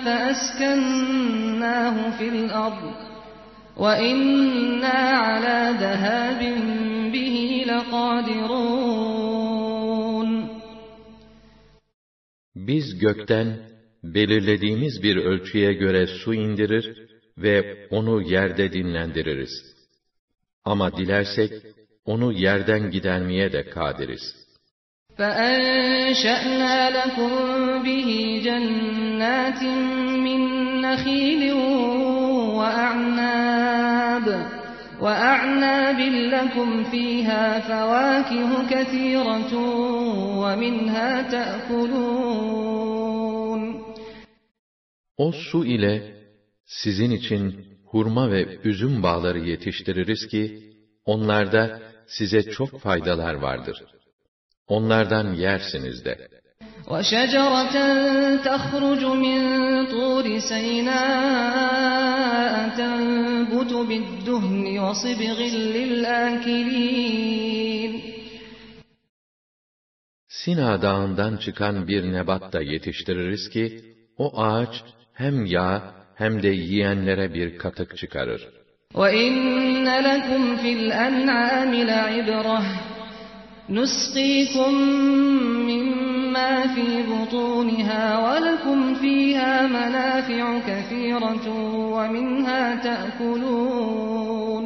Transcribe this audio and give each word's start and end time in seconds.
فَأَسْكَنَّاهُ 0.05 1.95
فِي 2.17 2.27
الْأَرْضِ 2.35 3.02
وَإِنَّا 3.83 4.99
عَلَى 5.25 5.59
ذَهَابٍ 5.83 6.41
بِهِ 7.13 7.35
لَقَادِرُونَ 7.71 9.09
Biz 12.55 12.99
gökten 12.99 13.59
belirlediğimiz 14.03 15.03
bir 15.03 15.15
ölçüye 15.15 15.73
göre 15.73 16.07
su 16.07 16.33
indirir 16.33 17.09
ve 17.37 17.87
onu 17.89 18.21
yerde 18.21 18.73
dinlendiririz. 18.73 19.49
Ama 20.65 20.97
dilersek 20.97 21.51
onu 22.05 22.33
yerden 22.33 22.91
gidermeye 22.91 23.51
de 23.51 23.69
kadiriz. 23.69 24.39
فَأَنشَأْنَا 25.17 26.77
لَكُم 26.97 27.31
بِهِ 27.85 28.09
جَنَّاتٍ 28.47 29.61
مِّن 30.25 30.41
نَّخِيلٍ 30.85 31.43
وَأَعْنَابٍ 32.63 34.27
وَأَعْنَابٍ 35.03 35.99
لَّكُمْ 36.35 36.69
فِيهَا 36.91 37.45
فَوَاكِهُ 37.69 38.49
كَثِيرَةٌ 38.73 39.53
وَمِنْهَا 40.41 41.11
تَأْكُلُونَ 41.33 42.59
O 45.17 45.31
su 45.31 45.65
ile 45.65 46.15
sizin 46.65 47.11
için 47.11 47.65
hurma 47.85 48.31
ve 48.31 48.57
üzüm 48.63 49.03
bağları 49.03 49.39
yetiştiririz 49.39 50.27
ki, 50.27 50.73
onlarda 51.05 51.81
size 52.07 52.43
çok 52.43 52.79
faydalar 52.79 53.33
vardır. 53.33 53.83
Onlardan 54.67 55.33
yersiniz 55.33 56.05
de. 56.05 56.27
وَشَجَرَةً 56.87 57.75
تَخْرُجُ 58.49 59.03
مِنْ 59.25 59.39
طُورِ 59.95 60.25
سَيْنَاءَ 60.51 60.93
تَنْبُتُ 62.79 63.73
بِالدُّهْنِ 63.89 64.65
وَصِبْغٍ 64.85 65.39
لِلْآكِلِينَ 65.75 67.11
Sina 70.27 70.81
dağından 70.81 71.37
çıkan 71.37 71.87
bir 71.87 72.13
nebat 72.13 72.53
da 72.53 72.61
yetiştiririz 72.61 73.49
ki, 73.49 73.81
o 74.17 74.41
ağaç 74.41 74.83
hem 75.13 75.45
yağ 75.45 75.93
hem 76.15 76.43
de 76.43 76.47
yiyenlere 76.47 77.33
bir 77.33 77.57
katık 77.57 77.97
çıkarır. 77.97 78.47
وَإِنَّ 78.93 79.87
لَكُمْ 80.09 80.57
فِي 80.61 80.71
الْأَنْعَامِ 80.79 81.71
لَعِبْرَةً 81.91 82.61
نُسْقِيكُم 83.69 84.73
مِّمَّا 86.33 86.53
فِي 86.75 86.87
بُطُونِهَا 87.11 88.03
وَلَكُمْ 88.25 88.79
فِيهَا 89.01 89.53
مَنَافِعُ 89.77 90.45
كَثِيرَةٌ 90.69 91.45
وَمِنْهَا 91.95 92.63
تَأْكُلُونَ 92.85 94.63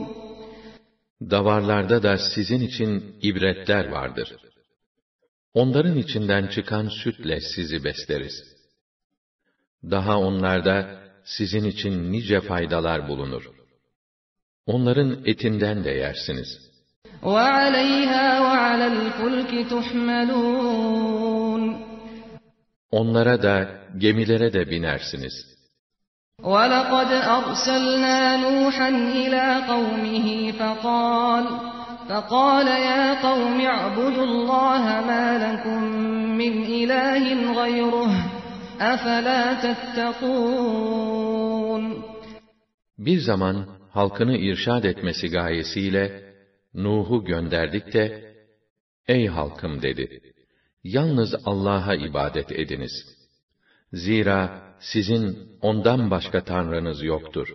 Davarlarda 1.31 2.03
da 2.03 2.17
sizin 2.17 2.61
için 2.61 3.15
ibretler 3.21 3.85
vardır. 3.89 4.29
Onların 5.53 5.97
içinden 5.97 6.47
çıkan 6.47 6.87
sütle 7.03 7.39
sizi 7.41 7.83
besleriz. 7.83 8.33
Daha 9.91 10.19
onlarda 10.19 10.75
sizin 11.23 11.65
için 11.65 12.11
nice 12.11 12.41
faydalar 12.41 13.07
bulunur. 13.07 13.43
Onların 14.65 15.25
etinden 15.25 15.83
de 15.83 15.89
yersiniz. 15.89 16.49
وَعَلَيْهَا 17.23 18.25
وَعَلَى 18.47 18.87
الْفُلْكِ 18.95 19.51
تُحْمَلُونَ 19.73 21.06
Onlara 22.91 23.43
da, 23.43 23.55
gemilere 23.97 24.53
de 24.53 24.69
binersiniz. 24.69 25.33
وَلَقَدْ 26.41 27.09
أَرْسَلْنَا 27.37 28.19
نُوحًا 28.45 28.89
إِلَى 29.21 29.45
قَوْمِهِ 29.71 30.27
فَقَالَ 30.59 31.45
فَقَالَ 32.09 32.67
يَا 32.67 33.05
قَوْمِ 33.27 33.57
اعْبُدُوا 33.73 34.25
اللَّهَ 34.31 34.83
مَا 35.09 35.27
لَكُمْ 35.45 35.81
مِنْ 36.41 36.53
إِلَٰهٍ 36.79 37.25
غَيْرُهُ 37.59 38.11
أَفَلَا 38.93 39.43
تَتَّقُونَ 39.63 41.03
Bir 42.97 43.19
zaman 43.19 43.67
halkını 43.91 44.37
irşad 44.37 44.83
etmesi 44.83 45.27
gayesiyle 45.27 46.33
Nuh'u 46.73 47.25
gönderdik 47.25 47.93
de, 47.93 48.33
Ey 49.07 49.27
halkım 49.27 49.81
dedi, 49.81 50.26
yalnız 50.87 51.35
Allah'a 51.45 51.95
ibadet 51.95 52.51
ediniz. 52.51 52.91
Zira 53.93 54.61
sizin 54.79 55.37
ondan 55.61 56.11
başka 56.11 56.43
tanrınız 56.43 57.03
yoktur. 57.03 57.47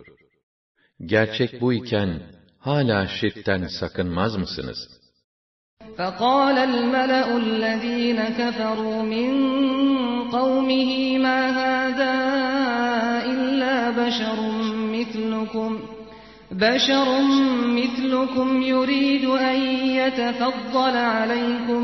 Gerçek 1.05 1.61
bu 1.61 1.73
iken, 1.73 2.21
hala 2.59 3.07
şirkten 3.07 3.67
sakınmaz 3.79 4.35
mısınız? 4.35 4.99
فَقَالَ 5.97 6.57
الْمَلَأُ 6.71 7.27
الَّذ۪ينَ 7.43 8.19
كَفَرُوا 8.39 8.99
مِنْ 9.15 9.31
قَوْمِهِ 10.35 10.91
مَا 11.25 11.39
هَذَا 11.61 12.15
إِلَّا 13.33 13.75
بَشَرٌ 13.99 14.37
مِثْلُكُمْ 14.95 15.71
بَشَرٌ 16.51 17.07
مِثْلُكُمْ 17.79 18.47
يُرِيدُ 18.73 19.25
أَنْ 19.49 19.59
يَتَفَضَّلَ 19.99 20.95
عَلَيْكُمْ 21.15 21.83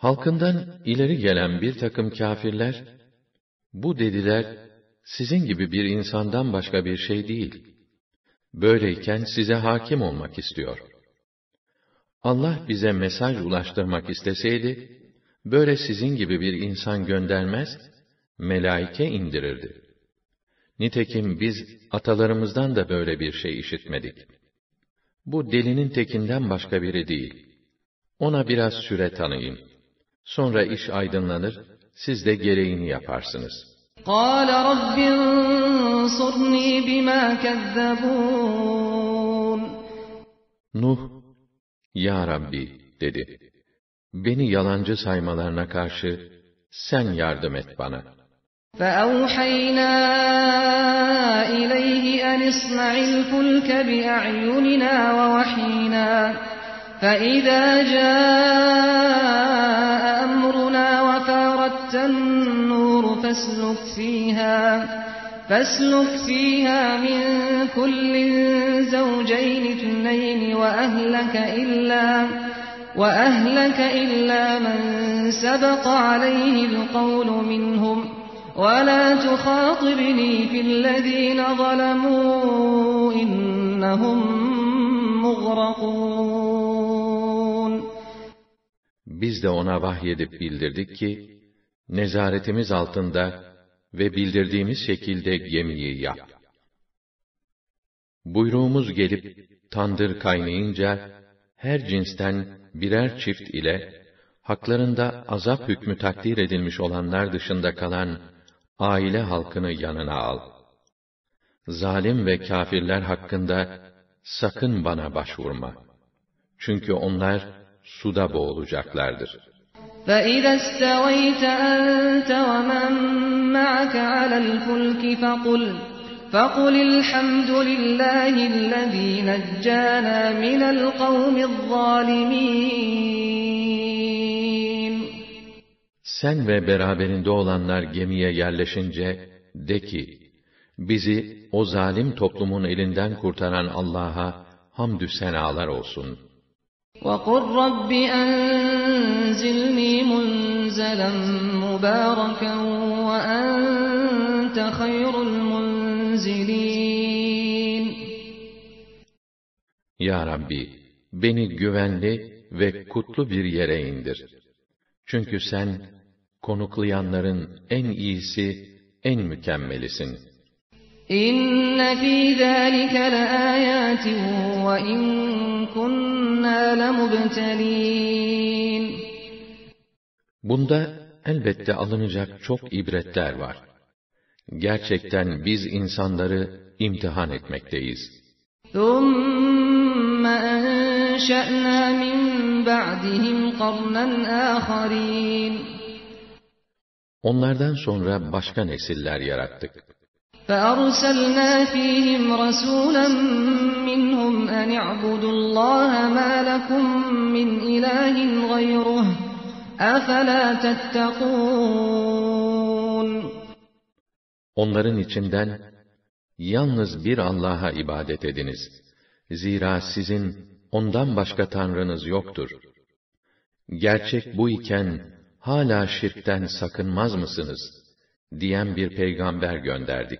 Halkından 0.00 0.80
ileri 0.84 1.18
gelen 1.18 1.60
bir 1.60 1.78
takım 1.78 2.10
kâfirler, 2.10 2.84
bu 3.72 3.98
dediler, 3.98 4.56
sizin 5.04 5.46
gibi 5.46 5.72
bir 5.72 5.84
insandan 5.84 6.52
başka 6.52 6.84
bir 6.84 6.96
şey 6.96 7.28
değil. 7.28 7.64
Böyleyken 8.54 9.24
size 9.34 9.54
hakim 9.54 10.02
olmak 10.02 10.38
istiyor. 10.38 10.78
Allah 12.22 12.64
bize 12.68 12.92
mesaj 12.92 13.40
ulaştırmak 13.40 14.10
isteseydi, 14.10 14.98
böyle 15.44 15.76
sizin 15.76 16.16
gibi 16.16 16.40
bir 16.40 16.52
insan 16.52 17.06
göndermez, 17.06 17.68
melaike 18.38 19.06
indirirdi. 19.06 19.82
Nitekim 20.78 21.40
biz 21.40 21.56
atalarımızdan 21.90 22.76
da 22.76 22.88
böyle 22.88 23.20
bir 23.20 23.32
şey 23.32 23.60
işitmedik. 23.60 24.16
Bu 25.26 25.52
delinin 25.52 25.88
tekinden 25.88 26.50
başka 26.50 26.82
biri 26.82 27.08
değil. 27.08 27.46
Ona 28.18 28.48
biraz 28.48 28.74
süre 28.74 29.10
tanıyın. 29.10 29.69
Sonra 30.25 30.63
iş 30.63 30.89
aydınlanır, 30.89 31.59
siz 31.95 32.25
de 32.25 32.35
gereğini 32.35 32.87
yaparsınız. 32.87 33.75
قَالَ 34.05 34.49
رَبِّ 34.71 34.97
انصُرْنِي 35.15 36.69
بِمَا 36.87 37.23
كَذَّبُونَ 37.43 38.95
Nuh, 40.73 40.99
Ya 41.93 42.27
Rabbi, 42.27 42.63
dedi. 43.01 43.39
Beni 44.13 44.51
yalancı 44.51 44.97
saymalarına 44.97 45.67
karşı, 45.67 46.31
sen 46.71 47.13
yardım 47.13 47.55
et 47.55 47.79
bana. 47.79 48.03
فَأَوْحَيْنَا 48.79 49.91
إِلَيْهِ 51.59 52.05
أَنِ 52.31 52.41
اصْنَعِ 52.53 52.91
الْفُلْكَ 53.09 53.69
بِأَعْيُنِنَا 53.89 54.95
وَوَحْيِنَا 55.17 56.07
فَإِذَا 57.02 57.82
جَاءَ 57.82 58.24
أَمْرُنَا 60.24 61.02
وَفَارَتِ 61.02 61.94
النُّورُ 61.94 63.16
فَاسْلُكْ 63.22 63.76
فِيهَا 63.96 64.86
فَاسْلُكْ 65.48 66.10
فِيهَا 66.26 66.96
مِنْ 66.96 67.20
كُلٍّ 67.76 68.14
زَوْجَيْنِ 68.84 69.64
اثْنَيْنِ 69.72 70.56
وَأَهْلَكَ 70.56 71.36
إِلَّا 71.36 72.26
وَأَهْلَكَ 72.96 73.80
إِلَّا 73.80 74.58
مَنْ 74.58 74.78
سَبَقَ 75.30 75.88
عَلَيْهِ 75.88 76.64
الْقَوْلُ 76.64 77.26
مِنْهُمْ. 77.44 78.04
وَلَا 78.56 79.14
تُخَاطِبْنِي 79.14 80.46
فِي 80.50 80.60
الَّذِينَ 80.60 81.44
ظَلَمُوا 81.56 83.12
إنهم 83.12 84.18
مغرقون. 85.22 86.49
Biz 89.20 89.42
de 89.42 89.48
ona 89.48 89.82
vahyedip 89.82 90.32
bildirdik 90.40 90.96
ki, 90.96 91.40
nezaretimiz 91.88 92.72
altında 92.72 93.44
ve 93.94 94.12
bildirdiğimiz 94.12 94.78
şekilde 94.86 95.36
gemiyi 95.36 96.00
yap. 96.00 96.18
Buyruğumuz 98.24 98.94
gelip, 98.94 99.48
tandır 99.70 100.20
kaynayınca, 100.20 101.10
her 101.56 101.86
cinsten 101.86 102.58
birer 102.74 103.18
çift 103.18 103.50
ile, 103.50 104.02
haklarında 104.42 105.24
azap 105.28 105.68
hükmü 105.68 105.98
takdir 105.98 106.38
edilmiş 106.38 106.80
olanlar 106.80 107.32
dışında 107.32 107.74
kalan, 107.74 108.18
aile 108.78 109.20
halkını 109.20 109.72
yanına 109.72 110.14
al. 110.14 110.40
Zalim 111.66 112.26
ve 112.26 112.38
kâfirler 112.38 113.00
hakkında, 113.00 113.80
sakın 114.22 114.84
bana 114.84 115.14
başvurma. 115.14 115.74
Çünkü 116.58 116.92
onlar, 116.92 117.59
suda 117.89 118.33
boğulacaklardır. 118.33 119.31
فإذا 120.07 120.51
استويت 120.61 121.43
أنت 121.73 122.31
ومن 122.49 122.91
معك 123.57 123.95
على 123.95 124.37
الفلك 124.45 125.03
فقل 125.23 125.63
فقل 126.31 126.75
الحمد 126.89 127.49
لله 127.49 128.35
الذي 128.53 129.11
نجانا 129.31 130.19
من 130.45 130.61
القوم 130.73 131.35
الظالمين 131.37 132.65
Sen 136.03 136.47
ve 136.47 136.67
beraberinde 136.67 137.29
olanlar 137.29 137.83
gemiye 137.83 138.31
yerleşince, 138.31 139.29
de 139.55 139.79
ki, 139.79 140.19
bizi 140.77 141.47
o 141.51 141.65
zalim 141.65 142.15
toplumun 142.15 142.63
elinden 142.63 143.15
kurtaran 143.15 143.65
Allah'a 143.65 144.45
hamdü 144.71 145.07
senalar 145.07 145.67
olsun. 145.67 146.19
وقل 147.05 147.41
رب 147.41 147.91
أنزلني 148.21 150.03
منزلا 150.03 151.09
مباركا 151.65 152.55
وأنت 153.07 154.57
خير 154.79 155.21
المنزلين 155.21 156.65
Ya 159.99 160.25
Rabbi, 160.25 160.69
beni 161.13 161.49
güvenli 161.49 162.43
ve 162.51 162.85
kutlu 162.85 163.29
bir 163.29 163.45
yere 163.45 163.81
indir. 163.89 164.25
Çünkü 165.05 165.39
sen, 165.39 165.81
konuklayanların 166.41 167.59
en 167.69 167.85
iyisi, 167.85 168.69
en 169.03 169.19
mükemmelisin. 169.21 170.28
إن 171.11 171.95
في 171.95 172.33
ذلك 172.33 172.93
لآيات 172.93 174.07
وإن 174.65 174.99
كنا 175.65 176.75
لمبتلين 176.81 178.25
Bunda 180.43 180.79
elbette 181.25 181.73
alınacak 181.73 182.43
çok 182.43 182.73
ibretler 182.73 183.33
var. 183.33 183.57
Gerçekten 184.57 185.45
biz 185.45 185.65
insanları 185.65 186.59
imtihan 186.79 187.31
etmekteyiz. 187.31 188.25
ثم 188.73 190.25
أنشأنا 190.25 191.77
من 192.03 192.17
بعدهم 192.65 193.37
قرنا 193.61 194.05
آخرين 194.57 195.53
Onlardan 197.23 197.73
sonra 197.85 198.31
başka 198.31 198.65
nesiller 198.65 199.19
yarattık. 199.19 199.88
فأرسلنا 200.49 201.65
فيهم 201.65 202.33
رسولا 202.33 203.07
منهم 203.89 204.47
أن 204.49 204.71
اعبدوا 204.71 205.31
الله 205.31 205.91
ما 206.17 206.33
لكم 206.49 206.83
من 207.33 207.59
إله 207.59 208.15
غيره 208.53 209.05
أفلا 209.79 210.53
تتقون 210.65 212.15
Onların 214.55 214.97
içinden 214.97 215.61
yalnız 216.37 217.05
bir 217.05 217.17
Allah'a 217.17 217.71
ibadet 217.71 218.25
ediniz. 218.25 218.81
Zira 219.31 219.81
sizin 219.81 220.35
ondan 220.71 221.15
başka 221.15 221.49
tanrınız 221.49 222.07
yoktur. 222.07 222.49
Gerçek 223.69 224.37
bu 224.37 224.49
iken 224.49 225.01
hala 225.39 225.87
şirkten 225.87 226.47
sakınmaz 226.59 227.15
mısınız? 227.15 227.85
diyen 228.39 228.75
bir 228.75 228.95
peygamber 228.95 229.55
gönderdik. 229.55 230.19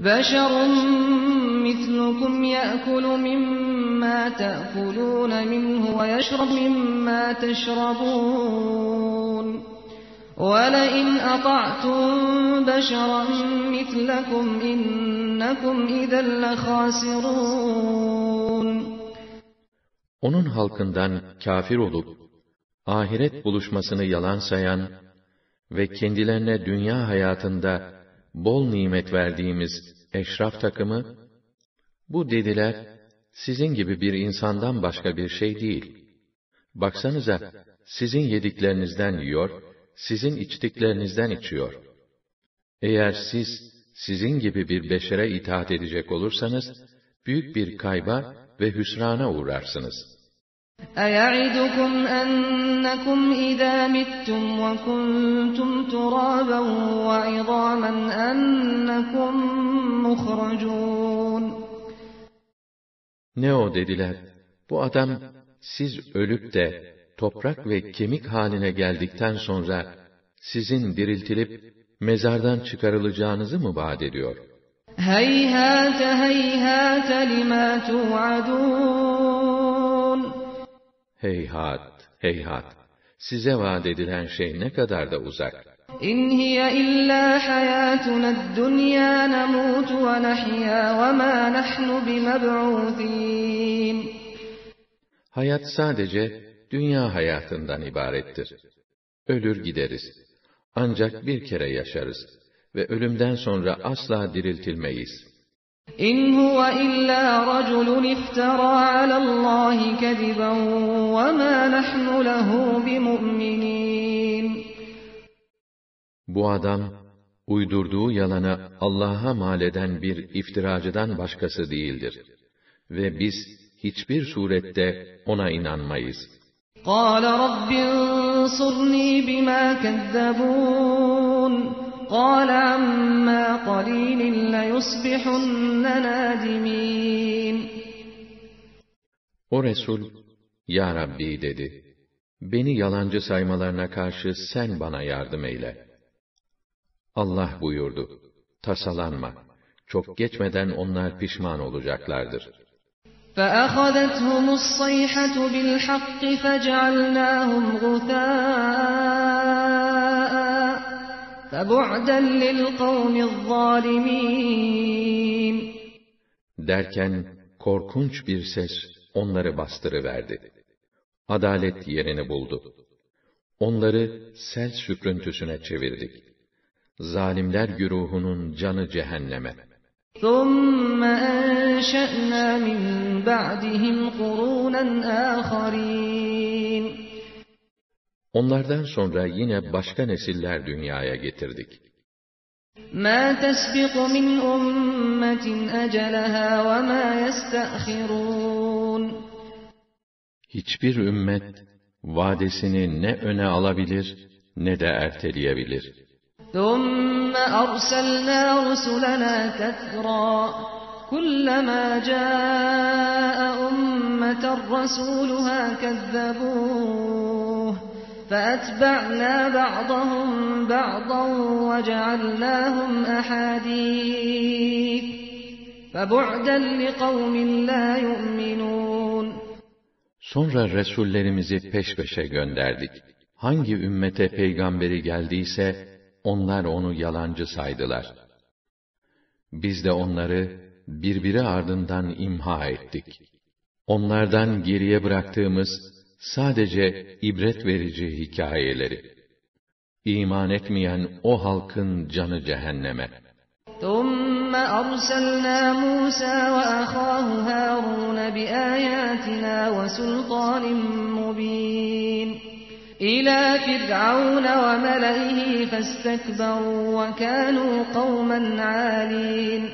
بشر 0.00 0.68
مثلكم 1.66 2.44
يأكل 2.44 3.04
مما 3.06 4.28
تأكلون 4.28 5.48
منه 5.48 5.96
ويشرب 5.98 6.48
مما 6.48 7.32
تشربون 7.32 8.90
ولئن 10.36 11.06
أطعتم 11.16 12.00
بشرا 12.64 13.24
مثلكم 13.76 14.60
إنكم 14.60 15.86
إذا 15.86 16.22
لخاسرون 16.22 17.90
Onun 20.22 20.44
halkından 20.44 21.22
kafir 21.44 21.76
olup, 21.76 22.08
ahiret 22.86 23.44
buluşmasını 23.44 24.04
yalan 24.04 24.38
sayan 24.38 24.88
ve 25.72 25.86
kendilerine 25.86 26.66
dünya 26.66 27.08
hayatında 27.08 27.92
bol 28.35 28.69
nimet 28.69 29.13
verdiğimiz 29.13 29.71
eşraf 30.13 30.61
takımı, 30.61 31.15
bu 32.09 32.29
dediler, 32.29 32.75
sizin 33.31 33.73
gibi 33.73 34.01
bir 34.01 34.13
insandan 34.13 34.83
başka 34.83 35.17
bir 35.17 35.29
şey 35.29 35.59
değil. 35.59 35.97
Baksanıza, 36.75 37.51
sizin 37.85 38.21
yediklerinizden 38.21 39.19
yiyor, 39.19 39.61
sizin 39.95 40.37
içtiklerinizden 40.37 41.29
içiyor. 41.29 41.73
Eğer 42.81 43.15
siz, 43.31 43.73
sizin 43.93 44.39
gibi 44.39 44.69
bir 44.69 44.89
beşere 44.89 45.29
itaat 45.29 45.71
edecek 45.71 46.11
olursanız, 46.11 46.83
büyük 47.25 47.55
bir 47.55 47.77
kayba 47.77 48.35
ve 48.59 48.71
hüsrana 48.71 49.31
uğrarsınız.'' 49.31 50.14
أيعدكم 50.98 52.06
أنكم 52.06 53.32
إذا 53.32 53.86
متم 53.86 54.60
وكنتم 54.60 55.88
ترابا 55.88 56.58
وعظاما 57.06 57.90
أنكم 58.30 59.32
مخرجون 60.06 61.60
Ne 63.36 63.54
o 63.54 63.74
dediler? 63.74 64.16
Bu 64.70 64.82
adam, 64.82 65.10
siz 65.60 66.16
ölüp 66.16 66.54
de, 66.54 66.94
toprak 67.16 67.66
ve 67.66 67.92
kemik 67.92 68.26
haline 68.26 68.70
geldikten 68.70 69.36
sonra, 69.36 69.94
sizin 70.40 70.96
diriltilip, 70.96 71.74
mezardan 72.00 72.60
çıkarılacağınızı 72.60 73.58
mı 73.58 73.76
vaat 73.76 74.02
ediyor? 74.02 74.36
هيهات 75.14 76.00
هيهات 76.24 77.10
لما 77.32 77.66
توعدون 77.90 79.03
Heyhat, 81.17 82.09
heyhat! 82.19 82.65
Size 83.17 83.55
vaat 83.55 83.85
edilen 83.85 84.27
şey 84.27 84.59
ne 84.59 84.73
kadar 84.73 85.11
da 85.11 85.17
uzak. 85.17 85.65
İn 86.01 86.29
hiye 86.29 86.73
illa 86.73 87.47
hayatuna 87.47 88.35
dunya 88.55 89.31
namutu 89.31 89.97
ve 89.97 90.23
nahya 90.23 90.97
ve 90.99 91.11
ma 91.11 91.53
nahnu 91.53 92.07
bimeb'ûzîn. 92.07 93.97
Hayat 95.29 95.61
sadece 95.77 96.43
dünya 96.71 97.15
hayatından 97.15 97.81
ibarettir. 97.81 98.55
Ölür 99.27 99.63
gideriz. 99.63 100.03
Ancak 100.75 101.25
bir 101.25 101.45
kere 101.45 101.69
yaşarız 101.69 102.17
ve 102.75 102.85
ölümden 102.85 103.35
sonra 103.35 103.77
asla 103.83 104.33
diriltilmeyiz.'' 104.33 105.34
إن 106.00 106.34
هو 106.34 106.58
إلا 106.66 107.22
رجل 107.52 108.12
افترى 108.16 108.72
على 108.96 109.16
الله 109.16 110.00
كذبا 110.00 110.50
وما 111.16 111.68
نحن 111.68 112.06
له 112.22 112.78
بمؤمنين 112.86 114.64
Bu 116.28 116.50
adam, 116.50 116.92
uydurduğu 117.46 118.12
yalana 118.12 118.68
Allah'a 118.80 119.34
mal 119.34 119.60
eden 119.60 120.02
bir 120.02 120.16
iftiracıdan 120.34 121.18
başkası 121.18 121.70
değildir. 121.70 122.14
Ve 122.90 123.18
biz 123.18 123.34
hiçbir 123.84 124.24
surette 124.24 124.86
ona 125.26 125.50
inanmayız. 125.50 126.16
قال 126.84 127.24
رب 127.24 127.70
فانصرني 127.70 129.22
بما 129.28 129.62
كذبون 129.82 130.93
قال 132.14 132.50
عما 132.50 133.56
قليل 133.56 134.50
ليصبحن 134.50 135.82
نادمين 135.82 137.70
O 139.50 139.62
Resul, 139.64 140.10
Ya 140.68 140.94
Rabbi 140.94 141.42
dedi, 141.42 141.84
beni 142.42 142.76
yalancı 142.78 143.20
saymalarına 143.20 143.90
karşı 143.90 144.34
sen 144.52 144.80
bana 144.80 145.02
yardım 145.02 145.44
eyle. 145.44 145.86
Allah 147.14 147.50
buyurdu, 147.60 148.20
tasalanma, 148.62 149.32
çok 149.86 150.16
geçmeden 150.16 150.70
onlar 150.70 151.18
pişman 151.18 151.60
olacaklardır. 151.60 152.50
فأخذتهم 153.36 154.50
الصيحة 154.50 155.48
بالحق 155.48 156.22
فجعلناهم 156.42 157.76
غثاء 157.76 158.10
فبعدا 159.00 159.38
للقوم 159.40 159.63
الظالمين 159.63 159.63
Derken 166.58 167.26
korkunç 167.58 168.26
bir 168.26 168.44
ses 168.44 168.70
onları 169.14 169.56
bastırıverdi. 169.56 170.52
Adalet 171.28 171.88
yerini 171.88 172.28
buldu. 172.28 172.74
Onları 173.60 174.32
sel 174.34 174.70
süprüntüsüne 174.70 175.62
çevirdik. 175.62 176.12
Zalimler 176.98 177.68
güruhunun 177.68 178.54
canı 178.54 178.88
cehenneme. 178.88 179.70
ثم 180.20 181.02
أنشأنا 181.04 182.58
من 182.66 182.80
بعدهم 183.30 184.10
قرونا 184.20 184.84
آخرين 185.40 187.03
Onlardan 188.34 188.84
sonra 188.84 189.26
yine 189.26 189.72
başka 189.72 190.06
nesiller 190.06 190.66
dünyaya 190.66 191.16
getirdik. 191.16 191.90
ما 193.06 193.32
تسبق 193.32 193.94
من 194.16 194.26
أمة 194.54 195.46
أجلها 195.84 196.48
وما 196.68 197.04
يستأخرون 197.26 199.02
Hiçbir 200.48 200.96
ümmet 200.96 201.64
vadesini 202.04 203.02
ne 203.02 203.14
öne 203.14 203.46
alabilir 203.46 204.28
ne 204.56 204.80
de 204.80 204.86
erteleyebilir. 204.86 205.84
ثم 206.52 207.36
أرسلنا 207.36 208.72
رسلنا 208.72 209.34
تترى 209.60 210.54
كلما 211.10 211.98
جاء 211.98 213.38
أمة 213.68 214.44
رسولها 214.70 215.74
كذبوه 215.82 217.43
فأتبعنا 218.30 219.48
بعضهم 219.48 220.28
بعضا 220.68 221.22
وجعلناهم 221.68 223.04
أحاديث 223.04 225.04
فبعدا 225.92 226.58
لقوم 226.58 227.36
لا 227.66 227.96
يؤمنون 227.96 229.40
Sonra 230.20 230.70
Resullerimizi 230.70 231.70
peş 231.70 231.96
peşe 231.96 232.26
gönderdik. 232.26 232.90
Hangi 233.34 233.74
ümmete 233.74 234.28
peygamberi 234.28 235.02
geldiyse, 235.02 235.88
onlar 236.24 236.64
onu 236.64 236.94
yalancı 236.94 237.46
saydılar. 237.46 238.06
Biz 239.52 239.84
de 239.84 239.92
onları 239.92 240.60
birbiri 240.88 241.42
ardından 241.42 242.14
imha 242.18 242.66
ettik. 242.66 243.20
Onlardan 243.86 244.62
geriye 244.62 245.04
bıraktığımız 245.04 245.93
sadece 246.18 247.16
ibret 247.22 247.66
verici 247.66 248.06
hikayeleri. 248.18 249.02
İman 250.04 250.50
etmeyen 250.50 251.08
o 251.22 251.44
halkın 251.44 252.08
canı 252.08 252.40
cehenneme. 252.44 253.30
ثم 253.80 254.54
أرسلنا 254.54 255.72
موسى 255.72 256.36
وأخاه 256.56 257.26
هارون 257.48 258.30
بآياتنا 258.30 259.56
وسلطان 259.70 260.64
مبين 261.18 262.28
إلى 263.00 263.58
فرعون 263.66 264.46
وملئه 264.64 265.66
فاستكبروا 265.66 266.84
وكانوا 266.98 267.84
قوما 267.94 268.62
عالين 268.62 269.70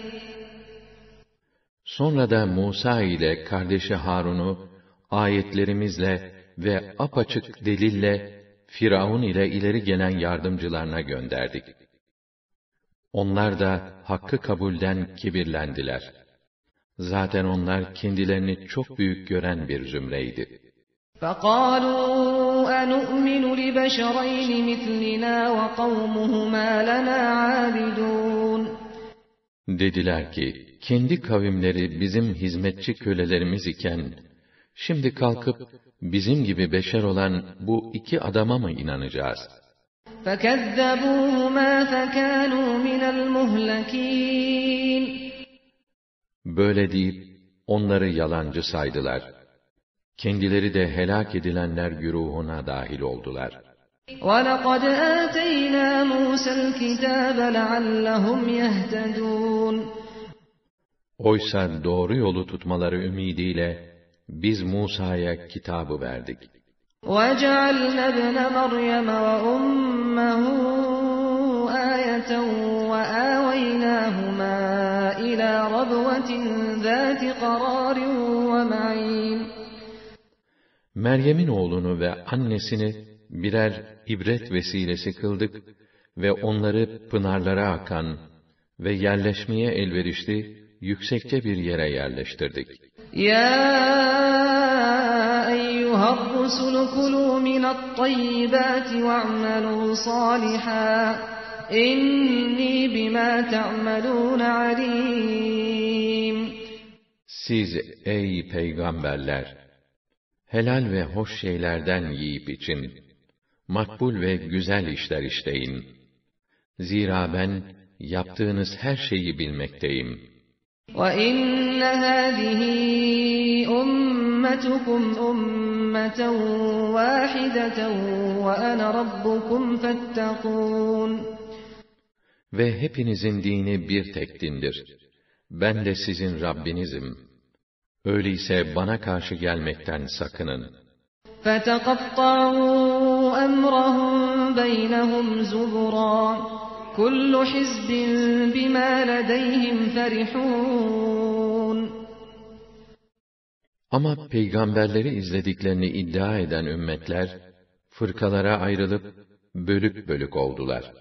Sonra 1.84 2.30
da 2.30 2.46
Musa 2.46 3.02
ile 3.02 3.44
kardeşi 3.44 3.94
Harun'u 3.94 4.68
ayetlerimizle 5.10 6.32
ve 6.58 6.94
apaçık 6.98 7.64
delille 7.64 8.42
Firavun 8.66 9.22
ile 9.22 9.48
ileri 9.48 9.84
gelen 9.84 10.18
yardımcılarına 10.18 11.00
gönderdik. 11.00 11.64
Onlar 13.12 13.58
da 13.58 13.92
hakkı 14.04 14.38
kabulden 14.38 15.16
kibirlendiler. 15.16 16.12
Zaten 16.98 17.44
onlar 17.44 17.94
kendilerini 17.94 18.66
çok 18.66 18.98
büyük 18.98 19.28
gören 19.28 19.68
bir 19.68 19.88
zümreydi. 19.88 20.66
فقالوا 21.20 22.82
أنؤمن 22.82 23.44
لبشرين 23.60 24.50
مثلنا 24.70 25.36
وقومهما 25.56 26.68
لنا 26.90 27.20
عابدون 27.42 28.62
Dediler 29.68 30.32
ki, 30.32 30.78
kendi 30.80 31.20
kavimleri 31.20 32.00
bizim 32.00 32.34
hizmetçi 32.34 32.94
kölelerimiz 32.94 33.66
iken, 33.66 34.14
şimdi 34.74 35.14
kalkıp 35.14 35.56
bizim 36.02 36.44
gibi 36.44 36.72
beşer 36.72 37.02
olan 37.02 37.44
bu 37.60 37.90
iki 37.94 38.20
adama 38.20 38.58
mı 38.58 38.72
inanacağız? 38.72 39.38
فكذبوهما 40.26 41.70
فكانوا 41.92 42.78
من 42.88 43.02
المهلكين 43.14 44.46
Böyle 46.46 46.92
deyip 46.92 47.36
onları 47.66 48.08
yalancı 48.08 48.62
saydılar. 48.62 49.22
Kendileri 50.16 50.74
de 50.74 50.88
helak 50.96 51.34
edilenler 51.34 51.90
güruhuna 51.90 52.66
dahil 52.66 53.00
oldular. 53.00 53.60
وَلَقَدْ 54.08 54.82
آتَيْنَا 55.18 56.04
مُوسَى 56.12 56.52
الْكِتَابَ 56.60 57.38
لَعَلَّهُمْ 57.56 58.40
يَهْتَدُونَ 58.48 59.84
Oysa 61.18 61.84
doğru 61.84 62.16
yolu 62.16 62.46
tutmaları 62.46 63.04
ümidiyle 63.04 63.89
biz 64.30 64.62
Musa'ya 64.62 65.48
kitabı 65.48 66.00
verdik. 66.00 66.38
وَجَعَلْنَا 67.14 68.04
ابْنَ 68.12 68.36
مَرْيَمَ 68.58 69.08
وَأُمَّهُ 69.26 70.42
آيَةً 71.94 72.30
وَآوَيْنَاهُمَا 72.90 74.58
إِلَى 75.28 75.50
رَبْوَةٍ 75.76 76.30
ذَاتِ 76.86 77.22
قَرَارٍ 77.42 77.98
وَمَعِينٍ 78.50 79.40
Meryem'in 80.94 81.48
oğlunu 81.48 82.00
ve 82.00 82.24
annesini 82.24 82.94
birer 83.30 83.82
ibret 84.06 84.52
vesilesi 84.52 85.12
kıldık 85.12 85.54
ve 86.16 86.32
onları 86.32 87.08
pınarlara 87.10 87.70
akan 87.70 88.18
ve 88.80 88.92
yerleşmeye 88.92 89.70
elverişli 89.70 90.66
yüksekçe 90.80 91.44
bir 91.44 91.56
yere 91.56 91.90
yerleştirdik. 91.90 92.68
يَا 93.12 93.52
أَيُّهَا 95.56 96.08
الرُّسُلُ 96.16 96.74
كُلُوا 96.96 97.38
مِنَ 97.38 97.64
الطَّيِّبَاتِ 97.64 98.90
وَاعْمَلُوا 99.06 99.94
صَالِحًا 99.94 100.92
إِنِّي 101.70 102.88
بِمَا 102.88 103.30
تَعْمَلُونَ 103.50 104.42
عَلِيمٌ 104.42 106.36
Siz 107.26 107.70
ey 108.04 108.48
peygamberler! 108.48 109.56
Helal 110.46 110.90
ve 110.90 111.02
hoş 111.02 111.40
şeylerden 111.40 112.10
yiyip 112.10 112.48
için, 112.48 112.92
makbul 113.68 114.20
ve 114.20 114.36
güzel 114.36 114.86
işler 114.86 115.22
işleyin. 115.22 115.84
Zira 116.78 117.32
ben 117.34 117.62
yaptığınız 117.98 118.76
her 118.80 118.96
şeyi 118.96 119.38
bilmekteyim. 119.38 120.29
وَإِنَّ 120.94 121.82
هَذِهِ 121.82 122.62
أُمَّتُكُمْ 123.80 125.02
أُمَّةً 125.30 126.20
وَاحِدَةً 126.96 127.78
وَأَنَا 128.46 128.86
رَبُّكُمْ 129.00 129.62
فَاتَّقُونَ 129.76 131.12
Ve 132.52 132.80
hepinizin 132.80 133.42
dini 133.42 133.88
bir 133.88 134.12
tek 134.12 134.40
dindir. 134.40 134.96
Ben 135.50 135.84
de 135.84 135.94
sizin 135.94 136.40
Rabbinizim. 136.40 137.18
Öyleyse 138.04 138.76
bana 138.76 139.00
karşı 139.00 139.34
gelmekten 139.34 140.06
sakının. 140.18 140.70
فَتَقَطَّعُوا 141.44 143.30
أَمْرَهُمْ 143.46 144.14
بَيْنَهُمْ 144.56 145.26
زُبُرًا 145.52 146.59
كُلُّ 146.96 147.32
حِزْبٍ 147.52 147.90
بِمَا 148.54 148.90
لَدَيْهِمْ 149.10 149.76
فَرِحُونَ 149.94 151.78
Ama 153.90 154.28
peygamberleri 154.28 155.08
izlediklerini 155.08 155.86
iddia 155.86 156.38
eden 156.38 156.66
ümmetler, 156.66 157.28
fırkalara 157.90 158.58
ayrılıp 158.58 159.02
bölük 159.54 160.08
bölük 160.08 160.36
oldular. 160.36 160.92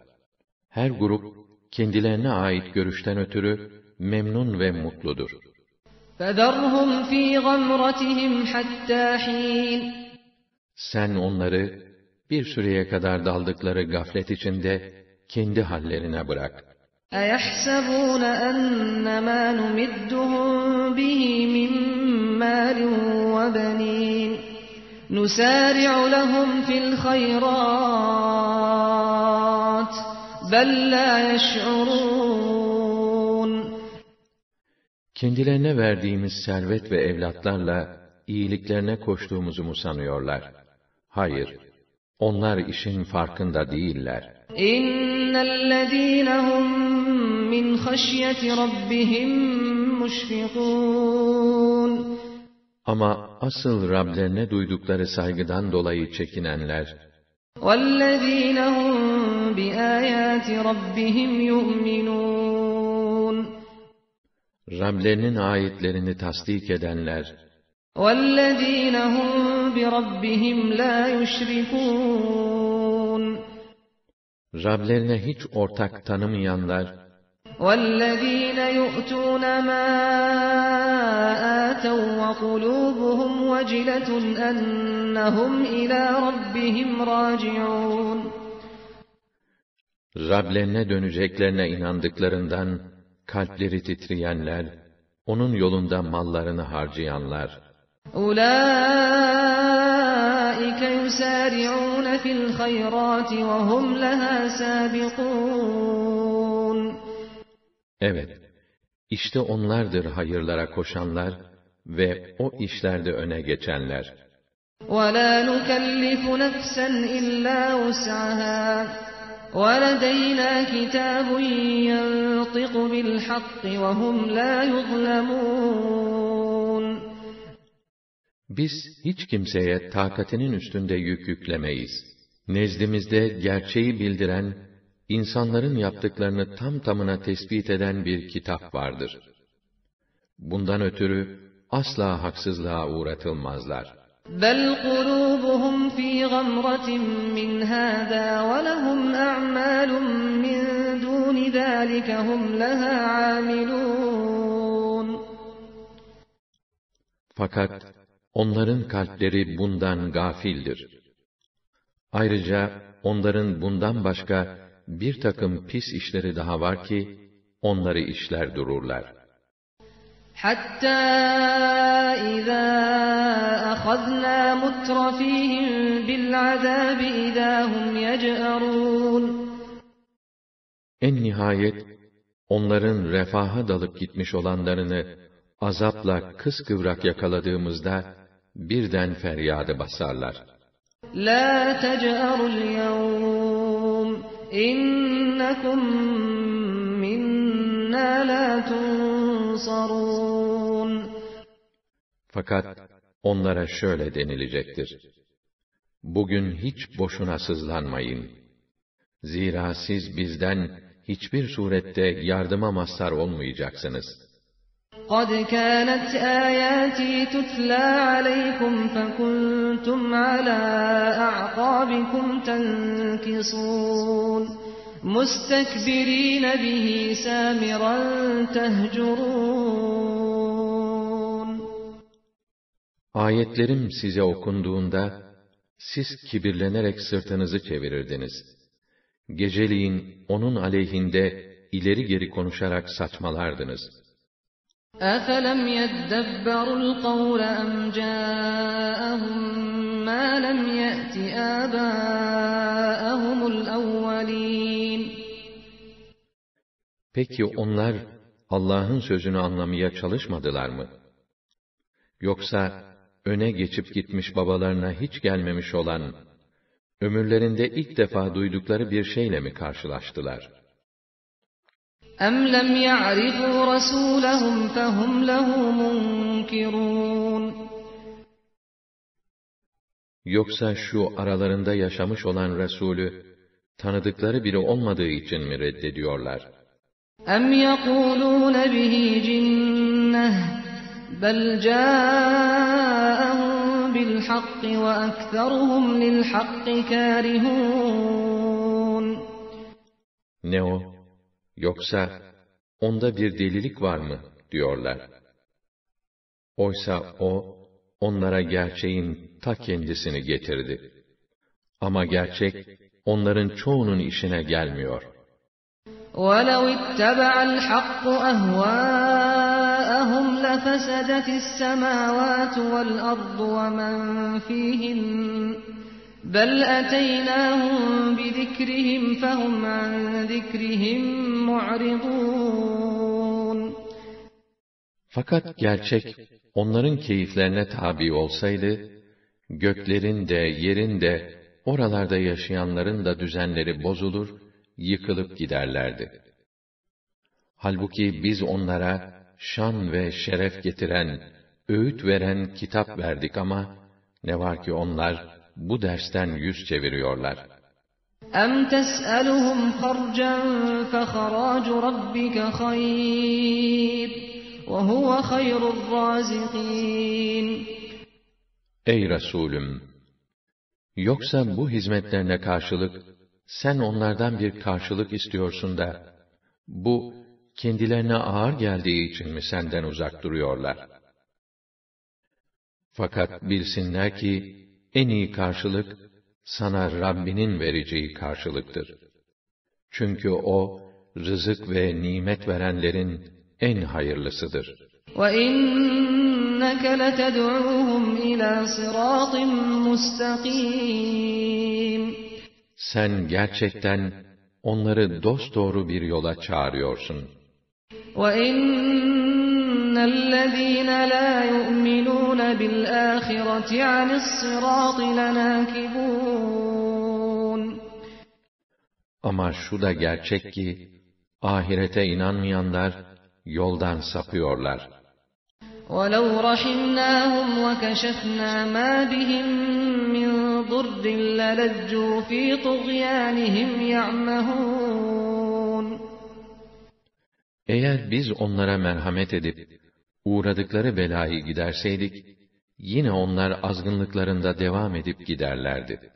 Her 0.70 0.90
grup 0.90 1.36
kendilerine 1.72 2.30
ait 2.30 2.74
görüşten 2.74 3.18
ötürü 3.18 3.72
memnun 4.00 4.60
ve 4.60 4.72
mutludur. 4.72 5.32
فَذَرْهُمْ 6.20 6.90
ف۪ي 7.10 7.40
غَمْرَتِهِمْ 7.48 8.34
حَتَّى 8.54 9.18
حِينٍ 9.18 10.06
Sen 10.76 11.16
onları 11.16 11.84
bir 12.30 12.44
süreye 12.46 12.88
kadar 12.90 13.26
daldıkları 13.26 13.84
gaflet 13.84 14.32
içinde 14.32 14.94
kendi 15.30 15.62
hallerine 15.62 16.28
bırak. 16.28 16.76
أَيَحْسَبُونَ 17.14 18.24
أَنَّ 18.50 19.08
مَا 19.28 19.44
نُمِدُّهُم 19.62 20.48
بِهِ 20.98 21.22
مِن 21.56 21.72
مَّالٍ 22.44 22.80
وَبَنِينَ 23.36 24.32
نُسَارِعُ 25.18 25.94
لَهُمْ 26.16 26.50
فِي 26.68 26.76
الْخَيْرَاتِ 26.84 27.96
بَل 30.52 30.70
لَّا 30.94 31.12
يَشْعُرُونَ 31.34 32.56
Kendilerine 35.16 35.78
verdiğimiz 35.78 36.34
servet 36.46 36.92
ve 36.92 37.02
evlatlarla 37.02 37.98
iyiliklerine 38.28 39.00
koştuğumuzu 39.00 39.64
mu 39.64 39.76
sanıyorlar? 39.76 40.52
Hayır, 41.10 41.56
onlar 42.20 42.58
işin 42.58 43.04
farkında 43.04 43.72
değiller. 43.72 44.39
اِنَّ 44.60 45.36
الَّذ۪ينَ 45.36 46.28
هُمْ 46.28 46.66
مِنْ 47.54 47.66
خَشْيَةِ 47.78 48.42
رَبِّهِمْ 48.64 49.30
مُشْفِقُونَ 50.02 51.92
Ama 52.86 53.30
asıl 53.42 53.90
Rablerine 53.90 54.50
duydukları 54.50 55.08
saygıdan 55.08 55.72
dolayı 55.72 56.12
çekinenler, 56.12 56.96
وَالَّذ۪ينَ 57.60 58.58
هُمْ 58.78 58.94
بِآيَاتِ 59.58 60.48
رَبِّهِمْ 60.70 61.32
يُؤْمِنُونَ 61.54 63.36
Rablerinin 64.72 65.36
ayetlerini 65.36 66.18
tasdik 66.18 66.70
edenler, 66.70 67.26
وَالَّذ۪ينَ 67.96 68.96
هُمْ 69.16 69.30
بِرَبِّهِمْ 69.76 70.58
لَا 70.82 70.98
يُشْرِكُونَ 71.22 72.49
Rablerine 74.54 75.26
hiç 75.28 75.42
ortak 75.54 76.06
tanımayanlar, 76.06 77.06
وَالَّذ۪ينَ 77.60 78.60
يُؤْتُونَ 78.80 79.44
مَا 79.70 79.86
آتَوْا 81.70 82.08
وَقُلُوبُهُمْ 82.22 83.32
وَجِلَةٌ 83.54 84.10
أَنَّهُمْ 84.50 85.52
إِلَى 85.80 86.02
رَبِّهِمْ 86.28 86.90
رَاجِعُونَ 87.12 88.20
Rablerine 90.18 90.90
döneceklerine 90.90 91.70
inandıklarından 91.70 92.82
kalpleri 93.26 93.84
titreyenler, 93.84 94.66
onun 95.26 95.54
yolunda 95.54 96.02
mallarını 96.02 96.62
harcayanlar, 96.62 97.62
أُولَٰئِكَ 100.50 100.82
يُسَارِعُونَ 100.82 102.08
فِي 102.18 102.32
الْخَيْرَاتِ 102.32 103.32
وَهُمْ 103.50 103.86
لَهَا 104.04 104.36
سَابِقُونَ 104.60 106.16
Evet, 108.02 108.30
işte 109.10 109.40
onlardır 109.40 110.06
hayırlara 110.06 110.70
koşanlar 110.70 111.34
ve 111.88 112.36
o 112.40 112.52
işlerde 112.60 113.12
öne 113.12 113.42
geçenler. 113.42 114.14
وَلَا 114.90 115.32
نُكَلِّفُ 115.50 116.24
نَفْسًا 116.44 116.88
إِلَّا 117.20 117.60
وُسْعَهَا 117.84 118.88
وَلَدَيْنَا 119.62 120.52
كِتَابٌ 120.74 121.28
يَنطِقُ 121.92 122.74
بِالْحَقِّ 122.92 123.64
وَهُمْ 123.82 124.16
لَا 124.38 124.56
يُظْلَمُونَ 124.74 126.49
Biz 128.50 128.72
hiç 129.06 129.28
kimseye 129.28 129.90
takatinin 129.90 130.54
üstünde 130.54 130.96
yük 130.96 131.28
yüklemeyiz. 131.28 131.92
Nezdimizde 132.48 133.28
gerçeği 133.28 134.00
bildiren, 134.00 134.56
insanların 135.10 135.76
yaptıklarını 135.76 136.56
tam 136.56 136.80
tamına 136.80 137.22
tespit 137.22 137.70
eden 137.70 138.06
bir 138.06 138.30
kitap 138.30 138.74
vardır. 138.74 139.20
Bundan 140.40 140.82
ötürü 140.82 141.40
asla 141.70 142.24
haksızlığa 142.24 142.90
uğratılmazlar. 142.90 144.06
بَلْ 144.44 144.60
قُلُوبُهُمْ 144.86 145.78
فِي 145.98 146.12
غَمْرَةٍ 146.34 146.90
مِّنْ 147.38 147.52
هَٰذَا 147.74 148.28
وَلَهُمْ 148.50 149.00
أَعْمَالٌ 149.30 149.92
مِّن 150.46 150.62
دُونِ 151.06 151.38
ذَٰلِكَ 151.60 152.10
هُمْ 152.28 152.42
لَهَا 152.62 152.96
عَامِلُونَ 153.16 155.08
Fakat 157.36 157.72
onların 158.34 158.88
kalpleri 158.88 159.58
bundan 159.58 160.12
gafildir. 160.12 160.80
Ayrıca 162.12 162.72
onların 163.04 163.62
bundan 163.62 164.04
başka 164.04 164.58
bir 164.88 165.22
takım 165.22 165.68
pis 165.68 165.94
işleri 165.94 166.36
daha 166.36 166.60
var 166.60 166.84
ki, 166.84 167.30
onları 167.62 168.00
işler 168.00 168.56
dururlar. 168.56 169.26
حَتَّى 170.44 171.02
إِذَا 172.36 172.66
أَخَذْنَا 173.74 174.40
مُتْرَفِيهِم 174.64 175.68
بِالْعَذَابِ 176.08 177.00
إِذَا 177.26 177.52
هُمْ 177.74 177.88
يَجْأَرُونَ 178.08 179.46
En 181.02 181.16
nihayet, 181.16 181.86
onların 182.50 183.12
refaha 183.12 183.68
dalıp 183.68 184.00
gitmiş 184.00 184.36
olanlarını 184.36 185.06
azapla 185.62 186.38
kıskıvrak 186.38 187.06
yakaladığımızda, 187.06 188.16
birden 188.69 189.15
feryadı 189.15 189.79
basarlar. 189.79 190.37
La 191.15 191.81
tec'arul 191.81 192.59
yevm 192.79 194.11
innekum 194.67 195.81
minna 197.05 198.11
la 198.31 198.47
tunsarun. 198.69 200.11
Fakat 202.29 202.67
onlara 203.23 203.67
şöyle 203.67 204.15
denilecektir. 204.15 204.89
Bugün 206.03 206.53
hiç 206.53 206.99
boşuna 206.99 207.39
sızlanmayın. 207.39 208.31
Zira 209.23 209.75
siz 209.75 210.17
bizden 210.17 210.81
hiçbir 211.09 211.49
surette 211.49 212.03
yardıma 212.03 212.73
mazhar 212.73 213.13
olmayacaksınız.'' 213.13 214.30
قَدْ 215.10 215.30
كَانَتْ 215.46 216.16
آيَاتِي 216.16 217.26
تُتْلَى 217.26 217.86
عَلَيْكُمْ 218.12 218.74
فَكُنْتُمْ 218.88 220.14
عَلَى 220.14 220.60
أَعْقَابِكُمْ 221.30 222.26
تَنْكِصُونَ 222.50 223.86
مُسْتَكْبِرِينَ 225.04 226.46
بِهِ 226.64 226.88
سَامِرًا 227.26 227.96
تَهْجُرُونَ 228.56 229.66
Ayetlerim 233.14 233.92
size 233.92 234.24
okunduğunda, 234.24 235.22
siz 235.78 236.08
kibirlenerek 236.32 237.02
sırtınızı 237.02 237.64
çevirirdiniz. 237.64 238.34
Geceliğin 239.30 240.26
onun 240.28 240.56
aleyhinde 240.56 241.56
ileri 241.72 242.06
geri 242.06 242.30
konuşarak 242.30 242.90
saçmalardınız. 242.90 243.99
أَفَلَمْ 245.02 245.68
يَدَّبَّرُوا 245.68 246.78
الْقَوْلَ 246.84 247.42
أَمْ 247.42 247.92
جَاءَهُم 248.00 249.38
مَّا 250.06 250.40
لَمْ 250.46 250.60
يَأْتِ 250.84 251.16
آبَاءَهُمُ 251.62 253.40
الْأَوَّلِينَ 253.52 255.02
Peki 257.14 257.46
onlar 257.46 257.96
Allah'ın 258.50 259.00
sözünü 259.00 259.40
anlamaya 259.40 259.96
çalışmadılar 259.96 260.70
mı? 260.70 260.88
Yoksa 262.22 262.84
öne 263.26 263.52
geçip 263.52 263.94
gitmiş 263.94 264.36
babalarına 264.36 264.92
hiç 264.92 265.22
gelmemiş 265.22 265.76
olan, 265.76 266.16
ömürlerinde 267.02 267.70
ilk 267.70 267.98
defa 267.98 268.36
duydukları 268.36 268.92
bir 268.92 269.04
şeyle 269.04 269.40
mi 269.40 269.54
karşılaştılar? 269.54 270.59
أَمْ 272.22 272.36
لَمْ 272.56 272.70
يَعْرِفُوا 272.90 273.56
رَسُولَهُمْ 273.74 274.56
فَهُمْ 274.76 275.12
لَهُ 275.32 275.48
مُنكِرُونَ 275.82 277.54
Yoksa 280.26 280.76
şu 280.76 281.14
aralarında 281.18 281.74
yaşamış 281.74 282.26
olan 282.26 282.58
Resulü, 282.58 283.26
tanıdıkları 283.78 284.44
biri 284.44 284.58
olmadığı 284.58 285.08
için 285.08 285.42
mi 285.42 285.60
reddediyorlar? 285.60 286.42
أَمْ 287.28 287.54
يَقُولُونَ 287.68 288.56
بِهِ 288.74 288.94
جِنَّةٌ 289.28 290.56
بَلْ 291.22 291.60
جَاءَهُم 291.60 293.46
بالحق 293.94 294.64
وأكثرهم 294.84 295.84
للحق 296.04 296.66
كارهون 296.90 298.26
Ne 300.44 300.64
o? 300.64 300.89
Yoksa 301.58 302.22
onda 302.80 303.18
bir 303.18 303.34
delilik 303.40 303.82
var 303.82 303.98
mı? 303.98 304.20
diyorlar. 304.52 304.98
Oysa 306.58 307.16
o, 307.20 307.58
onlara 308.00 308.42
gerçeğin 308.42 309.32
ta 309.42 309.56
kendisini 309.56 310.22
getirdi. 310.22 310.92
Ama 311.82 312.06
gerçek, 312.06 312.80
onların 313.06 313.50
çoğunun 313.50 314.00
işine 314.00 314.44
gelmiyor. 314.44 315.04
وَلَوْ 316.14 316.64
اتَّبَعَ 316.76 317.34
الْحَقُّ 317.50 318.04
أَهْوَاءَهُمْ 318.32 320.26
لَفَسَدَتِ 320.46 321.28
السَّمَاوَاتُ 321.42 322.56
وَالْأَرْضُ 322.74 323.40
وَمَنْ 323.58 323.96
فِيهِنَّ 324.48 325.56
بَلْ 326.26 326.64
أَتَيْنَاهُمْ 326.80 327.80
بِذِكْرِهِمْ 328.18 329.04
فَهُمْ 329.24 329.66
عَنْ 329.66 329.94
ذِكْرِهِمْ 330.34 331.02
مُعْرِضُونَ 331.50 333.06
Fakat 335.08 335.58
gerçek, 335.58 336.16
onların 336.54 336.98
keyiflerine 336.98 337.70
tabi 337.70 338.14
olsaydı, 338.14 338.90
göklerin 339.50 340.28
de, 340.28 340.36
yerin 340.36 341.02
de, 341.02 341.40
oralarda 341.66 342.18
yaşayanların 342.18 343.06
da 343.06 343.20
düzenleri 343.20 343.84
bozulur, 343.84 344.30
yıkılıp 344.78 345.38
giderlerdi. 345.38 346.12
Halbuki 347.56 348.24
biz 348.24 348.44
onlara 348.44 349.24
şan 349.38 349.92
ve 349.92 350.12
şeref 350.12 350.64
getiren, 350.64 351.22
öğüt 351.70 352.06
veren 352.06 352.54
kitap 352.56 353.00
verdik 353.00 353.38
ama 353.38 353.76
ne 354.24 354.40
var 354.40 354.64
ki 354.64 354.74
onlar 354.74 355.39
bu 355.60 355.82
dersten 355.82 356.30
yüz 356.46 356.66
çeviriyorlar. 356.66 357.38
أَمْ 358.44 358.54
تَسْأَلُهُمْ 358.74 359.60
خَرْجًا 359.82 360.36
فَخَرَاجُ 360.92 361.66
رَبِّكَ 361.88 362.38
خَيْرٌ 362.60 364.10
وَهُوَ 364.68 365.08
خَيْرُ 365.32 365.62
الرَّازِقِينَ 365.76 367.48
Ey 368.86 369.10
Resulüm! 369.10 369.84
Yoksa 370.96 371.58
bu 371.58 371.70
hizmetlerine 371.70 372.42
karşılık, 372.42 373.04
sen 373.48 373.80
onlardan 373.80 374.40
bir 374.40 374.60
karşılık 374.60 375.14
istiyorsun 375.14 375.78
da, 375.78 376.16
bu, 376.68 377.14
kendilerine 377.56 378.16
ağır 378.16 378.60
geldiği 378.60 379.12
için 379.12 379.30
mi 379.34 379.42
senden 379.42 379.84
uzak 379.84 380.24
duruyorlar? 380.24 380.78
Fakat 382.92 383.44
bilsinler 383.44 384.18
ki, 384.18 384.66
en 384.94 385.10
iyi 385.10 385.32
karşılık, 385.32 385.98
sana 386.44 386.92
Rabbinin 386.92 387.60
vereceği 387.60 388.14
karşılıktır. 388.14 388.96
Çünkü 389.92 390.30
O, 390.30 390.82
rızık 391.18 391.70
ve 391.70 392.02
nimet 392.02 392.48
verenlerin 392.48 393.22
en 393.60 393.82
hayırlısıdır. 393.82 394.76
وَإِنَّكَ 395.16 396.84
لَتَدْعُوهُمْ 397.02 398.18
إِلَى 398.18 398.66
صِرَاطٍ 398.78 399.34
مُسْتَقِيمٍ 399.88 401.36
Sen 402.76 403.28
gerçekten 403.28 404.14
onları 404.64 405.24
dosdoğru 405.24 405.90
bir 405.90 406.02
yola 406.02 406.42
çağırıyorsun. 406.42 407.30
وَإِنَّ 408.16 409.19
الَّذ۪ينَ 410.00 410.90
لَا 411.14 411.44
يُؤْمِنُونَ 411.44 412.54
بِالْآخِرَةِ 412.60 413.72
عَنِ 413.84 414.10
الصِّرَاطِ 414.22 415.00
لَنَاكِبُونَ 415.20 416.46
Ama 419.24 419.54
şu 419.54 419.82
da 419.82 419.92
gerçek 419.94 420.54
ki, 420.54 420.90
ahirete 421.42 422.06
inanmayanlar 422.06 422.94
yoldan 423.46 424.00
sapıyorlar. 424.14 424.90
وَلَوْ 425.90 426.28
رَحِمْنَاهُمْ 426.50 427.48
وَكَشَفْنَا 427.66 428.52
مَا 428.76 428.92
بِهِمْ 429.12 429.48
مِنْ 430.16 430.30
ضُرٍّ 430.72 431.06
لَلَجُّوا 431.42 432.22
فِي 432.22 432.42
طُغْيَانِهِمْ 432.68 433.70
يَعْمَهُونَ 433.96 435.86
Eğer 437.68 438.12
biz 438.12 438.32
onlara 438.42 438.78
merhamet 438.78 439.34
edip, 439.34 439.58
uğradıkları 440.26 440.98
belayı 440.98 441.40
giderseydik, 441.46 442.26
yine 442.78 443.12
onlar 443.12 443.60
azgınlıklarında 443.64 444.60
devam 444.60 444.96
edip 444.96 445.28
giderlerdi. 445.28 446.12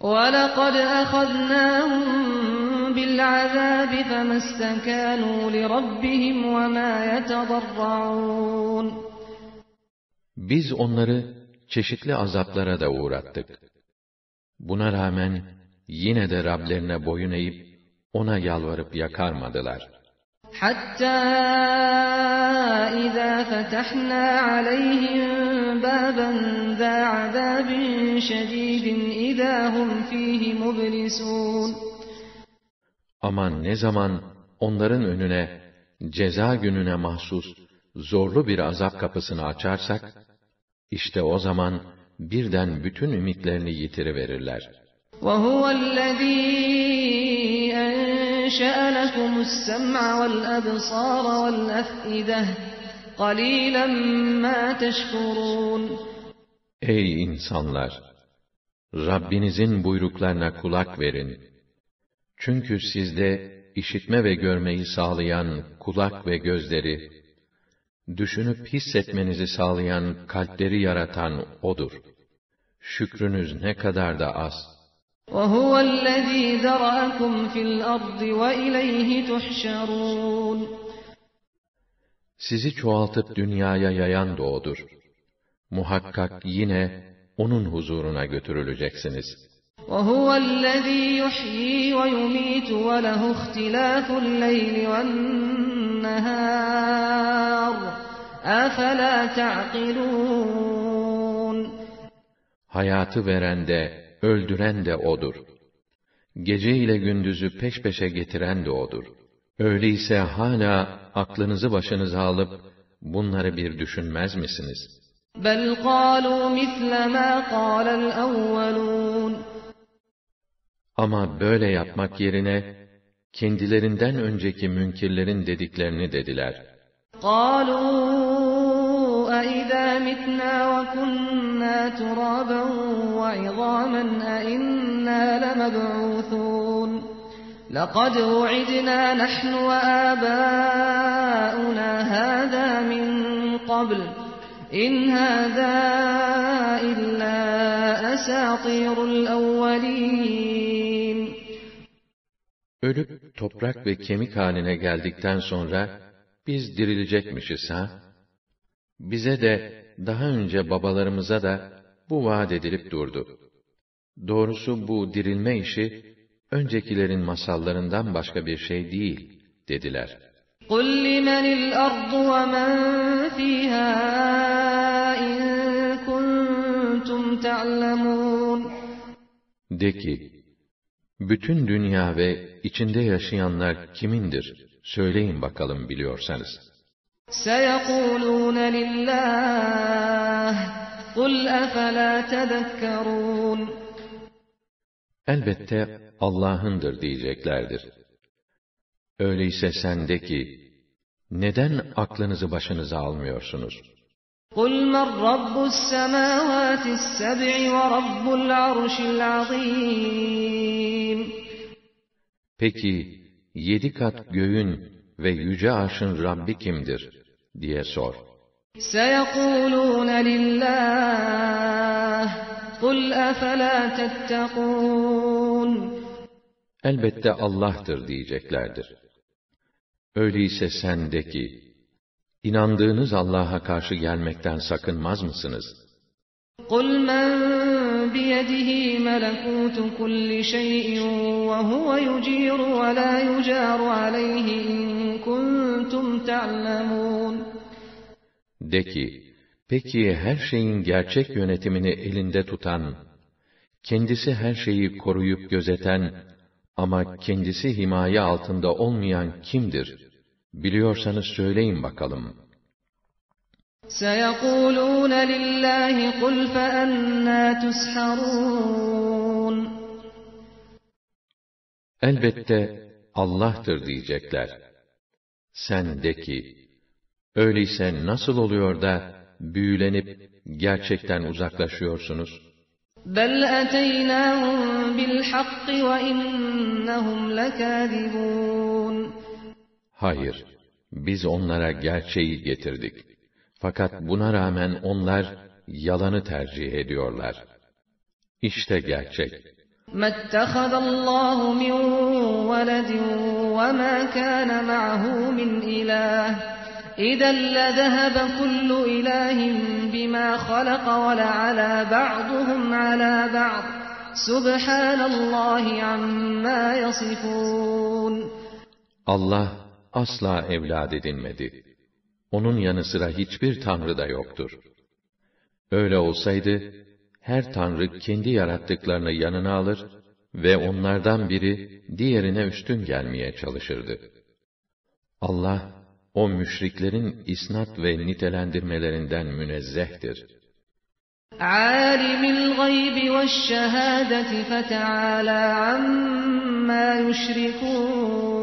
وَلَقَدْ 0.00 0.76
أَخَذْنَاهُمْ 1.02 2.04
بِالْعَذَابِ 2.96 3.92
فَمَا 4.10 4.36
اسْتَكَانُوا 4.42 5.40
لِرَبِّهِمْ 5.56 6.36
وَمَا 6.56 6.92
يَتَضَرَّعُونَ 7.12 8.86
Biz 10.36 10.72
onları 10.72 11.34
çeşitli 11.68 12.14
azaplara 12.14 12.80
da 12.80 12.90
uğrattık. 12.90 13.46
Buna 14.58 14.92
rağmen 14.92 15.42
yine 15.88 16.30
de 16.30 16.44
Rablerine 16.44 17.06
boyun 17.06 17.30
eğip 17.30 17.66
ona 18.12 18.38
yalvarıp 18.38 18.94
yakarmadılar. 18.94 19.90
حَتَّى 20.62 21.18
إِذَا 23.04 23.32
فَتَحْنَا 23.50 24.24
عَلَيْهِمْ 24.48 25.20
بَابًا 25.86 26.30
ذَا 26.80 26.96
عَذَابٍ 27.14 27.68
شَدِيدٍ 28.30 28.86
إِذَا 29.28 29.54
هُمْ 29.76 29.88
فِيهِ 30.10 30.42
مُبْلِسُونَ 30.54 31.70
Ama 33.22 33.50
ne 33.50 33.76
zaman 33.76 34.22
onların 34.60 35.04
önüne 35.04 35.60
ceza 36.10 36.54
gününe 36.54 36.94
mahsus 36.94 37.46
zorlu 37.96 38.46
bir 38.46 38.58
azap 38.58 39.00
kapısını 39.00 39.46
açarsak, 39.46 40.14
işte 40.90 41.22
o 41.22 41.38
zaman 41.38 41.80
birden 42.20 42.84
bütün 42.84 43.12
ümitlerini 43.12 43.72
yitiriverirler. 43.72 44.70
وَهُوَ 45.22 45.72
الَّذ۪ي 45.72 46.82
أَنْشَأَ 48.46 48.76
لَكُمُ 48.98 49.32
السَّمْعَ 49.46 50.04
وَالْأَبْصَارَ 50.20 51.24
وَالْأَفْئِدَةَ 51.42 52.42
قَلِيلًا 53.22 53.86
مَا 54.44 54.62
تَشْكُرُونَ 54.82 55.82
Ey 56.82 57.22
insanlar! 57.22 57.92
Rabbinizin 58.94 59.84
buyruklarına 59.84 60.54
kulak 60.54 60.98
verin. 60.98 61.40
Çünkü 62.36 62.80
sizde 62.80 63.52
işitme 63.74 64.24
ve 64.24 64.34
görmeyi 64.34 64.86
sağlayan 64.86 65.62
kulak 65.78 66.26
ve 66.26 66.36
gözleri, 66.36 67.10
düşünüp 68.16 68.66
hissetmenizi 68.72 69.46
sağlayan 69.46 70.16
kalpleri 70.26 70.82
yaratan 70.82 71.46
O'dur. 71.62 71.92
Şükrünüz 72.80 73.62
ne 73.62 73.74
kadar 73.74 74.18
da 74.18 74.36
az. 74.36 74.54
وَهُوَ 75.36 75.78
الَّذ۪ي 75.78 76.56
ذَرَأَكُمْ 76.56 77.48
فِي 77.48 77.62
الْأَرْضِ 77.62 78.22
وَإِلَيْهِ 78.22 79.26
تُحْشَرُونَ 79.30 80.58
Sizi 82.38 82.74
çoğaltıp 82.74 83.36
dünyaya 83.36 83.90
yayan 83.90 84.36
da 84.38 84.42
O'dur. 84.42 84.78
Muhakkak 85.70 86.32
yine 86.44 86.82
O'nun 87.36 87.64
huzuruna 87.64 88.26
götürüleceksiniz. 88.26 89.26
وَهُوَ 89.88 90.28
الَّذ۪ي 90.44 91.02
يُحْيِي 91.22 91.94
وَيُمِيتُ 91.98 92.70
وَلَهُ 92.88 93.22
اخْتِلَافُ 93.36 94.10
اللَّيْلِ 94.22 94.74
وَالنَّهَارِ 94.92 96.32
أَفَلَا 98.44 99.16
تَعْقِلُونَ 99.38 100.52
Hayatı 102.68 103.26
veren 103.26 103.66
de, 103.66 104.02
öldüren 104.26 104.84
de 104.84 104.96
O'dur. 104.96 105.34
Gece 106.42 106.70
ile 106.70 106.96
gündüzü 106.96 107.58
peş 107.58 107.82
peşe 107.82 108.08
getiren 108.08 108.64
de 108.64 108.70
O'dur. 108.70 109.04
Öyleyse 109.58 110.18
hala 110.18 111.00
aklınızı 111.14 111.72
başınıza 111.72 112.20
alıp, 112.20 112.60
bunları 113.02 113.56
bir 113.56 113.78
düşünmez 113.78 114.34
misiniz? 114.34 115.02
بَلْ 115.36 115.74
قَالُوا 115.74 116.44
مِثْلَ 116.60 116.90
مَا 117.16 117.30
قَالَ 117.54 117.86
الْأَوَّلُونَ 118.00 119.34
Ama 120.96 121.40
böyle 121.40 121.66
yapmak 121.66 122.20
yerine, 122.20 122.76
kendilerinden 123.32 124.16
önceki 124.16 124.68
münkirlerin 124.68 125.46
dediklerini 125.46 126.12
dediler. 126.12 126.66
قَالُوا 127.20 128.55
أَإِذَا 129.40 129.98
مِتْنَا 129.98 130.54
وَكُنَّا 130.74 131.88
تُرَابًا 131.88 132.62
وَعِظَامًا 133.18 134.04
أَإِنَّا 134.36 135.22
لَمَبْعُوثُونَ 135.44 136.90
لَقَدْ 137.70 138.18
وُعِدْنَا 138.18 139.14
نَحْنُ 139.14 139.54
وَآبَاؤُنَا 139.54 140.70
هَذَا 142.16 142.80
مِنْ 142.80 143.06
قَبْلُ 143.58 144.02
إن 144.74 145.10
هذا 145.10 145.76
إلا 146.90 147.36
أساطير 148.14 149.04
الأولين 149.04 150.42
Ölüp 152.82 153.36
toprak 153.36 153.86
ve 153.86 153.96
kemik 153.96 154.36
haline 154.36 154.76
geldikten 154.76 155.38
sonra 155.38 156.00
biz 156.46 156.78
dirilecekmişiz 156.78 157.70
ha? 157.70 157.90
Bize 159.00 159.40
de 159.40 159.84
daha 160.06 160.24
önce 160.24 160.70
babalarımıza 160.70 161.42
da 161.42 161.82
bu 162.10 162.24
vaat 162.24 162.52
edilip 162.52 162.90
durdu. 162.90 163.38
Doğrusu 164.28 164.88
bu 164.88 165.14
dirilme 165.14 165.58
işi 165.58 166.14
öncekilerin 166.50 167.20
masallarından 167.20 168.14
başka 168.14 168.46
bir 168.46 168.56
şey 168.56 168.92
değil 168.92 169.40
dediler. 169.68 170.18
قُلْ 170.68 170.86
لِمَنِ 171.06 171.44
الْأَرْضُ 171.58 172.12
وَمَنْ 172.32 172.72
فِيهَا 173.36 173.88
إِن 175.26 175.40
كُنْتُمْ 176.06 177.22
تَعْلَمُونَ 177.46 178.60
De 179.70 179.92
ki, 179.92 180.44
bütün 181.20 181.68
dünya 181.68 182.16
ve 182.16 182.60
içinde 182.62 183.00
yaşayanlar 183.00 183.94
kimindir? 183.94 184.66
Söyleyin 184.82 185.42
bakalım 185.42 185.88
biliyorsanız. 185.88 186.72
سَيَقُولُونَ 187.44 188.58
لِلّٰهِ 188.78 190.54
قُلْ 191.16 191.48
أَفَلَا 191.48 192.20
تَذَكَّرُونَ 192.32 193.68
Elbette 195.26 196.10
Allah'ındır 196.20 197.00
diyeceklerdir. 197.00 197.82
Öyleyse 199.18 199.72
sen 199.82 200.08
de 200.08 200.18
ki, 200.18 200.70
neden 201.30 201.92
aklınızı 201.96 202.50
başınıza 202.50 202.98
almıyorsunuz? 202.98 203.82
قُلْ 204.54 204.72
مَنْ 204.94 205.08
رَبُّ 205.30 205.54
السَّمَاوَاتِ 205.70 206.84
السَّبْعِ 206.98 207.54
وَرَبُّ 207.76 208.26
الْعَرْشِ 208.40 208.96
الْعَظِيمِ 209.00 210.32
Peki, 212.58 213.22
yedi 213.54 213.92
kat 213.92 214.32
göğün 214.32 214.95
ve 215.18 215.30
yüce 215.30 215.70
arşın 215.70 216.22
Rabbi 216.22 216.58
kimdir? 216.58 217.10
diye 217.60 217.84
sor. 217.84 218.14
سَيَقُولُونَ 218.94 220.10
لِلّٰهِ 220.28 221.82
قُلْ 222.82 223.12
أَفَلَا 223.12 223.76
تَتَّقُونَ 223.98 225.70
Elbette 226.84 227.32
Allah'tır 227.32 228.08
diyeceklerdir. 228.08 228.94
Öyleyse 230.14 230.68
sen 230.82 231.12
de 231.12 231.22
ki, 231.22 231.74
inandığınız 232.42 233.12
Allah'a 233.12 233.62
karşı 233.62 233.94
gelmekten 233.94 234.58
sakınmaz 234.58 235.22
mısınız? 235.22 235.64
قُلْ 236.68 237.06
مَنْ 237.06 237.85
بِيَدِهِ 238.14 238.70
مَلَكُوتُ 239.08 239.76
كُلِّ 239.98 240.30
شَيْءٍ 240.54 240.88
وَهُوَ 241.50 241.88
يُجِيرُ 242.10 242.60
وَلَا 242.80 243.12
يُجَارُ 243.30 243.80
عَلَيْهِ 244.00 244.46
إِن 244.72 245.18
كُنتُمْ 245.26 246.06
تَعْلَمُونَ 246.30 247.34
De 248.60 248.82
ki, 248.82 249.22
peki 249.68 250.14
her 250.14 250.36
şeyin 250.36 250.82
gerçek 250.82 251.36
yönetimini 251.36 251.90
elinde 251.90 252.46
tutan, 252.46 252.94
kendisi 253.82 254.34
her 254.34 254.54
şeyi 254.54 254.98
koruyup 254.98 255.50
gözeten 255.50 256.14
ama 256.76 257.16
kendisi 257.16 257.76
himaye 257.76 258.20
altında 258.20 258.74
olmayan 258.74 259.32
kimdir? 259.42 259.88
Biliyorsanız 260.54 261.24
söyleyin 261.24 261.82
bakalım. 261.82 262.36
سَيَقُولُونَ 263.88 265.12
لِلَّهِ 265.32 265.96
قُلْ 266.22 266.36
فَأَنَّى 266.54 267.44
تُسْحَرُونَ 267.64 269.56
Elbette 272.02 272.90
Allah'tır 273.14 273.86
diyecekler. 273.86 274.48
Sen 275.52 276.02
de 276.02 276.14
ki, 276.14 276.56
öyleyse 277.34 278.06
nasıl 278.06 278.38
oluyor 278.38 278.82
da 278.82 279.14
büyülenip 279.40 280.30
gerçekten 280.56 281.22
uzaklaşıyorsunuz? 281.22 282.42
بَلْ 283.06 283.44
أَتَيْنَاهُمْ 283.62 284.60
بِالْحَقِّ 284.96 285.66
وَإِنَّهُمْ 285.88 287.20
لَكَاذِبُونَ 287.40 289.10
Hayır, 289.92 290.44
biz 290.92 291.26
onlara 291.26 291.72
gerçeği 291.72 292.42
getirdik. 292.42 293.12
Fakat 293.60 293.92
buna 294.00 294.32
rağmen 294.32 294.80
onlar 294.82 295.24
yalanı 295.66 296.24
tercih 296.24 296.72
ediyorlar. 296.72 297.44
İşte 298.42 298.80
gerçek. 298.80 299.32
مَا 300.00 300.08
اتَّخَذَ 300.14 300.72
اللّٰهُ 300.84 301.38
مِنْ 301.62 301.74
وَلَدٍ 302.50 302.90
وَمَا 303.58 303.94
كَانَ 304.18 304.50
مَعَهُ 304.72 305.04
مِنْ 305.38 305.50
إِلَٰهٍ 305.78 306.30
إِذًا 307.10 307.32
لَذَهَبَ 307.58 308.16
كُلُّ 308.38 308.70
إِلَٰهٍ 308.96 309.38
بِمَا 309.94 310.28
خَلَقَ 310.48 310.86
وَلَعَلَا 311.06 311.72
بَعْضُهُمْ 311.94 312.62
عَلَى 312.84 313.16
بَعْضٍ 313.38 313.64
سُبْحَانَ 314.28 315.00
اللّٰهِ 315.12 315.82
عَمَّا 315.82 316.62
يَصِفُونَ 316.84 318.14
Allah 319.06 319.48
asla 319.92 320.44
evlad 320.48 320.92
edinmedi. 320.92 321.65
Onun 322.30 322.56
yanı 322.56 322.84
sıra 322.84 323.08
hiçbir 323.08 323.60
tanrı 323.60 323.98
da 323.98 324.06
yoktur. 324.06 324.58
Öyle 325.70 325.98
olsaydı, 325.98 326.72
her 327.20 327.52
tanrı 327.52 327.98
kendi 327.98 328.30
yarattıklarını 328.30 329.12
yanına 329.12 329.52
alır 329.52 329.86
ve 330.34 330.56
onlardan 330.56 331.28
biri 331.28 331.82
diğerine 331.98 332.42
üstün 332.42 332.84
gelmeye 332.84 333.36
çalışırdı. 333.36 333.98
Allah, 335.20 335.72
o 336.14 336.28
müşriklerin 336.28 337.22
isnat 337.26 337.78
ve 337.78 338.06
nitelendirmelerinden 338.06 339.26
münezzehtir. 339.26 340.26
عَالِمِ 341.40 342.22
الْغَيْبِ 342.36 342.96
وَالشَّهَادَةِ 343.14 344.30
فَتَعَالَى 344.50 345.40
عَمَّا 345.62 346.86
يُشْرِكُونَ 347.06 348.35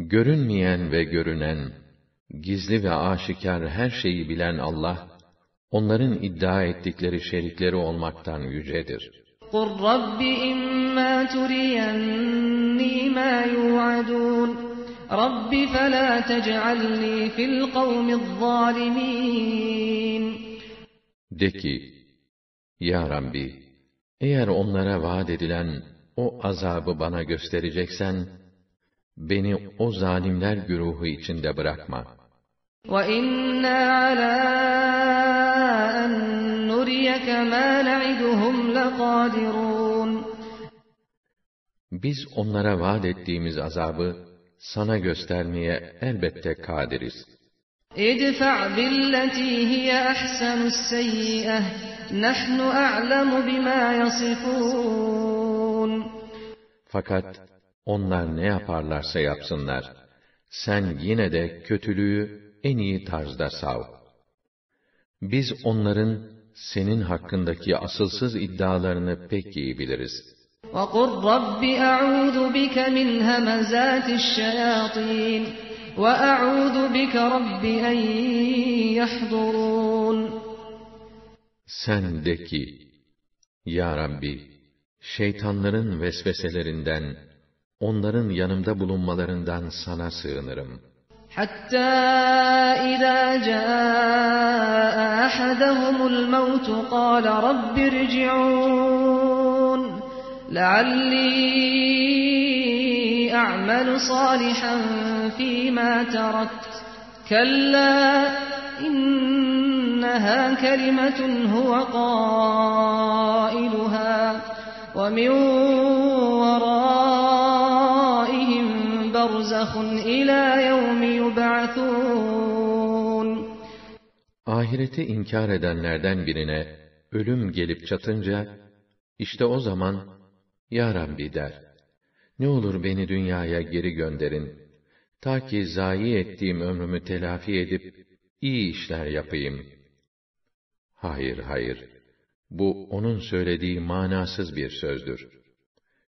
Görünmeyen 0.00 0.92
ve 0.92 1.04
görünen, 1.04 1.72
gizli 2.40 2.84
ve 2.84 2.90
aşikar 2.90 3.68
her 3.68 3.90
şeyi 3.90 4.28
bilen 4.28 4.58
Allah, 4.58 5.08
onların 5.70 6.22
iddia 6.22 6.62
ettikleri 6.64 7.20
şerikleri 7.20 7.76
olmaktan 7.76 8.40
yücedir. 8.40 9.26
قُلْ 9.52 9.68
رَبِّ 9.88 10.20
إِمَّا 10.52 11.12
تُرِيَنِّي 11.34 12.96
مَا 13.18 13.34
يُوعَدُونَ 13.56 14.50
رَبِّ 15.22 15.52
فَلَا 15.74 16.08
تَجْعَلْنِي 16.30 17.16
فِي 17.36 17.44
الْقَوْمِ 17.50 18.06
الظَّالِمِينَ 18.20 19.56
De 21.30 21.50
ki, 21.50 21.92
Ya 22.80 23.10
Rabbi, 23.10 23.62
eğer 24.20 24.48
onlara 24.48 25.02
vaat 25.02 25.30
edilen 25.30 25.82
o 26.16 26.38
azabı 26.42 26.98
bana 26.98 27.22
göstereceksen, 27.22 28.28
beni 29.16 29.68
o 29.78 29.92
zalimler 29.92 30.56
güruhu 30.56 31.06
içinde 31.06 31.56
bırakma. 31.56 32.04
وَإِنَّا 32.88 33.78
عَلَىٰ 34.02 34.36
أَن 36.02 36.12
نُّرِيَكَ 36.70 37.28
مَا 37.52 37.68
نَعِدُهُمْ 37.90 38.56
لَقَادِرُونَ 38.76 40.10
Biz 41.92 42.18
onlara 42.36 42.80
vaat 42.80 43.04
ettiğimiz 43.04 43.58
azabı 43.58 44.16
sana 44.58 44.98
göstermeye 44.98 45.92
elbette 46.00 46.54
kadiriz. 46.54 47.26
ادفع 47.98 48.56
بالتي 48.76 49.66
هي 49.72 49.88
أحسن 50.14 50.66
السيئة 50.72 51.60
نحن 52.12 52.60
أعلم 52.60 53.30
بما 53.48 53.96
يصفون 54.02 55.90
Fakat 56.88 57.49
onlar 57.86 58.36
ne 58.36 58.46
yaparlarsa 58.46 59.20
yapsınlar, 59.20 59.84
sen 60.50 60.98
yine 61.00 61.32
de 61.32 61.62
kötülüğü 61.62 62.52
en 62.62 62.78
iyi 62.78 63.04
tarzda 63.04 63.50
sav. 63.50 63.82
Biz 65.22 65.52
onların 65.64 66.22
senin 66.54 67.00
hakkındaki 67.00 67.76
asılsız 67.76 68.36
iddialarını 68.36 69.28
pek 69.28 69.56
iyi 69.56 69.78
biliriz. 69.78 70.36
وقل 70.72 71.10
رب 71.32 71.62
أعوذ 71.92 72.38
بك 72.56 72.76
من 72.96 73.08
همزات 73.28 74.08
الشياطين 74.20 75.42
وأعوذ 75.98 76.76
بك 76.96 77.14
رب 77.16 77.64
أن 77.64 77.98
يحضرون 79.00 80.18
Sen 81.66 82.24
de 82.24 82.44
ki, 82.44 82.78
Ya 83.64 83.96
Rabbi, 83.96 84.40
şeytanların 85.00 86.00
vesveselerinden, 86.00 87.16
onların 87.81 88.29
yanımda 88.29 88.79
bulunmalarından 88.79 89.63
sana 89.85 90.11
sığınırım. 90.11 90.71
حتى 91.37 91.91
إذا 92.91 93.35
جاء 93.49 94.97
أحدهم 95.27 95.97
الموت 96.07 96.69
قال 96.91 97.25
رب 97.25 97.79
ارجعون 97.91 99.81
لعلي 100.51 101.31
أعمل 103.35 103.99
صالحا 103.99 104.75
فيما 105.37 106.03
تركت 106.03 106.83
كلا 107.29 108.27
إنها 108.87 110.53
كلمة 110.53 111.19
هو 111.55 111.73
قائلها 111.99 113.21
ومن 114.95 115.29
ورائهم 116.43 117.50
برزخ 119.20 119.76
إلى 120.14 120.40
يوم 120.70 121.00
يبعثون 121.22 122.66
Ahireti 124.46 125.02
inkar 125.04 125.48
edenlerden 125.48 126.26
birine 126.26 126.76
ölüm 127.12 127.52
gelip 127.52 127.86
çatınca, 127.86 128.58
işte 129.18 129.44
o 129.44 129.60
zaman, 129.60 130.08
Ya 130.70 130.94
Rabbi 130.94 131.32
der, 131.32 131.52
ne 132.38 132.48
olur 132.48 132.84
beni 132.84 133.08
dünyaya 133.08 133.60
geri 133.60 133.90
gönderin, 133.90 134.52
ta 135.20 135.46
ki 135.46 135.66
zayi 135.66 136.16
ettiğim 136.16 136.60
ömrümü 136.60 137.04
telafi 137.04 137.58
edip, 137.58 138.06
iyi 138.40 138.70
işler 138.70 139.06
yapayım. 139.06 139.66
Hayır, 140.94 141.38
hayır, 141.38 141.84
bu 142.50 142.88
onun 142.90 143.18
söylediği 143.18 143.80
manasız 143.80 144.56
bir 144.56 144.70
sözdür. 144.70 145.28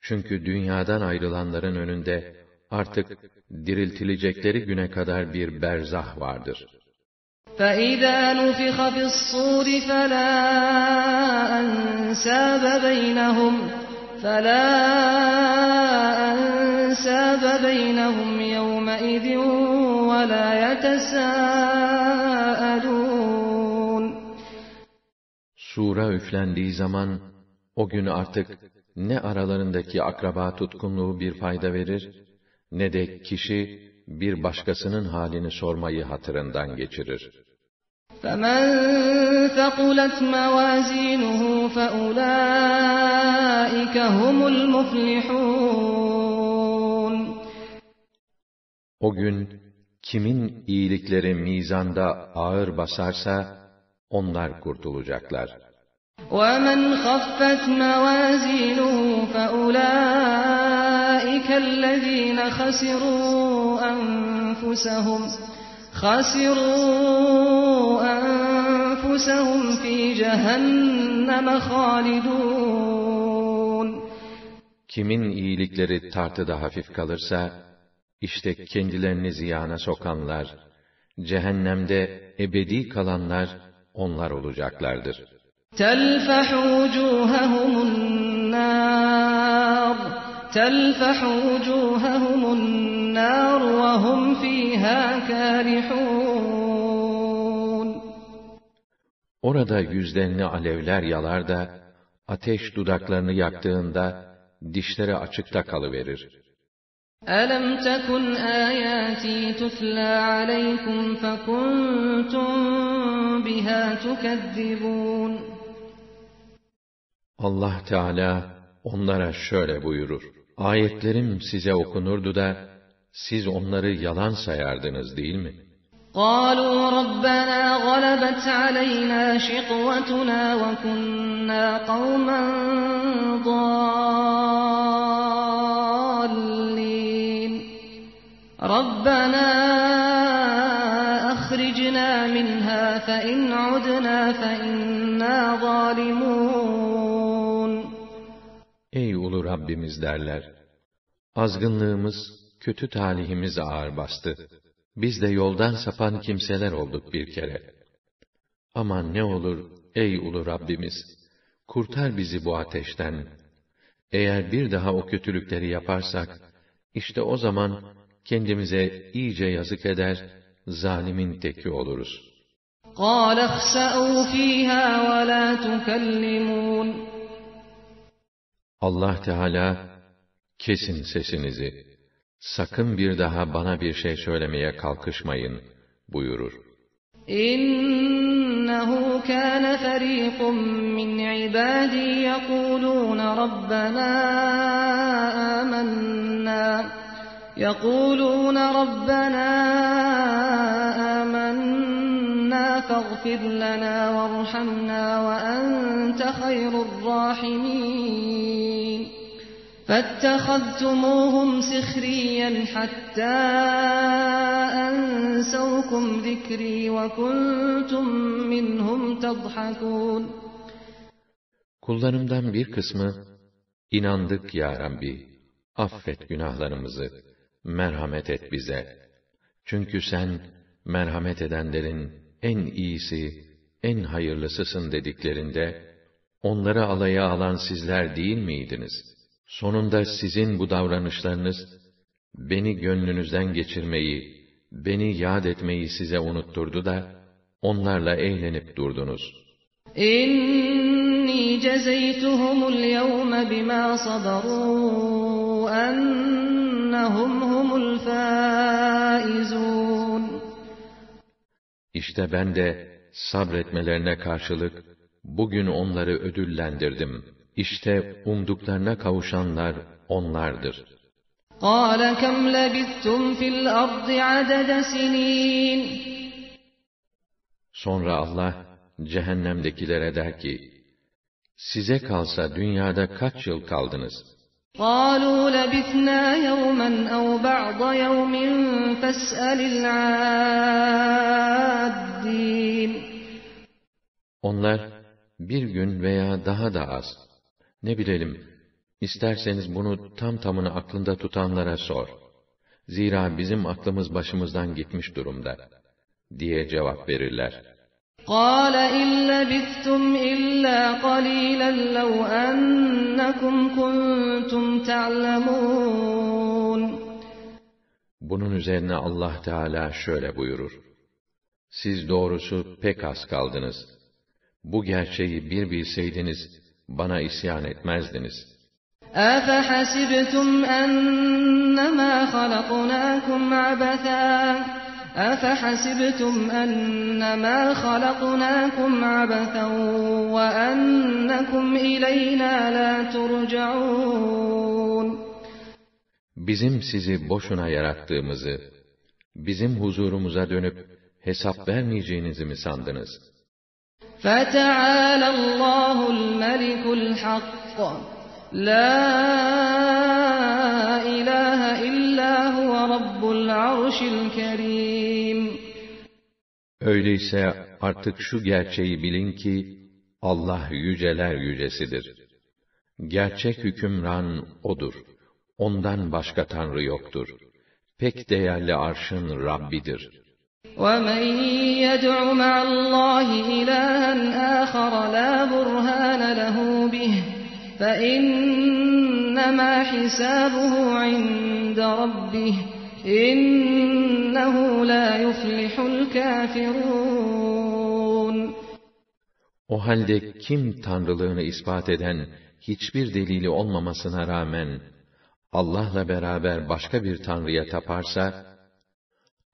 Çünkü 0.00 0.46
dünyadan 0.46 1.00
ayrılanların 1.00 1.76
önünde 1.76 2.42
artık 2.70 3.18
diriltilecekleri 3.66 4.64
güne 4.64 4.90
kadar 4.90 5.34
bir 5.34 5.62
berzah 5.62 6.20
vardır. 6.20 6.66
فإذا 7.58 8.18
نفخ 8.32 8.76
في 8.94 9.02
الصور 9.10 9.66
فلا 9.88 10.32
أنساب 11.60 12.64
بينهم 12.88 13.54
فلا 14.22 14.68
أنساب 16.32 17.42
بينهم 17.68 18.30
يومئذ 18.40 19.26
ولا 20.10 20.46
يتساءلون 20.64 21.62
Sura 25.56 26.12
üflendiği 26.12 26.72
zaman, 26.72 27.20
o 27.76 27.88
gün 27.88 28.06
artık 28.06 28.58
ne 28.96 29.20
aralarındaki 29.20 30.02
akraba 30.02 30.56
tutkunluğu 30.56 31.20
bir 31.20 31.34
fayda 31.34 31.72
verir, 31.72 32.22
ne 32.72 32.92
de 32.92 33.22
kişi 33.22 33.92
bir 34.08 34.42
başkasının 34.42 35.04
halini 35.04 35.50
sormayı 35.50 36.04
hatırından 36.04 36.76
geçirir. 36.76 37.42
فمن 38.22 38.62
ثقلت 39.58 40.16
موازينه 40.36 41.40
فأولئك 41.76 42.76
هم 44.18 44.38
المفلحون 44.52 45.92
O 49.00 49.14
gün, 49.14 49.62
kimin 50.02 50.64
iyilikleri 50.66 51.34
mizanda 51.34 52.06
ağır 52.34 52.76
basarsa, 52.76 53.58
onlar 54.10 54.60
kurtulacaklar. 54.60 55.48
ومن 56.30 56.80
خفت 57.04 57.62
موازينه 57.82 58.96
فأولئك 59.34 60.75
الذين 61.56 62.50
خسروا 62.50 63.80
أنفسهم 63.92 65.20
خسروا 65.92 67.22
أنفسهم 68.16 69.76
في 69.82 70.14
جهنم 70.14 71.58
خالدون 71.58 72.82
Kimin 74.94 75.22
iyilikleri 75.22 76.10
tartıda 76.10 76.62
hafif 76.62 76.92
kalırsa, 76.92 77.50
işte 78.20 78.64
kendilerini 78.64 79.32
ziyana 79.32 79.78
sokanlar, 79.78 80.46
cehennemde 81.20 82.00
ebedi 82.38 82.88
kalanlar 82.88 83.48
onlar 83.94 84.30
olacaklardır. 84.30 85.24
تلفح 85.76 86.48
وجوههم 86.54 87.72
النار 87.86 89.42
تلفح 90.56 91.24
وجوههم 91.24 92.42
النار 92.52 93.62
وهم 93.62 94.34
فيها 94.34 95.28
كارحون 95.28 96.72
Orada 99.42 99.80
yüzlerini 99.80 100.44
alevler 100.44 101.02
yalar 101.02 101.48
da, 101.48 101.70
ateş 102.28 102.76
dudaklarını 102.76 103.32
yaktığında, 103.32 104.36
dişleri 104.74 105.16
açıkta 105.16 105.62
kalıverir. 105.62 106.42
ألم 107.28 107.76
تكن 107.88 108.34
آياتي 108.68 109.52
تتلى 109.52 110.00
عليكم 110.00 111.14
فكنتم 111.14 112.48
بها 113.46 113.94
تكذبون 113.94 115.32
Allah 117.38 117.82
Teala 117.88 118.44
onlara 118.84 119.32
şöyle 119.32 119.82
buyurur. 119.82 120.35
Ayetlerim 120.56 121.40
size 121.40 121.74
okunurdu 121.74 122.34
da, 122.34 122.56
siz 123.12 123.46
onları 123.46 123.90
yalan 123.90 124.34
sayardınız 124.46 125.16
değil 125.16 125.36
mi? 125.36 125.52
قالوا 126.14 126.90
ربنا 127.00 127.76
غلبت 127.76 128.44
علينا 128.62 129.38
شقوتنا 129.38 130.54
وكنا 130.62 131.64
قوما 131.92 132.40
ضالين 133.44 134.72
ربنا 138.62 139.48
أخرجنا 141.32 142.26
منها 142.26 142.98
فإن 142.98 143.52
عدنا 143.52 144.32
فإنا 144.32 145.36
ظالمون 145.56 146.65
Ey 148.96 149.14
ulu 149.14 149.44
Rabbimiz 149.44 150.02
derler. 150.02 150.52
Azgınlığımız, 151.34 152.16
kötü 152.60 152.88
talihimiz 152.88 153.58
ağır 153.58 153.96
bastı. 153.96 154.48
Biz 154.96 155.22
de 155.22 155.28
yoldan 155.28 155.74
sapan 155.74 156.20
kimseler 156.20 156.72
olduk 156.72 157.12
bir 157.12 157.32
kere. 157.32 157.62
Ama 158.74 159.02
ne 159.02 159.24
olur 159.24 159.70
ey 159.94 160.16
ulu 160.16 160.46
Rabbimiz, 160.46 161.18
kurtar 161.68 162.16
bizi 162.16 162.44
bu 162.44 162.56
ateşten. 162.56 163.26
Eğer 164.12 164.52
bir 164.52 164.70
daha 164.70 164.94
o 164.94 165.06
kötülükleri 165.06 165.68
yaparsak, 165.68 166.40
işte 166.94 167.22
o 167.22 167.36
zaman 167.36 167.82
kendimize 168.24 169.10
iyice 169.12 169.46
yazık 169.46 169.86
eder, 169.86 170.26
zalimin 170.66 171.40
teki 171.40 171.70
oluruz. 171.70 172.32
قال 172.96 173.38
اخسأوا 173.38 174.32
فيها 174.32 174.84
ولا 175.10 175.54
تكلمون 175.54 177.05
Allah 178.82 179.21
Teala 179.21 179.78
kesin 180.59 181.03
sesinizi. 181.03 181.86
Sakın 182.39 182.97
bir 182.97 183.17
daha 183.17 183.53
bana 183.53 183.82
bir 183.82 183.93
şey 183.93 184.15
söylemeye 184.15 184.75
kalkışmayın 184.75 185.61
buyurur. 186.09 186.53
İnnehu 187.28 189.23
kana 189.28 189.78
fariqun 189.78 190.55
min 190.97 191.19
ibadi 191.19 191.97
yekulun 192.30 193.17
rabbena 193.17 194.11
amanna 195.61 196.91
yekulun 197.57 198.55
rabbena 198.55 199.47
amanna 201.21 201.86
فاغفر 202.80 203.40
لنا 203.64 204.10
وارحمنا 204.10 205.04
وأنت 205.26 206.22
خير 206.42 206.82
الراحمين 206.82 208.42
فاتخذتموهم 209.88 211.60
سخريا 211.60 212.64
حتى 212.64 213.38
أنسوكم 214.88 216.04
ذكري 216.28 216.90
وكنتم 216.90 218.04
منهم 218.52 219.18
تضحكون 219.20 220.42
Kullarımdan 221.82 222.52
bir 222.52 222.70
kısmı, 222.70 223.14
inandık 223.90 224.54
ya 224.54 224.80
Rabbi, 224.80 225.28
affet 225.76 226.28
günahlarımızı, 226.28 227.10
merhamet 227.64 228.30
et 228.30 228.52
bize. 228.52 228.96
Çünkü 229.64 230.00
sen, 230.00 230.40
merhamet 230.84 231.42
edenlerin 231.42 232.12
en 232.41 232.57
iyisi, 232.57 233.33
en 233.83 234.03
hayırlısısın 234.03 234.91
dediklerinde, 234.91 235.81
onları 236.41 236.85
alaya 236.85 237.27
alan 237.27 237.55
sizler 237.55 238.15
değil 238.15 238.38
miydiniz? 238.38 238.93
Sonunda 239.47 240.05
sizin 240.05 240.59
bu 240.59 240.69
davranışlarınız, 240.69 241.57
beni 242.38 242.75
gönlünüzden 242.75 243.53
geçirmeyi, 243.53 244.38
beni 244.71 245.17
yad 245.17 245.45
etmeyi 245.45 245.89
size 245.89 246.19
unutturdu 246.19 246.85
da, 246.85 247.11
onlarla 247.61 248.15
eğlenip 248.15 248.75
durdunuz. 248.75 249.33
İnni 249.95 251.61
cezeytuhumul 251.61 252.79
yevme 252.79 253.49
bima 253.49 253.97
sabaru 253.97 255.69
ennehum 255.69 257.41
humul 257.41 257.99
faizun. 257.99 259.66
İşte 261.96 262.32
ben 262.32 262.54
de 262.54 263.00
sabretmelerine 263.12 264.18
karşılık 264.18 264.84
bugün 265.24 265.66
onları 265.66 266.18
ödüllendirdim. 266.18 267.24
İşte 267.56 268.22
umduklarına 268.24 268.98
kavuşanlar 268.98 269.76
onlardır. 270.08 270.84
قَالَ 271.60 272.02
كَمْ 272.22 272.38
لَبِثْتُمْ 272.56 273.20
فِي 273.38 273.48
الْأَرْضِ 273.56 274.08
عَدَدَ 274.30 274.70
سِنِينَ 274.92 275.82
Sonra 277.72 278.16
Allah 278.16 278.66
cehennemdekilere 279.02 280.14
der 280.14 280.38
ki, 280.38 280.70
size 281.56 281.98
kalsa 281.98 282.56
dünyada 282.56 283.14
kaç 283.14 283.46
yıl 283.46 283.66
kaldınız? 283.66 284.14
قَالُوا 284.78 285.50
لَبِثْنَا 285.58 286.22
يَوْمًا 286.48 286.90
أَوْ 287.16 287.38
بَعْضَ 287.38 287.80
يَوْمٍ 288.04 288.34
فَاسْأَلِ 289.00 289.60
الْعَادِّينَ 289.72 290.62
Onlar, 294.42 294.80
bir 295.40 295.62
gün 295.62 296.02
veya 296.02 296.44
daha 296.44 296.74
da 296.74 296.88
az, 296.88 297.04
ne 297.82 297.98
bilelim, 297.98 298.46
isterseniz 299.00 299.74
bunu 299.74 300.14
tam 300.14 300.36
tamını 300.36 300.74
aklında 300.74 301.16
tutanlara 301.16 301.76
sor. 301.76 302.08
Zira 302.88 303.38
bizim 303.38 303.66
aklımız 303.66 304.14
başımızdan 304.14 304.74
gitmiş 304.74 305.16
durumda, 305.16 305.56
diye 306.38 306.68
cevap 306.68 307.08
verirler. 307.08 307.62
قَالَ 308.26 308.74
إِنْ 308.74 309.08
لَبِثْتُمْ 309.32 310.16
إِلَّا 310.16 310.92
قَلِيلًا 310.92 311.70
لَوْ 311.70 312.24
أَنَّكُمْ 312.24 313.54
كُنْتُمْ 313.78 314.82
تَعْلَمُونَ 314.82 316.82
Bunun 318.20 318.50
üzerine 318.50 318.94
Allah 318.94 319.42
Teala 319.44 319.92
şöyle 319.92 320.36
buyurur. 320.36 320.72
Siz 321.70 322.08
doğrusu 322.08 322.76
pek 322.82 323.04
az 323.04 323.26
kaldınız. 323.26 323.76
Bu 324.64 324.84
gerçeği 324.84 325.50
bir 325.50 325.70
bilseydiniz, 325.70 326.38
bana 326.88 327.20
isyan 327.20 327.64
etmezdiniz. 327.64 328.34
أَفَحَسِبْتُمْ 329.14 330.64
أَنَّمَا 330.64 332.26
خَلَقْنَاكُمْ 332.34 333.54
عَبَثًا 333.54 334.82
أَفَحَسِبْتُمْ 335.16 336.50
أَنَّمَا 336.50 337.74
خَلَقْنَاكُمْ 337.74 339.04
عَبَثًا 339.04 339.66
وَأَنَّكُمْ 340.36 341.76
إِلَيْنَا 341.76 342.54
لَا 342.76 342.92
تُرْجَعُونَ 343.12 344.52
Bizim 346.36 346.82
sizi 346.82 347.28
boşuna 347.28 347.68
yarattığımızı, 347.68 348.60
bizim 349.36 349.80
huzurumuza 349.80 350.50
dönüp 350.50 350.76
hesap 351.20 351.68
vermeyeceğinizi 351.68 352.44
mi 352.44 352.56
sandınız? 352.56 353.10
فَتَعَالَى 354.22 355.28
اللّٰهُ 355.36 355.96
الْمَلِكُ 356.16 356.84
الْحَقِّ 357.00 357.78
لَا 358.68 358.98
إِلَٰهَ 361.16 361.60
إِلَّا 361.88 362.34
هُوَ 362.58 362.72
رَبُّ 362.94 363.22
الْعَرْشِ 363.36 363.98
الْكَرِيمِ 364.14 364.75
Öyleyse 366.80 367.54
artık 367.80 368.20
şu 368.20 368.44
gerçeği 368.44 369.02
bilin 369.02 369.32
ki, 369.32 369.78
Allah 370.22 370.68
yüceler 370.70 371.34
yücesidir. 371.34 372.14
Gerçek 373.08 373.58
hükümran 373.58 374.46
O'dur. 374.62 374.94
Ondan 375.58 376.12
başka 376.12 376.44
Tanrı 376.44 376.82
yoktur. 376.82 377.28
Pek 377.98 378.30
değerli 378.30 378.74
arşın 378.74 379.44
Rabbidir. 379.46 380.22
وَمَنْ 380.76 381.22
يَدْعُ 381.86 382.16
مَعَ 382.42 382.54
اللّٰهِ 382.68 383.28
إِلَٰهًا 383.60 384.12
آخَرَ 384.62 384.92
لَا 385.16 385.32
بُرْهَانَ 385.52 386.22
لَهُ 386.40 386.56
بِهِ 386.92 387.14
فَإِنَّمَا 387.78 389.72
حِسَابُهُ 389.90 390.72
عِندَ 391.02 391.78
رَبِّهِ 392.02 392.56
İnnehu 393.07 394.87
la 394.87 395.17
yuflihul 395.17 396.11
kafirun. 396.13 397.57
O 399.67 399.85
halde 399.87 400.31
kim 400.31 400.81
tanrılığını 400.81 401.41
ispat 401.41 401.89
eden 401.89 402.27
hiçbir 402.61 403.13
delili 403.13 403.49
olmamasına 403.49 404.27
rağmen 404.27 404.81
Allah'la 405.51 406.07
beraber 406.07 406.69
başka 406.69 407.03
bir 407.03 407.23
tanrıya 407.23 407.65
taparsa 407.65 408.45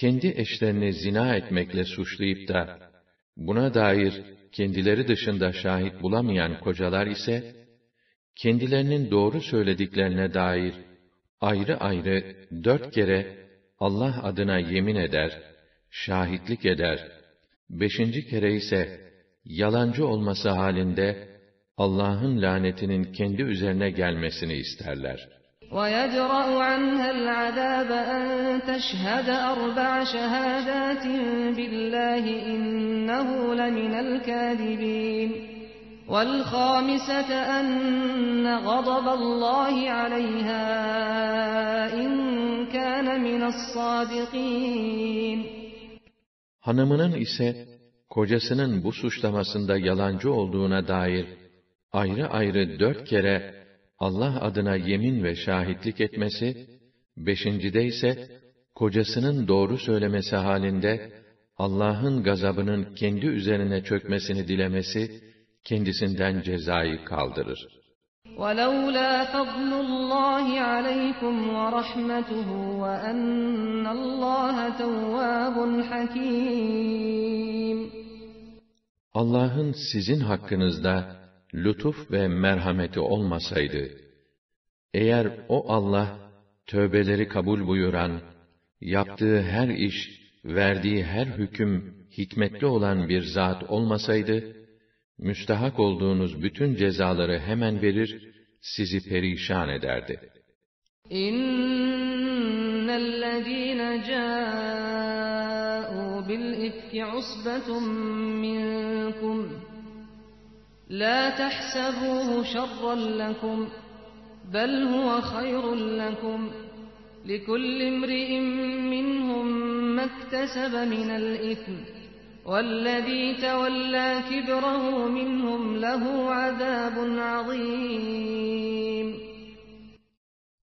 Kendi 0.00 0.34
eşlerini 0.36 0.92
zina 0.92 1.36
etmekle 1.36 1.84
suçlayıp 1.84 2.48
da, 2.48 2.78
buna 3.36 3.74
dair 3.74 4.22
kendileri 4.52 5.08
dışında 5.08 5.52
şahit 5.52 6.02
bulamayan 6.02 6.60
kocalar 6.60 7.06
ise, 7.06 7.56
kendilerinin 8.36 9.10
doğru 9.10 9.40
söylediklerine 9.40 10.34
dair 10.34 10.74
ayrı 11.40 11.76
ayrı 11.76 12.36
dört 12.64 12.94
kere 12.94 13.48
Allah 13.78 14.22
adına 14.22 14.58
yemin 14.58 14.96
eder, 14.96 15.42
şahitlik 15.90 16.66
eder, 16.66 17.08
beşinci 17.70 18.26
kere 18.26 18.54
ise 18.54 19.00
yalancı 19.44 20.06
olması 20.06 20.48
halinde 20.48 21.28
Allah'ın 21.76 22.42
lanetinin 22.42 23.12
kendi 23.12 23.42
üzerine 23.42 23.90
gelmesini 23.90 24.54
isterler. 24.54 25.37
وَيَدْرَأُ 25.71 26.47
عَنْهَا 26.69 27.11
الْعَذَابَ 27.11 27.91
أَنْ 27.91 28.25
تَشْهَدَ 28.61 29.29
أَرْبَعَ 29.29 30.03
شَهَادَاتٍ 30.03 31.05
بِاللّٰهِ 31.57 32.25
إِنَّهُ 32.53 33.55
لَمِنَ 33.55 33.93
الْكَاذِبِينَ 34.05 35.29
وَالْخَامِسَةَ 36.07 37.31
أَنَّ 37.59 38.47
غَضَبَ 38.69 39.07
اللّٰهِ 39.19 39.75
عَلَيْهَا 39.99 40.63
إِنْ 42.01 42.11
كَانَ 42.75 43.07
مِنَ 43.27 43.41
الصَّادِقِينَ 43.53 45.39
Hanımının 46.59 47.11
ise 47.11 47.67
kocasının 48.09 48.83
bu 48.83 48.91
suçlamasında 48.91 49.77
yalancı 49.77 50.33
olduğuna 50.33 50.87
dair 50.87 51.25
ayrı 51.93 52.27
ayrı 52.27 52.79
dört 52.79 53.03
kere 53.03 53.56
Allah 53.99 54.41
adına 54.41 54.75
yemin 54.75 55.23
ve 55.23 55.35
şahitlik 55.35 56.01
etmesi, 56.01 56.67
beşincide 57.17 57.85
ise 57.85 58.41
kocasının 58.75 59.47
doğru 59.47 59.77
söylemesi 59.77 60.35
halinde 60.35 61.11
Allah'ın 61.57 62.23
gazabının 62.23 62.95
kendi 62.95 63.25
üzerine 63.25 63.83
çökmesini 63.83 64.47
dilemesi 64.47 65.21
kendisinden 65.63 66.41
cezayı 66.41 67.05
kaldırır. 67.05 67.83
وَلَوْلَا 68.41 69.13
فَضْلُ 69.33 69.71
اللّٰهِ 69.85 70.47
عَلَيْكُمْ 70.71 71.35
وَرَحْمَتُهُ 71.57 72.47
وَأَنَّ 72.83 73.85
اللّٰهَ 73.97 74.57
تَوَّابٌ 74.81 75.55
حَكِيمٌ 75.89 77.23
Allah'ın 79.13 79.71
sizin 79.91 80.19
hakkınızda 80.19 81.23
lütuf 81.54 82.10
ve 82.10 82.28
merhameti 82.28 83.00
olmasaydı, 83.00 83.90
eğer 84.94 85.32
o 85.48 85.72
Allah, 85.72 86.18
tövbeleri 86.66 87.28
kabul 87.28 87.66
buyuran, 87.66 88.20
yaptığı 88.80 89.42
her 89.42 89.68
iş, 89.68 90.20
verdiği 90.44 91.04
her 91.04 91.26
hüküm 91.26 91.94
hikmetli 92.18 92.66
olan 92.66 93.08
bir 93.08 93.22
zat 93.22 93.70
olmasaydı, 93.70 94.56
müstahak 95.18 95.78
olduğunuz 95.78 96.42
bütün 96.42 96.74
cezaları 96.74 97.38
hemen 97.38 97.82
verir, 97.82 98.34
sizi 98.60 99.08
perişan 99.08 99.68
ederdi. 99.68 100.20
İnnellezîne 101.10 104.04
câ'û 104.08 106.28
bil 106.28 106.62
ifki 106.62 107.06
usbetun 107.06 107.84
minkum 108.40 109.67
la 111.01 111.19
tahsabuhu 111.41 112.45
şerran 112.53 113.01
lekum 113.21 113.59
bel 114.53 114.75
huve 114.91 115.17
hayrun 115.31 115.81
lekum 116.03 116.41
لكل 117.31 117.79
امرئ 117.93 118.29
منهم 118.93 119.47
ما 119.95 120.05
اكتسب 120.11 120.73
من 120.93 121.09
الإثم 121.21 121.77
وَالَّذ۪ي 122.45 123.23
تَوَلَّى 123.47 124.09
كِبْرَهُ 124.29 124.83
مِنْهُمْ 125.17 125.61
لَهُ 125.85 126.03
عَذَابٌ 126.39 126.95
عَظ۪يمٌ 127.29 129.07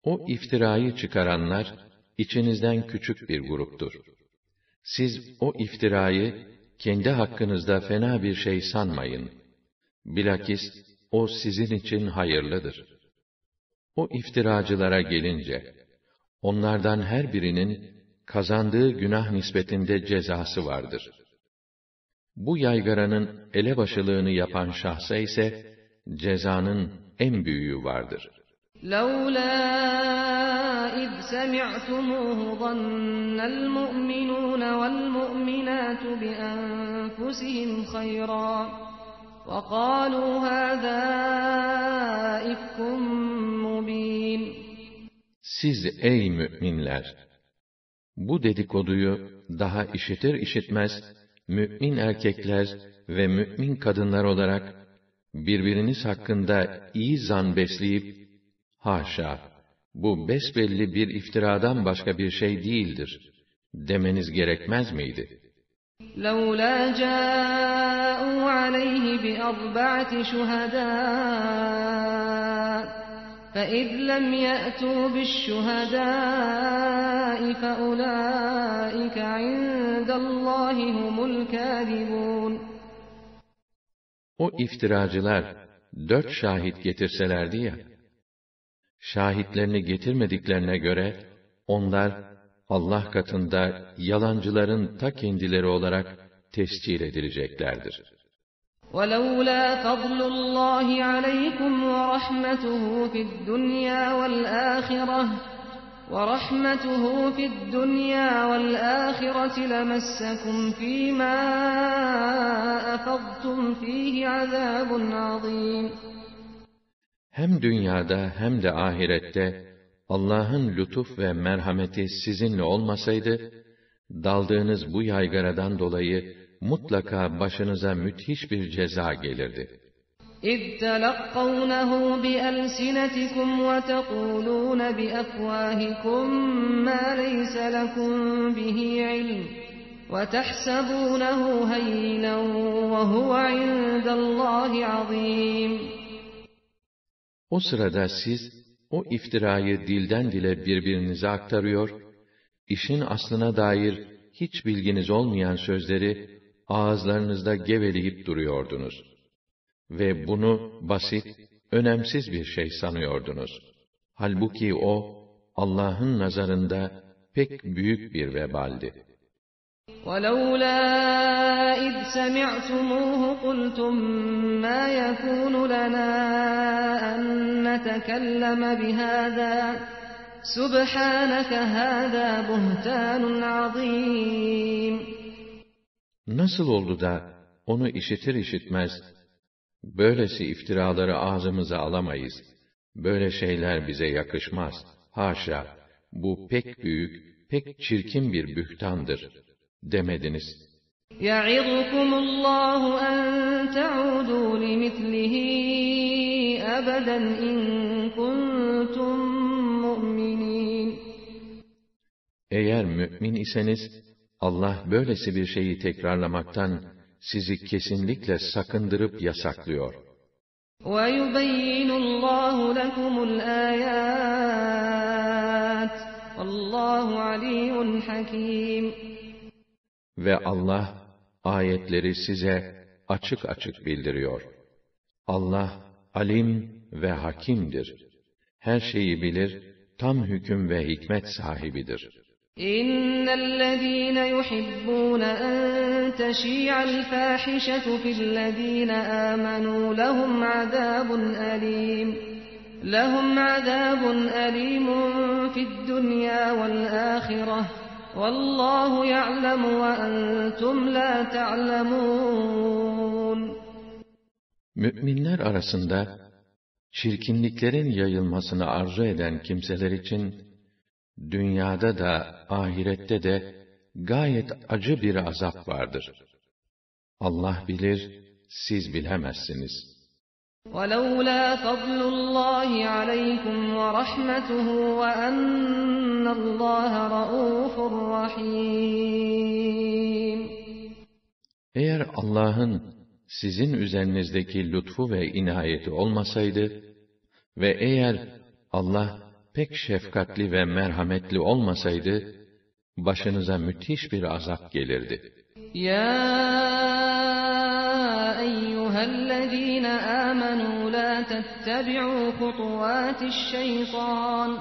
O 0.04 0.24
iftirayı 0.28 0.96
çıkaranlar, 0.96 1.74
içinizden 2.18 2.86
küçük 2.86 3.28
bir 3.28 3.40
gruptur. 3.40 3.92
Siz 4.82 5.36
o 5.40 5.52
iftirayı, 5.58 6.46
kendi 6.78 7.10
hakkınızda 7.10 7.80
fena 7.80 8.22
bir 8.22 8.34
şey 8.34 8.60
sanmayın. 8.60 9.30
Bilakis, 10.04 10.60
o 11.10 11.26
sizin 11.28 11.74
için 11.74 12.06
hayırlıdır. 12.06 12.86
O 13.96 14.08
iftiracılara 14.12 15.02
gelince, 15.02 15.74
onlardan 16.42 17.02
her 17.02 17.32
birinin, 17.32 17.90
kazandığı 18.26 18.90
günah 18.90 19.30
nispetinde 19.30 20.06
cezası 20.06 20.66
vardır.'' 20.66 21.24
Bu 22.36 22.58
yaygaranın 22.58 23.28
elebaşılığını 23.54 24.30
yapan 24.30 24.70
şahsa 24.70 25.16
ise 25.16 25.76
cezanın 26.14 26.92
en 27.18 27.44
büyüğü 27.44 27.84
vardır. 27.84 28.30
لولا 28.94 29.56
إذ 31.02 31.10
سمعتموه 31.34 32.38
ظن 32.62 33.40
المؤمنون 33.52 34.62
والمؤمنات 34.80 36.04
بأنفسهم 36.20 37.70
خيرا 37.94 38.54
وقالوا 39.48 40.38
هذا 40.38 41.00
إفك 42.52 42.80
مبين 43.64 44.64
Siz 45.42 45.86
ey 46.02 46.30
müminler! 46.30 47.16
Bu 48.16 48.42
dedikoduyu 48.42 49.30
daha 49.58 49.84
işitir 49.84 50.34
işitmez, 50.34 50.92
mümin 51.48 51.96
erkekler 51.96 52.68
ve 53.08 53.26
mümin 53.26 53.76
kadınlar 53.76 54.24
olarak 54.24 54.74
birbiriniz 55.34 56.04
hakkında 56.04 56.90
iyi 56.94 57.18
zan 57.18 57.56
besleyip, 57.56 58.28
haşa, 58.78 59.40
bu 59.94 60.28
besbelli 60.28 60.94
bir 60.94 61.08
iftiradan 61.08 61.84
başka 61.84 62.18
bir 62.18 62.30
şey 62.30 62.64
değildir, 62.64 63.30
demeniz 63.74 64.30
gerekmez 64.30 64.92
miydi? 64.92 65.40
لولا 66.16 66.98
جاءوا 66.98 68.50
عليه 68.50 69.18
بأربعة 69.22 70.22
شهداء 70.22 71.64
فإذ 73.54 73.86
لم 73.86 74.34
يأتوا 74.34 75.08
بالشهداء 75.08 75.94
فأولئك 77.52 79.18
عند 79.18 80.10
الله 80.10 80.76
هم 80.90 81.24
الكاذبون 81.24 82.74
O 84.38 84.50
iftiracılar 84.58 85.44
dört 86.08 86.30
şahit 86.30 86.82
getirselerdi 86.82 87.56
ya, 87.56 87.74
şahitlerini 89.00 89.84
getirmediklerine 89.84 90.78
göre, 90.78 91.16
onlar 91.66 92.27
Allah 92.68 93.10
katında 93.10 93.92
yalancıların 93.98 94.98
ta 94.98 95.10
kendileri 95.10 95.66
olarak 95.66 96.06
tescil 96.52 97.00
edileceklerdir. 97.00 98.14
ولولا 98.98 99.64
فضل 99.86 100.20
الله 100.32 101.04
عليكم 101.04 101.72
ورحمته 101.84 103.08
في 103.12 103.20
الدنيا 103.28 104.12
والآخرة 104.12 105.22
ورحمته 106.10 107.30
في 107.30 107.46
الدنيا 107.46 108.44
والآخرة 108.44 109.56
لمسكم 109.66 110.70
فيما 110.70 111.38
أفضتم 112.94 113.74
فيه 113.74 114.28
عذاب 114.28 114.90
عظيم 115.12 115.90
Hem 117.30 117.62
dünyada 117.62 118.32
hem 118.38 118.62
de 118.62 118.72
ahirette 118.72 119.67
Allah'ın 120.08 120.76
lütuf 120.76 121.18
ve 121.18 121.32
merhameti 121.32 122.08
sizinle 122.08 122.62
olmasaydı, 122.62 123.52
daldığınız 124.10 124.92
bu 124.92 125.02
yaygaradan 125.02 125.78
dolayı 125.78 126.36
mutlaka 126.60 127.40
başınıza 127.40 127.94
müthiş 127.94 128.50
bir 128.50 128.70
ceza 128.70 129.14
gelirdi. 129.14 129.80
إذ 130.52 130.60
تلقونه 130.80 131.90
بألسنتكم 132.24 133.48
وتقولون 133.60 134.92
بأفواهكم 134.92 136.26
ما 136.84 137.04
ليس 137.22 137.56
لكم 137.76 138.10
به 138.54 138.78
علم 139.10 139.44
وتحسبونه 140.10 141.40
هينا 141.74 142.36
وهو 142.92 143.32
عند 143.32 144.08
الله 144.08 144.84
عظيم 144.84 145.78
O 147.50 147.60
sırada 147.60 148.08
siz 148.08 148.57
o 148.89 149.03
iftirayı 149.09 149.87
dilden 149.87 150.31
dile 150.31 150.65
birbirinize 150.65 151.27
aktarıyor, 151.27 152.01
işin 152.67 153.01
aslına 153.01 153.55
dair 153.55 154.07
hiç 154.33 154.65
bilginiz 154.65 155.09
olmayan 155.09 155.55
sözleri 155.55 156.39
ağızlarınızda 156.67 157.55
geveleyip 157.55 158.25
duruyordunuz. 158.25 159.03
Ve 159.91 160.27
bunu 160.27 160.79
basit, 160.81 161.25
önemsiz 161.71 162.31
bir 162.31 162.45
şey 162.45 162.69
sanıyordunuz. 162.69 163.61
Halbuki 164.13 164.75
o, 164.75 165.15
Allah'ın 165.55 166.19
nazarında 166.19 167.03
pek 167.33 167.63
büyük 167.63 168.13
bir 168.13 168.33
vebaldi. 168.33 168.93
ولولا 170.06 170.80
إذ 171.86 171.94
سمعتموه 172.14 173.34
قلتم 173.34 173.94
ما 174.60 174.82
يكون 174.88 175.66
لنا 175.66 176.10
أن 177.14 177.22
نتكلم 177.68 178.74
بهذا 178.74 179.54
سبحانك 180.56 181.52
هذا 181.52 182.28
بهتان 182.48 183.42
عظيم 183.42 185.14
Nasıl 186.26 186.68
oldu 186.68 187.00
da 187.00 187.34
onu 187.66 187.88
işitir 187.88 188.34
işitmez, 188.34 188.90
böylesi 189.84 190.44
iftiraları 190.44 191.16
ağzımıza 191.16 191.78
alamayız, 191.78 192.42
böyle 192.96 193.30
şeyler 193.30 193.88
bize 193.88 194.06
yakışmaz, 194.06 194.74
haşa, 195.10 195.66
bu 196.12 196.48
pek 196.48 196.84
büyük, 196.84 197.48
pek 197.50 197.80
çirkin 197.80 198.32
bir 198.32 198.56
bühtandır, 198.56 199.30
demediniz. 199.82 200.64
يعظكم 201.20 202.14
الله 202.14 202.82
أن 203.10 203.18
تعودوا 203.74 204.58
لمثله 204.58 205.34
أبدا 206.78 207.16
إن 207.16 207.56
كنتم 208.10 209.16
مؤمنين 209.82 210.98
Eğer 212.50 212.84
mümin 212.84 213.34
iseniz, 213.34 213.80
Allah 214.40 214.84
böylesi 214.90 215.36
bir 215.36 215.46
şeyi 215.46 215.78
tekrarlamaktan 215.78 216.84
sizi 217.20 217.64
kesinlikle 217.64 218.38
sakındırıp 218.38 219.22
yasaklıyor. 219.22 219.94
ويبين 220.84 221.90
الله 221.90 222.56
لكم 222.72 223.22
الآيات 223.22 224.34
والله 226.38 227.18
عليم 227.28 228.00
حكيم 228.00 229.07
Ve 230.18 230.36
Allah 230.36 230.94
ayetleri 231.44 232.14
size 232.14 232.86
açık 233.08 233.48
açık 233.48 233.86
bildiriyor. 233.86 234.42
Allah 235.26 235.80
alim 236.14 236.82
ve 236.92 237.10
hakimdir. 237.10 237.94
Her 238.58 238.80
şeyi 238.80 239.22
bilir, 239.22 239.62
tam 239.98 240.24
hüküm 240.24 240.68
ve 240.68 240.88
hikmet 240.88 241.28
sahibidir. 241.28 242.24
إن 242.58 243.28
الذين 243.28 244.16
يحبون 244.16 245.22
أن 245.22 245.54
تشيع 246.14 246.82
الفاحشة 246.82 247.98
في 248.02 248.10
الذين 248.12 248.90
آمنوا 249.30 249.94
لهم 249.94 250.44
عذاب 250.44 251.14
أليم 251.52 252.08
لهم 252.84 253.38
عذاب 253.38 254.02
أليم 254.46 254.86
في 255.50 255.60
الدنيا 255.60 256.52
والآخرة 256.52 257.66
Vallahu 258.15 259.05
ya'lemu 259.05 259.83
ve 259.83 259.91
entum 260.07 260.93
la 260.93 261.29
ta'lemun. 261.29 262.59
Müminler 264.75 265.39
arasında 265.39 266.29
çirkinliklerin 266.91 267.91
yayılmasını 267.91 268.65
arzu 268.65 269.03
eden 269.03 269.43
kimseler 269.43 269.91
için 269.91 270.49
dünyada 271.31 271.97
da 271.97 272.45
ahirette 272.49 273.23
de 273.23 273.55
gayet 273.95 274.51
acı 274.69 275.01
bir 275.01 275.15
azap 275.15 275.67
vardır. 275.67 276.11
Allah 277.19 277.63
bilir, 277.67 278.23
siz 278.49 278.93
bilemezsiniz.'' 278.93 279.98
ولولا 280.72 281.56
فضل 281.56 282.02
الله 282.02 282.84
عليكم 282.84 283.76
ورحمته 283.76 284.68
وأن 285.00 286.28
الله 286.28 286.92
رؤوف 287.08 287.78
رحيم 288.16 289.34
Eğer 291.74 292.06
Allah'ın 292.14 292.94
sizin 293.26 293.72
üzerinizdeki 293.72 294.72
lütfu 294.72 295.10
ve 295.10 295.26
inayeti 295.26 295.90
olmasaydı 295.90 296.82
ve 297.56 297.76
eğer 297.80 298.28
Allah 298.72 299.18
pek 299.54 299.76
şefkatli 299.76 300.52
ve 300.52 300.64
merhametli 300.64 301.40
olmasaydı, 301.40 302.34
başınıza 302.96 303.58
müthiş 303.58 304.12
bir 304.12 304.22
azap 304.22 304.72
gelirdi. 304.72 305.32
أيها 308.39 309.03
الذين 309.03 309.85
آمنوا 309.85 310.89
لا 310.89 311.21
تتبعوا 311.21 312.31
خطوات 312.31 313.21
الشيطان 313.21 314.57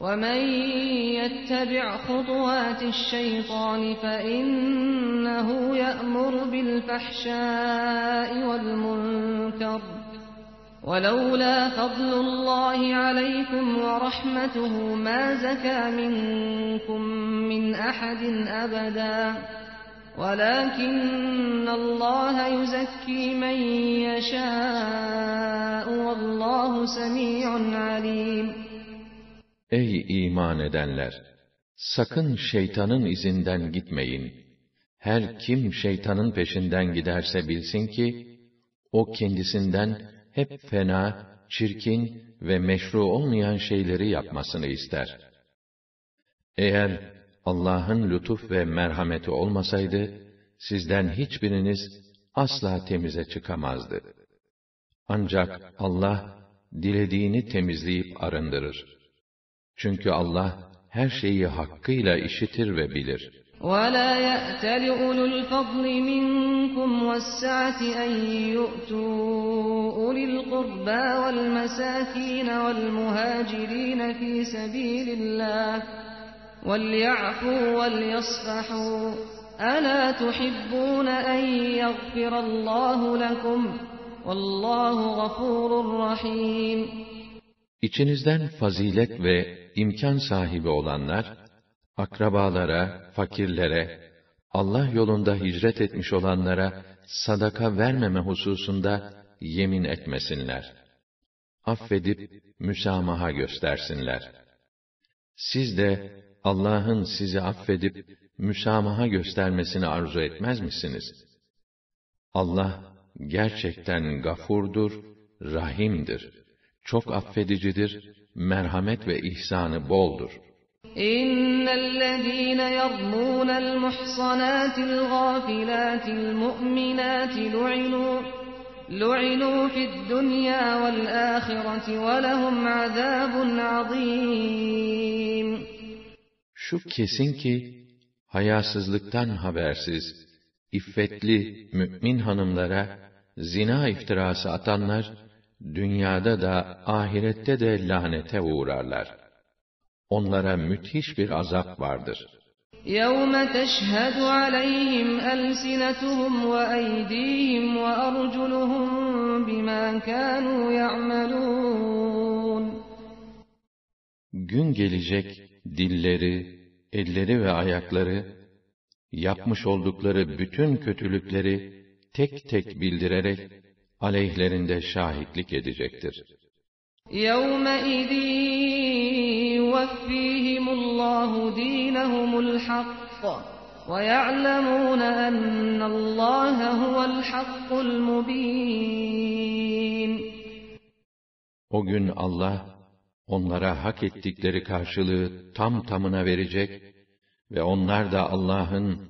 وَمَنْ 0.00 0.40
يَتَّبِعْ 1.18 1.96
خُطُوَاتِ 1.96 2.82
الشَّيْطَانِ 2.82 3.94
فَإِنَّهُ 3.94 5.76
يَأْمُرُ 5.76 6.44
بِالْفَحْشَاءِ 6.44 8.30
وَالْمُنكَرِ 8.46 9.80
وَلَوْلَا 10.84 11.68
فَضْلُ 11.68 12.14
اللَّهِ 12.14 12.94
عَلَيْكُمْ 12.94 13.78
وَرَحْمَتُهُ 13.78 14.94
مَا 14.94 15.34
زَكَى 15.34 15.90
مِنكُم 15.90 17.00
مِّنْ 17.50 17.74
أَحَدٍ 17.74 18.22
أَبَدًا 18.48 19.34
وَلَكِنَّ 20.17 21.67
اللَّهَ 21.79 22.35
يُزَكِّي 22.57 23.23
مَن 23.43 23.57
يَشَاءُ 24.09 25.85
وَاللَّهُ 26.05 26.71
سَمِيعٌ 26.97 27.47
عَلِيمٌ 27.87 28.47
Ey 29.71 30.25
iman 30.25 30.59
edenler! 30.59 31.13
Sakın 31.75 32.35
şeytanın 32.35 33.05
izinden 33.05 33.71
gitmeyin. 33.71 34.33
Her 34.97 35.39
kim 35.39 35.73
şeytanın 35.73 36.31
peşinden 36.31 36.93
giderse 36.93 37.47
bilsin 37.47 37.87
ki, 37.87 38.37
o 38.91 39.11
kendisinden 39.11 40.01
hep 40.31 40.69
fena, 40.69 41.27
çirkin 41.49 42.23
ve 42.41 42.59
meşru 42.59 43.03
olmayan 43.03 43.57
şeyleri 43.57 44.09
yapmasını 44.09 44.67
ister. 44.67 45.17
Eğer 46.57 47.13
Allah'ın 47.47 48.09
lütuf 48.09 48.51
ve 48.51 48.65
merhameti 48.65 49.31
olmasaydı, 49.31 50.11
sizden 50.57 51.09
hiçbiriniz 51.09 51.79
asla 52.35 52.85
temize 52.85 53.25
çıkamazdı. 53.25 54.01
Ancak 55.07 55.73
Allah, 55.79 56.37
dilediğini 56.81 57.45
temizleyip 57.45 58.23
arındırır. 58.23 58.85
Çünkü 59.75 60.09
Allah 60.09 60.71
her 60.89 61.09
şeyi 61.09 61.47
hakkıyla 61.47 62.17
işitir 62.17 62.75
ve 62.75 62.89
bilir. 62.89 63.43
وَلَا 63.61 64.11
يَأْتَلِ 64.29 64.83
أُولُو 65.01 65.23
الْفَضْلِ 65.33 65.85
مِنكُمْ 66.11 66.89
وَالسَّعَةِ 67.07 67.79
أَن 68.05 68.11
يُؤْتُوا 68.57 69.91
أُولِي 70.01 70.23
الْقُرْبَى 70.31 71.03
وَالْمَسَاكِينَ 71.23 72.49
وَالْمُهَاجِرِينَ 72.63 74.01
فِي 74.19 74.31
سَبِيلِ 74.55 75.07
اللَّهِ 75.19 76.03
وَلْيَعْفُوا 76.65 77.61
وَلْيَصْفَحُوا 77.79 79.15
أَلَا 79.59 80.11
تُحِبُّونَ 80.11 81.07
أَن 81.07 81.43
يَغْفِرَ 81.83 82.33
اللَّهُ 82.45 83.17
لَكُمْ 83.17 83.61
وَاللَّهُ 84.27 84.97
غَفُورٌ 85.21 85.71
رَّحِيمٌ 86.05 86.79
İçinizden 87.81 88.47
fazilet 88.47 89.23
ve 89.23 89.67
imkan 89.75 90.17
sahibi 90.17 90.69
olanlar, 90.69 91.37
akrabalara, 91.97 93.11
fakirlere, 93.15 93.99
Allah 94.51 94.89
yolunda 94.93 95.35
hicret 95.35 95.81
etmiş 95.81 96.13
olanlara 96.13 96.83
sadaka 97.05 97.77
vermeme 97.77 98.19
hususunda 98.19 99.13
yemin 99.41 99.83
etmesinler. 99.83 100.73
Affedip 101.65 102.43
müsamaha 102.59 103.31
göstersinler. 103.31 104.31
Siz 105.35 105.77
de 105.77 106.23
Allah'ın 106.44 107.04
sizi 107.18 107.40
affedip 107.40 108.06
müsamaha 108.38 109.06
göstermesini 109.06 109.86
arzu 109.86 110.20
etmez 110.20 110.60
misiniz? 110.60 111.24
Allah 112.34 112.94
gerçekten 113.28 114.22
gafurdur, 114.22 114.92
rahimdir 115.42 116.38
çok 116.90 117.12
affedicidir, 117.12 117.92
merhamet 118.34 119.06
ve 119.06 119.20
ihsanı 119.20 119.88
boldur. 119.88 120.30
Yermûnel 122.76 123.78
muhsanâtil 123.84 124.94
gâfilâtil 125.12 126.32
mu'minâti 126.42 127.44
lu'inû 127.54 128.08
lu'inû 129.00 129.52
fid 129.74 129.94
dunya 130.10 130.64
vel 130.82 131.02
âhireti 131.34 131.94
ve 132.04 132.16
lehum 132.24 132.66
azâbun 132.66 133.58
azîm 133.76 135.48
şu 136.68 136.78
kesin 136.94 137.32
ki, 137.42 137.54
hayasızlıktan 138.26 139.28
habersiz, 139.28 140.04
iffetli 140.72 141.68
mü'min 141.72 142.18
hanımlara, 142.18 142.98
zina 143.36 143.88
iftirası 143.88 144.50
atanlar, 144.50 145.04
dünyada 145.74 146.40
da 146.40 146.54
ahirette 146.86 147.60
de 147.60 147.88
lanete 147.88 148.40
uğrarlar. 148.40 149.08
Onlara 150.10 150.56
müthiş 150.56 151.18
bir 151.18 151.30
azap 151.30 151.80
vardır. 151.80 152.18
يَوْمَ 153.00 153.34
تَشْهَدُ 153.56 154.16
عَلَيْهِمْ 154.38 155.08
أَلْسِنَتُهُمْ 155.34 156.34
وَأَيْدِيهِمْ 156.52 157.66
وَأَرْجُلُهُمْ 157.84 158.86
بِمَا 159.48 159.84
كَانُوا 160.08 160.62
يَعْمَلُونَ 160.82 162.64
Gün 164.32 164.72
gelecek, 164.72 165.28
dilleri, 165.76 166.57
elleri 166.93 167.41
ve 167.41 167.51
ayakları 167.51 168.25
yapmış 169.11 169.65
oldukları 169.65 170.37
bütün 170.37 170.77
kötülükleri 170.77 171.85
tek 172.13 172.49
tek 172.49 172.81
bildirerek 172.81 173.39
aleyhlerinde 173.99 174.81
şahitlik 174.81 175.53
edecektir. 175.53 176.23
يَوْمَئِذٍ 177.11 178.11
يُوَفِّيهِمُ 179.59 180.65
اللّٰهُ 180.77 181.31
دِينَهُمُ 181.61 182.31
الْحَقَّ 182.45 183.23
وَيَعْلَمُونَ 183.91 185.01
أَنَّ 185.27 185.79
اللّٰهَ 185.93 186.57
هُوَ 186.81 186.97
الْحَقُّ 187.11 187.69
الْمُبِينُ 187.87 188.93
O 191.69 191.85
gün 191.85 192.07
Allah, 192.15 192.65
onlara 193.27 193.83
hak 193.83 194.03
ettikleri 194.03 194.63
karşılığı 194.63 195.53
tam 195.53 195.83
tamına 195.83 196.25
verecek 196.25 196.83
ve 197.51 197.63
onlar 197.63 198.11
da 198.11 198.31
Allah'ın 198.31 199.09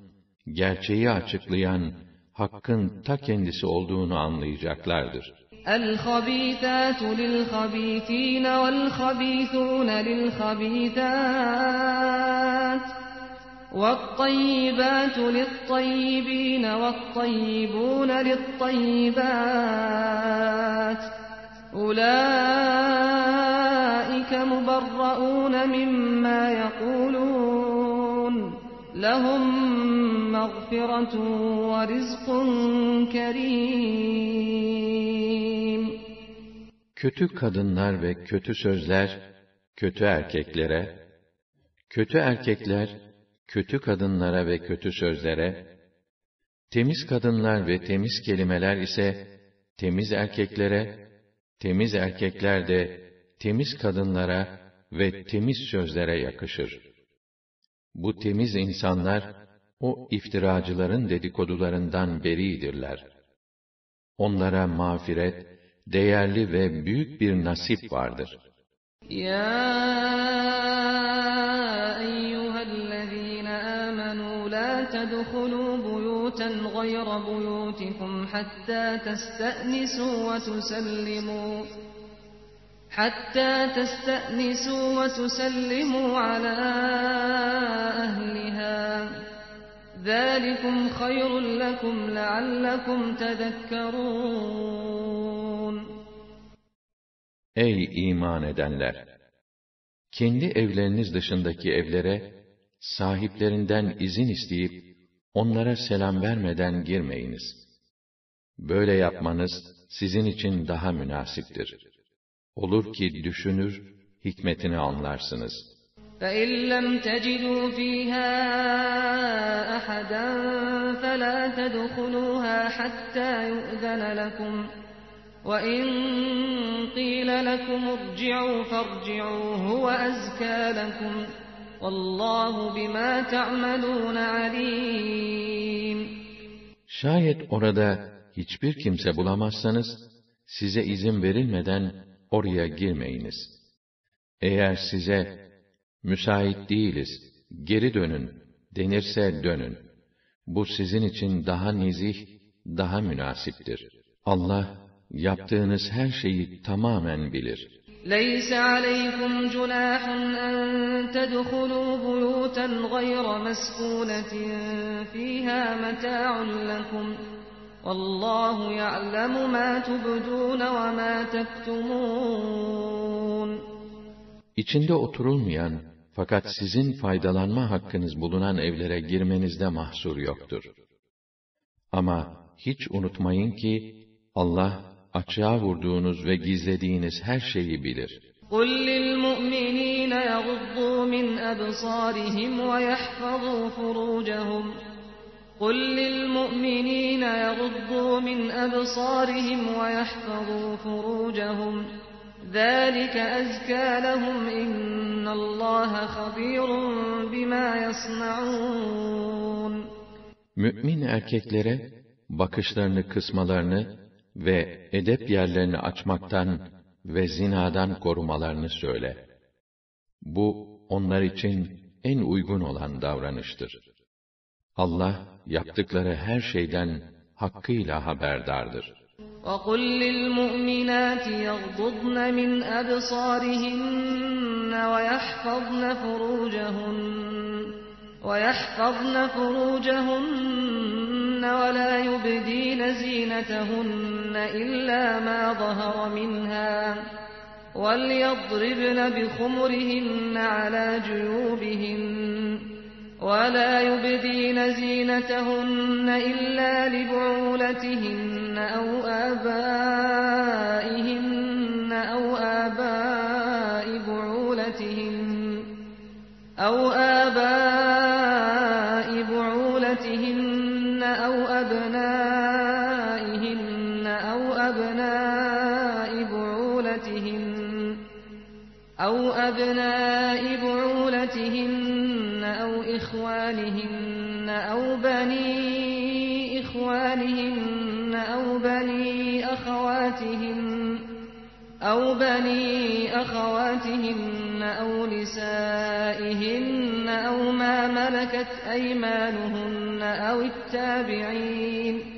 gerçeği 0.54 1.10
açıklayan 1.10 1.94
Hakk'ın 2.34 3.02
ta 3.02 3.18
kendisi 3.18 3.66
olduğunu 3.66 4.18
anlayacaklardır. 4.18 5.34
الخبيثات 5.68 7.02
للخبيثين 7.02 8.46
والخبيثون 8.46 9.90
للخبيثات 9.90 11.04
والطيبات 13.74 15.18
للطيبين 15.18 16.66
والطيبون 16.66 18.12
للطيبات 18.12 19.94
أولئك 21.74 23.14
مبرؤون 24.34 25.68
مما 25.68 26.52
يقولون 26.52 28.36
لهم 28.96 29.42
مغفرة 30.32 31.14
ورزق 31.70 32.28
كريم 33.14 34.44
Kötü 36.96 37.28
kadınlar 37.28 38.02
ve 38.02 38.24
kötü 38.24 38.56
sözler, 38.56 39.20
kötü 39.76 40.04
erkeklere, 40.04 40.96
kötü 41.90 42.18
erkekler, 42.18 42.90
kötü 43.48 43.80
kadınlara 43.80 44.48
ve 44.48 44.60
kötü 44.60 44.92
sözlere, 44.92 45.66
temiz 46.72 47.06
kadınlar 47.10 47.68
ve 47.68 47.80
temiz 47.84 48.22
kelimeler 48.26 48.78
ise, 48.78 49.28
temiz 49.78 50.12
erkeklere, 50.12 51.07
temiz 51.61 51.95
erkekler 51.95 52.69
de, 52.69 53.01
temiz 53.39 53.79
kadınlara 53.79 54.61
ve 54.93 55.25
temiz 55.25 55.59
sözlere 55.71 56.21
yakışır. 56.21 56.81
Bu 57.95 58.19
temiz 58.19 58.55
insanlar, 58.55 59.35
o 59.81 60.09
iftiracıların 60.11 61.09
dedikodularından 61.09 62.25
beridirler. 62.25 63.07
Onlara 64.19 64.67
mağfiret, 64.67 65.47
değerli 65.87 66.53
ve 66.53 66.85
büyük 66.87 67.21
bir 67.21 67.45
nasip 67.45 67.93
vardır. 67.93 68.39
Ya 69.09 69.99
âmenû 74.78 74.78
la 74.78 74.78
tedhulû 74.94 75.64
buyûten 75.86 76.56
gayra 76.76 77.18
buyûtikum 77.28 78.14
hattâ 78.34 78.84
teste'nisû 79.06 80.08
ve 80.28 80.38
tusellimû 80.46 81.44
حتى 82.98 83.54
تستأنسوا 83.78 84.86
وتسلموا 85.00 86.10
على 86.28 86.56
أهلها 88.06 88.80
ذَٰلِكُمْ 90.10 90.76
خَيْرٌ 91.00 91.32
لَكُمْ 91.64 91.96
لَعَلَّكُمْ 92.18 93.00
تَذَكَّرُونَ 93.22 94.16
Ey 97.56 98.10
iman 98.10 98.44
edenler! 98.44 98.96
kendi 100.12 100.46
evleriniz 100.46 101.14
dışındaki 101.14 101.72
evlere 101.72 102.37
sahiplerinden 102.80 103.98
izin 104.00 104.28
isteyip 104.28 104.84
onlara 105.34 105.76
selam 105.76 106.22
vermeden 106.22 106.84
girmeyiniz. 106.84 107.44
Böyle 108.60 108.94
yapmanız 108.94 109.52
sizin 109.90 110.26
için 110.26 110.68
daha 110.68 110.92
münasiptir. 110.92 111.78
Olur 112.56 112.94
ki 112.94 113.24
düşünür, 113.24 113.82
hikmetini 114.26 114.78
anlarsınız. 114.78 115.74
فَإِنْ 116.22 116.50
لَمْ 116.74 116.88
تَجِدُوا 117.08 117.64
فِيهَا 117.78 118.30
أَحَدًا 119.78 120.26
فَلَا 121.02 121.38
تَدْخُلُوهَا 121.58 122.60
حَتَّى 122.78 123.32
يُؤْذَنَ 123.52 124.02
لَكُمْ 124.22 124.54
وَإِنْ 125.50 125.84
قِيلَ 126.98 127.30
لَكُمُ 127.50 127.82
ارْجِعُوا 127.98 128.64
فَارْجِعُوا 128.72 129.56
هُوَ 129.56 129.86
أَزْكَى 129.90 130.60
لَكُمْ 130.82 131.14
Vallahu 131.81 132.77
bima 132.77 133.27
ta'malun 133.31 134.17
alim. 134.17 135.99
Şayet 136.87 137.41
orada 137.51 138.13
hiçbir 138.37 138.75
kimse 138.75 139.17
bulamazsanız 139.17 139.87
size 140.47 140.85
izin 140.85 141.23
verilmeden 141.23 142.05
oraya 142.31 142.67
girmeyiniz. 142.67 143.35
Eğer 144.41 144.79
size 144.91 145.51
müsait 146.03 146.69
değiliz, 146.69 147.09
geri 147.65 147.95
dönün 147.95 148.31
denirse 148.77 149.41
dönün. 149.45 149.79
Bu 150.47 150.67
sizin 150.67 151.03
için 151.03 151.47
daha 151.47 151.73
nezih, 151.73 152.27
daha 152.67 153.01
münasiptir. 153.01 153.89
Allah 154.25 154.79
yaptığınız 155.11 155.89
her 155.91 156.09
şeyi 156.09 156.63
tamamen 156.63 157.33
bilir. 157.33 157.78
ليس 158.08 158.54
عليكم 158.54 159.48
جناح 159.48 160.08
أن 160.48 160.56
تدخلوا 161.12 161.98
بيوتا 161.98 162.66
غير 162.66 163.38
مسكونة 163.48 164.34
فيها 165.04 165.62
متاع 165.86 166.42
لكم 166.42 167.16
والله 167.86 168.72
يعلم 168.72 169.52
ما 169.52 169.80
تبدون 169.80 170.62
وما 170.62 171.24
تكتمون 171.24 172.74
İçinde 174.56 174.94
oturulmayan 174.94 175.82
fakat 176.12 176.46
sizin 176.60 176.94
faydalanma 176.94 177.72
hakkınız 177.72 178.22
bulunan 178.22 178.58
evlere 178.58 179.00
girmenizde 179.00 179.68
mahsur 179.68 180.18
yoktur. 180.18 180.64
Ama 181.92 182.18
hiç 182.58 182.88
unutmayın 182.92 183.52
ki 183.52 184.06
Allah 184.36 184.82
açığa 185.14 185.60
vurduğunuz 185.60 186.26
ve 186.26 186.36
gizlediğiniz 186.36 187.24
her 187.24 187.40
şeyi 187.40 187.84
bilir. 187.84 188.12
قل 188.54 188.70
للمؤمنين 188.92 190.14
يغضوا 190.34 191.06
من 191.06 191.38
أبصارهم 191.52 192.54
ويحفظوا 192.70 193.70
فروجهم 193.78 194.66
قل 195.60 195.76
للمؤمنين 196.00 197.24
يغضوا 197.24 198.20
من 198.20 198.40
أبصارهم 198.52 199.62
ويحفظوا 199.80 200.76
فروجهم 200.76 201.86
ذلك 202.52 203.16
أزكى 203.18 204.00
لهم 204.08 204.48
إن 204.48 205.28
الله 205.28 206.06
خبير 206.06 206.68
بما 207.32 207.68
يصنعون 207.86 209.74
Mümin 210.56 211.02
erkeklere 211.02 211.90
bakışlarını 212.30 213.08
kısmalarını 213.08 213.98
ve 214.38 214.90
edep 214.92 215.30
yerlerini 215.30 215.78
açmaktan 215.78 216.60
ve 217.06 217.28
zinadan 217.28 218.00
korumalarını 218.00 218.70
söyle. 218.70 219.26
Bu 220.22 220.80
onlar 220.90 221.22
için 221.22 221.80
en 222.04 222.18
uygun 222.18 222.62
olan 222.62 223.02
davranıştır. 223.02 223.80
Allah 224.76 225.26
yaptıkları 225.48 226.16
her 226.16 226.42
şeyden 226.42 227.02
hakkıyla 227.36 228.06
haberdardır. 228.06 228.94
وَقُلْ 229.44 229.82
لِلْمُؤْمِنَاتِ 230.04 231.26
يَغْضُضْنَ 231.50 232.18
مِنْ 232.40 232.52
أَبْصَارِهِنَّ 232.80 234.74
وَيَحْفَظْنَ 234.94 235.84
فُرُوجَهُنَّ 236.02 237.04
وَيَحْفَظْنَ 238.29 239.27
فُرُوجَهُنَّ 239.29 240.79
وَلَا 241.45 241.99
يُبْدِينَ 241.99 242.95
زِينَتَهُنَّ 242.95 244.37
إِلَّا 244.37 245.21
مَا 245.21 245.53
ظَهَرَ 245.53 246.09
مِنْهَا 246.09 246.97
وَلْيَضْرِبْنَ 247.75 249.11
بِخُمُرِهِنَّ 249.11 250.37
عَلَى 250.37 251.01
جُيُوبِهِنَّ 251.09 252.59
ولا 253.23 253.81
يبدين 253.81 254.73
زينتهن 254.73 256.09
إلا 256.09 256.89
لبعولتهن 256.89 258.59
أو 258.59 259.07
آبائهن 259.07 260.49
أو 261.93 262.37
آباء 262.37 263.99
بعولتهن 264.07 265.63
أو 266.59 266.91
آباء 266.91 267.68
أو 279.01 279.33
أبناء 279.33 280.57
بعولتهن 280.57 282.45
أو 282.45 282.83
إخوانهن 282.83 284.49
أو 284.49 284.97
بني 284.97 286.61
إخوانهن 286.61 288.15
أو 288.15 288.59
بني 288.59 289.45
أخواتهن 289.53 290.99
أو 291.83 292.15
بني 292.15 293.17
أخواتهن 293.23 294.63
أو 294.63 295.07
نسائهن 295.07 297.09
أو 297.09 297.53
ما 297.53 297.87
ملكت 297.87 298.49
أيمانهن 298.71 300.03
أو 300.03 300.41
التابعين 300.41 302.18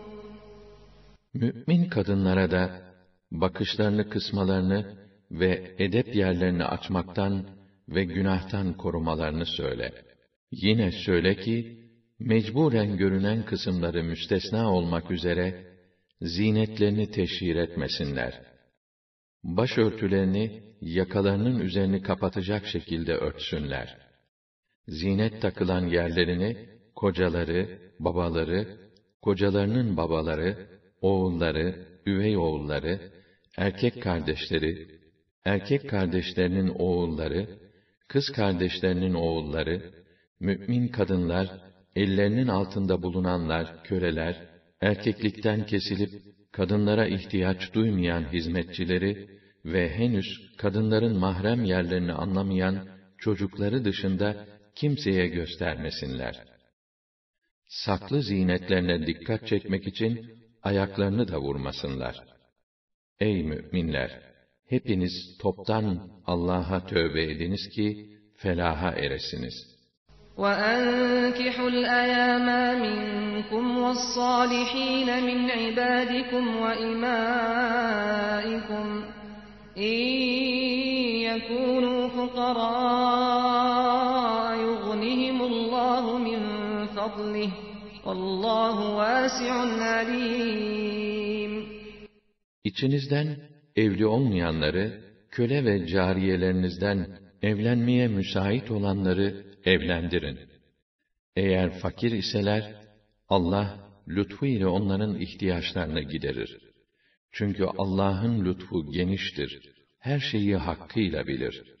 Mümin 1.33 1.89
kadınlara 1.89 2.51
da 2.51 2.81
bakışlarını 3.31 4.09
kısmalarını 4.09 4.97
ve 5.31 5.75
edep 5.79 6.15
yerlerini 6.15 6.63
açmaktan 6.65 7.45
ve 7.89 8.03
günahtan 8.03 8.73
korumalarını 8.77 9.45
söyle. 9.45 9.93
Yine 10.51 10.91
söyle 10.91 11.35
ki, 11.35 11.77
mecburen 12.19 12.97
görünen 12.97 13.45
kısımları 13.45 14.03
müstesna 14.03 14.73
olmak 14.73 15.11
üzere, 15.11 15.65
zinetlerini 16.21 17.11
teşhir 17.11 17.55
etmesinler. 17.55 18.41
Başörtülerini, 19.43 20.63
yakalarının 20.81 21.59
üzerini 21.59 22.01
kapatacak 22.01 22.65
şekilde 22.65 23.13
örtsünler. 23.13 23.97
Zinet 24.87 25.41
takılan 25.41 25.87
yerlerini, 25.87 26.69
kocaları, 26.95 27.79
babaları, 27.99 28.77
kocalarının 29.21 29.97
babaları, 29.97 30.80
oğulları, 31.01 31.75
üvey 32.05 32.37
oğulları, 32.37 32.99
erkek 33.57 34.01
kardeşleri, 34.01 34.77
erkek 35.45 35.87
kardeşlerinin 35.87 36.71
oğulları, 36.75 37.47
kız 38.07 38.29
kardeşlerinin 38.29 39.13
oğulları, 39.13 39.81
mümin 40.39 40.87
kadınlar, 40.87 41.49
ellerinin 41.95 42.47
altında 42.47 43.03
bulunanlar, 43.03 43.73
köleler, 43.83 44.41
erkeklikten 44.81 45.63
kesilip 45.63 46.09
kadınlara 46.51 47.07
ihtiyaç 47.07 47.73
duymayan 47.73 48.33
hizmetçileri 48.33 49.17
ve 49.65 49.89
henüz 49.89 50.25
kadınların 50.57 51.15
mahrem 51.15 51.63
yerlerini 51.63 52.13
anlamayan 52.13 52.81
çocukları 53.17 53.85
dışında 53.85 54.35
kimseye 54.75 55.27
göstermesinler. 55.27 56.41
Saklı 57.67 58.21
zinetlerine 58.23 59.05
dikkat 59.07 59.45
çekmek 59.45 59.87
için 59.87 60.19
ayaklarını 60.62 61.28
da 61.28 61.38
vurmasınlar. 61.38 62.16
Ey 63.20 63.42
müminler! 63.42 64.26
hepiniz 64.68 65.38
toptan 65.42 66.00
Allah'a 66.26 66.86
tövbe 66.86 67.22
ediniz 67.22 67.68
ki 67.74 67.86
felaha 68.36 68.90
eresiniz. 68.90 69.76
وَأَنكِحُوا 70.42 71.68
الْأَيَامَ 71.74 72.48
مِنكُمْ 72.86 73.64
وَالصَّالِحِينَ 73.82 75.08
مِنْ 75.28 75.50
عِبَادِكُمْ 75.50 76.44
وَإِمَائِكُمْ 76.64 77.66
إِنْ 79.76 80.02
يَكُونُوا 81.28 82.02
فُقَرَاءَ 82.16 83.36
يُغْنِهِمُ 84.66 85.38
اللَّهُ 85.50 86.04
مِنْ 86.18 86.40
فَضْلِهِ 86.96 87.50
Allahu 88.11 88.95
vasi'un 88.95 89.79
alim. 89.79 91.53
İçinizden 92.63 93.39
evli 93.75 94.05
olmayanları, 94.05 95.01
köle 95.29 95.65
ve 95.65 95.87
cariyelerinizden 95.87 97.19
evlenmeye 97.41 98.07
müsait 98.07 98.71
olanları 98.71 99.45
evlendirin. 99.65 100.39
Eğer 101.35 101.79
fakir 101.79 102.11
iseler, 102.11 102.75
Allah 103.29 103.79
lütfu 104.07 104.45
ile 104.45 104.67
onların 104.67 105.19
ihtiyaçlarını 105.19 106.01
giderir. 106.01 106.57
Çünkü 107.31 107.63
Allah'ın 107.77 108.45
lütfu 108.45 108.91
geniştir. 108.91 109.61
Her 109.99 110.19
şeyi 110.19 110.55
hakkıyla 110.55 111.27
bilir.'' 111.27 111.80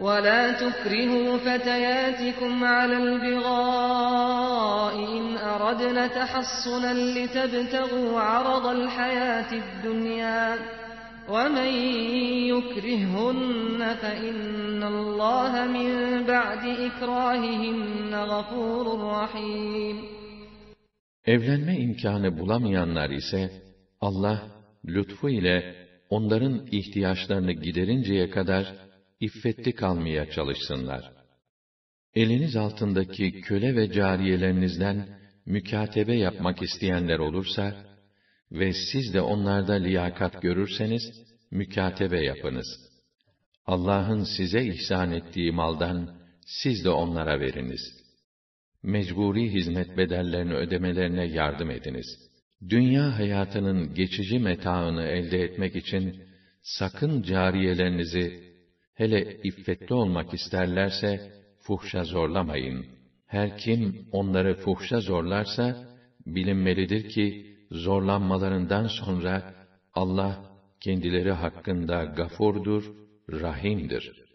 وَلَا 0.00 0.52
تُكْرِهُوا 0.52 1.36
فَتَيَاتِكُمْ 1.36 2.64
عَلَى 2.64 2.96
الْبِغَاءِ 2.96 4.94
إِنْ 5.18 5.36
أَرَدْنَ 5.36 6.10
تَحَصُّنًا 6.10 6.92
لِتَبْتَغُوا 7.16 8.20
عَرَضَ 8.20 8.66
الْحَيَاةِ 8.66 9.50
الدُّنْيَا 9.52 10.58
وَمَنْ 11.28 11.70
يُكْرِههُّنَّ 12.54 13.80
فَإِنَّ 14.02 14.82
اللّٰهَ 14.82 15.52
مِنْ 15.76 15.88
بَعْدِ 16.32 16.64
إِكْرَاهِهِنَّ 16.88 18.14
غَفُورٌ 18.14 18.86
رَحِيمٌ 19.20 19.96
Evlenme 21.26 21.76
imkanı 21.76 22.38
bulamayanlar 22.38 23.10
ise, 23.10 23.50
Allah, 24.00 24.38
lütfu 24.84 25.28
ile 25.28 25.74
onların 26.10 26.66
ihtiyaçlarını 26.70 27.52
giderinceye 27.52 28.30
kadar, 28.30 28.64
iffetli 29.21 29.75
kalmaya 29.75 30.31
çalışsınlar. 30.31 31.11
Eliniz 32.15 32.55
altındaki 32.55 33.41
köle 33.41 33.75
ve 33.75 33.91
cariyelerinizden 33.91 35.19
mükatebe 35.45 36.15
yapmak 36.15 36.61
isteyenler 36.61 37.19
olursa 37.19 37.75
ve 38.51 38.73
siz 38.73 39.13
de 39.13 39.21
onlarda 39.21 39.73
liyakat 39.73 40.41
görürseniz 40.41 41.03
mükatebe 41.51 42.23
yapınız. 42.23 42.67
Allah'ın 43.65 44.23
size 44.23 44.65
ihsan 44.65 45.11
ettiği 45.11 45.51
maldan 45.51 46.15
siz 46.45 46.85
de 46.85 46.89
onlara 46.89 47.39
veriniz. 47.39 47.81
Mecburi 48.83 49.53
hizmet 49.53 49.97
bedellerini 49.97 50.53
ödemelerine 50.53 51.25
yardım 51.25 51.71
ediniz. 51.71 52.07
Dünya 52.69 53.19
hayatının 53.19 53.93
geçici 53.93 54.39
metaını 54.39 55.03
elde 55.03 55.43
etmek 55.43 55.75
için 55.75 56.23
sakın 56.63 57.21
cariyelerinizi 57.21 58.50
hele 59.00 59.40
iffetli 59.42 59.94
olmak 59.94 60.34
isterlerse 60.34 61.32
fuhşa 61.58 62.04
zorlamayın. 62.04 62.86
Her 63.26 63.58
kim 63.58 64.08
onları 64.12 64.54
fuhşa 64.54 65.00
zorlarsa 65.00 65.76
bilinmelidir 66.26 67.08
ki 67.08 67.56
zorlanmalarından 67.70 68.86
sonra 68.86 69.54
Allah 69.94 70.32
kendileri 70.80 71.32
hakkında 71.32 72.04
gafurdur, 72.04 72.84
rahimdir. 73.32 74.26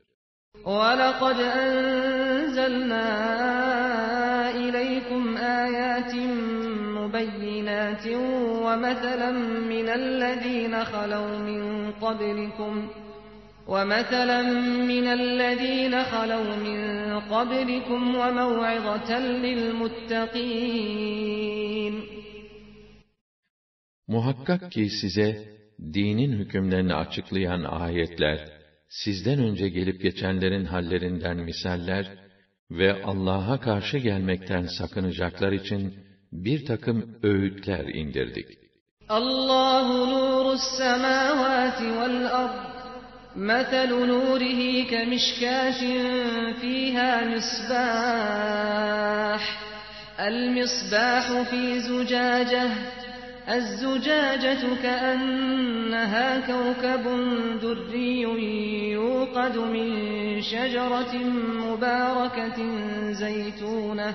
وَلَقَدْ 0.66 1.38
أَنزَلْنَا 1.66 3.08
إِلَيْكُمْ 4.64 5.24
آيَاتٍ 5.64 6.14
مُبَيِّنَاتٍ 6.98 8.06
وَمَثَلًا 8.66 9.32
مِنَ 9.74 9.88
الَّذ۪ينَ 10.02 10.74
خَلَوْا 10.94 11.34
مِنْ 11.50 11.62
قَبْلِكُمْ 12.04 12.74
وَمَثَلًا 13.68 14.42
مِنَ 14.92 15.06
الَّذ۪ينَ 15.20 16.04
خَلَوْا 16.14 16.56
مِنْ 16.68 16.80
قَبْلِكُمْ 17.34 18.02
وَمَوْعِظَةً 18.16 19.12
لِلْمُتَّقِينَ 19.46 20.72
Muhakkak 24.08 24.72
ki 24.72 24.90
size 24.90 25.30
dinin 25.94 26.32
hükümlerini 26.32 26.94
açıklayan 26.94 27.64
ayetler, 27.64 28.40
sizden 28.90 29.40
önce 29.40 29.70
gelip 29.70 30.02
geçenlerin 30.02 30.66
hallerinden 30.66 31.38
misaller 31.38 32.06
ve 32.72 33.04
Allah'a 33.04 33.60
karşı 33.60 33.98
gelmekten 33.98 34.66
sakınacaklar 34.66 35.52
için 35.52 35.94
bir 36.32 36.66
takım 36.66 37.16
öğütler 37.24 37.86
indirdik. 37.86 38.48
Allahu 39.10 40.10
nurus 40.12 40.62
semavati 40.78 41.84
vel 41.84 42.36
ard 42.36 42.75
مثل 43.37 44.07
نوره 44.07 44.85
كمشكاة 44.91 45.81
فيها 46.61 47.25
مصباح. 47.25 48.67
المصباح 50.21 51.43
في 51.51 51.81
زجاجة 51.81 52.69
الزجاجة 53.49 54.59
كأنها 54.83 56.41
كوكب 56.41 57.05
دري 57.63 58.21
يوقد 58.93 59.57
من 59.59 60.43
شجرة 60.43 61.15
مباركة 61.67 62.59
زيتونة. 63.13 64.15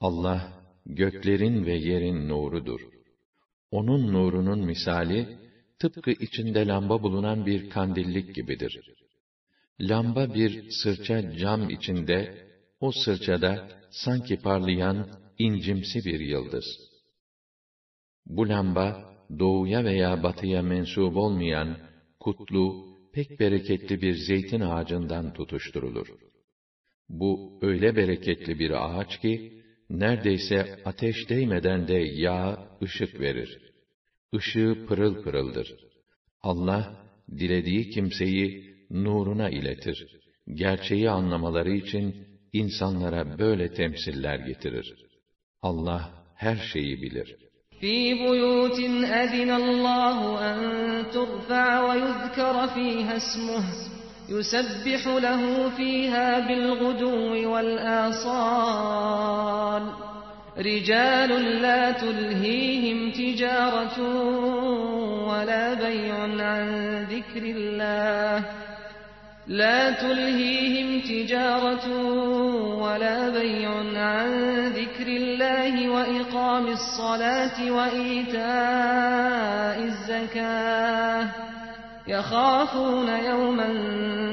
Allah, 0.00 0.62
göklerin 0.86 1.66
ve 1.66 1.74
yerin 1.74 2.28
nurudur. 2.28 2.80
Onun 3.70 4.12
nurunun 4.12 4.66
misali, 4.66 5.38
tıpkı 5.78 6.10
içinde 6.10 6.66
lamba 6.66 7.02
bulunan 7.02 7.46
bir 7.46 7.70
kandillik 7.70 8.34
gibidir. 8.34 8.80
Lamba 9.80 10.34
bir 10.34 10.70
sırça 10.70 11.36
cam 11.36 11.70
içinde, 11.70 12.46
o 12.80 12.92
sırçada 12.92 13.68
sanki 13.90 14.36
parlayan 14.36 15.08
incimsi 15.38 16.04
bir 16.04 16.20
yıldız. 16.20 16.64
Bu 18.26 18.48
lamba, 18.48 19.14
doğuya 19.38 19.84
veya 19.84 20.22
batıya 20.22 20.62
mensup 20.62 21.16
olmayan, 21.16 21.78
kutlu, 22.20 22.96
pek 23.12 23.40
bereketli 23.40 24.02
bir 24.02 24.14
zeytin 24.14 24.60
ağacından 24.60 25.32
tutuşturulur. 25.32 26.08
Bu 27.08 27.58
öyle 27.62 27.96
bereketli 27.96 28.58
bir 28.58 28.70
ağaç 28.70 29.20
ki, 29.20 29.57
neredeyse 29.89 30.81
ateş 30.85 31.29
değmeden 31.29 31.87
de 31.87 31.97
yağ, 31.97 32.67
ışık 32.81 33.19
verir. 33.19 33.59
Işığı 34.33 34.85
pırıl 34.87 35.23
pırıldır. 35.23 35.75
Allah, 36.41 36.95
dilediği 37.31 37.89
kimseyi 37.89 38.75
nuruna 38.89 39.49
iletir. 39.49 40.07
Gerçeği 40.53 41.09
anlamaları 41.09 41.71
için 41.71 42.27
insanlara 42.53 43.39
böyle 43.39 43.73
temsiller 43.73 44.39
getirir. 44.39 44.93
Allah 45.61 46.25
her 46.35 46.57
şeyi 46.73 47.01
bilir. 47.01 47.35
في 47.83 48.13
بيوت 48.13 48.79
أذن 49.23 49.51
الله 49.51 50.17
أن 50.49 50.59
ترفع 51.15 51.67
ويذكر 51.87 52.55
فيها 52.67 53.15
اسمه 53.17 53.63
يسبح 54.28 55.06
له 55.06 55.70
فيها 55.76 56.38
بالغدو 56.38 57.52
والآصال. 57.54 59.28
رجال 60.58 61.62
لا 61.62 61.90
تلهيهم 61.90 63.10
تجارة 63.10 64.00
ولا 65.28 65.74
بيع 65.74 66.14
عن 66.46 67.06
ذكر 67.10 67.42
الله. 67.42 68.44
لا 69.46 69.90
تلهيهم 69.90 71.00
تجارة 71.00 71.88
ولا 72.82 73.28
بيع 73.28 73.70
عن 73.96 74.28
ذكر 74.68 75.06
الله 75.06 75.88
وإقام 75.88 76.66
الصلاة 76.66 77.72
وإيتاء 77.72 78.44
الزكاة. 79.84 81.47
يخافون 82.07 83.07
يوما 83.07 83.69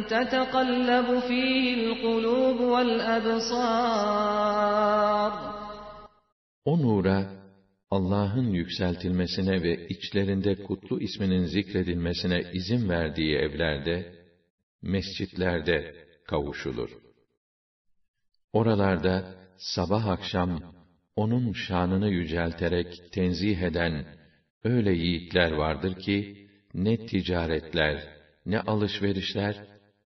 تتقلب 0.01 1.21
فيه 1.29 1.75
القلوب 1.75 2.61
والأبصار 2.61 4.21
O 6.65 6.83
nura, 6.83 7.31
Allah'ın 7.91 8.51
yükseltilmesine 8.51 9.63
ve 9.63 9.89
içlerinde 9.89 10.63
kutlu 10.63 11.01
isminin 11.01 11.45
zikredilmesine 11.45 12.43
izin 12.53 12.89
verdiği 12.89 13.37
evlerde, 13.37 14.13
mescitlerde 14.83 15.95
kavuşulur. 16.25 16.91
Oralarda 18.53 19.35
sabah 19.59 20.07
akşam 20.07 20.61
onun 21.17 21.53
şanını 21.53 22.09
yücelterek 22.09 23.13
tenzih 23.13 23.59
eden 23.63 24.05
öyle 24.65 24.93
yiğitler 24.93 25.53
vardır 25.53 25.95
ki 25.95 26.44
ne 26.75 27.07
ticaretler, 27.07 28.09
ne 28.47 28.61
alışverişler 28.61 29.57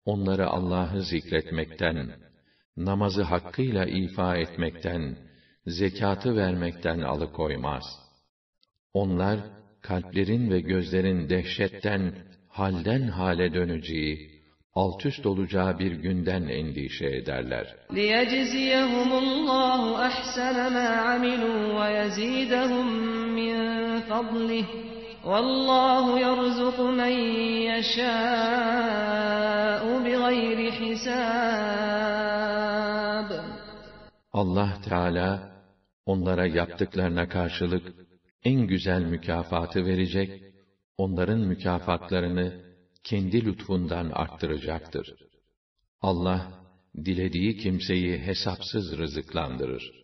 onları 0.06 0.48
Allah'ı 0.48 1.02
zikretmekten, 1.02 2.12
namazı 2.78 3.24
hakkıyla 3.24 3.86
ifa 3.86 4.38
etmekten, 4.38 5.18
zekatı 5.68 6.36
vermekten 6.36 7.00
alıkoymaz. 7.00 7.84
Onlar 8.94 9.40
kalplerin 9.82 10.52
ve 10.52 10.60
gözlerin 10.60 11.30
dehşetten 11.30 12.14
halden 12.48 13.08
hale 13.08 13.54
döneceği, 13.54 14.40
alt 14.74 15.06
üst 15.06 15.26
olacağı 15.26 15.80
bir 15.80 15.92
günden 15.92 16.44
endişe 16.44 17.08
ederler. 17.08 17.76
لِيَجْزِيَهُمُ 17.90 19.10
اللّٰهُ 19.24 19.82
أَحْسَنَ 20.10 20.58
مَا 20.76 20.90
عَمِلُوا 21.08 21.62
وَيَزِيدَهُم 21.80 22.88
مِّن 23.40 23.56
فَضْلِهِ 24.10 24.66
Vallahu 25.27 26.19
yerzuku 26.19 26.87
men 27.01 27.17
yeşâ'u 27.71 28.05
bighayri 30.05 30.71
hisâb. 30.81 31.15
Allah 34.33 34.71
Teala 34.89 35.31
onlara 36.07 36.47
yaptıklarına 36.47 37.29
karşılık 37.29 37.95
en 38.45 38.61
güzel 38.67 39.03
mükafatı 39.03 39.87
verecek, 39.87 40.43
onların 40.99 41.41
mükafatlarını 41.41 42.61
kendi 43.05 43.45
lütfundan 43.45 44.11
arttıracaktır. 44.11 45.15
Allah 46.01 46.53
dilediği 46.97 47.57
kimseyi 47.57 48.19
hesapsız 48.19 48.99
rızıklandırır. 48.99 50.04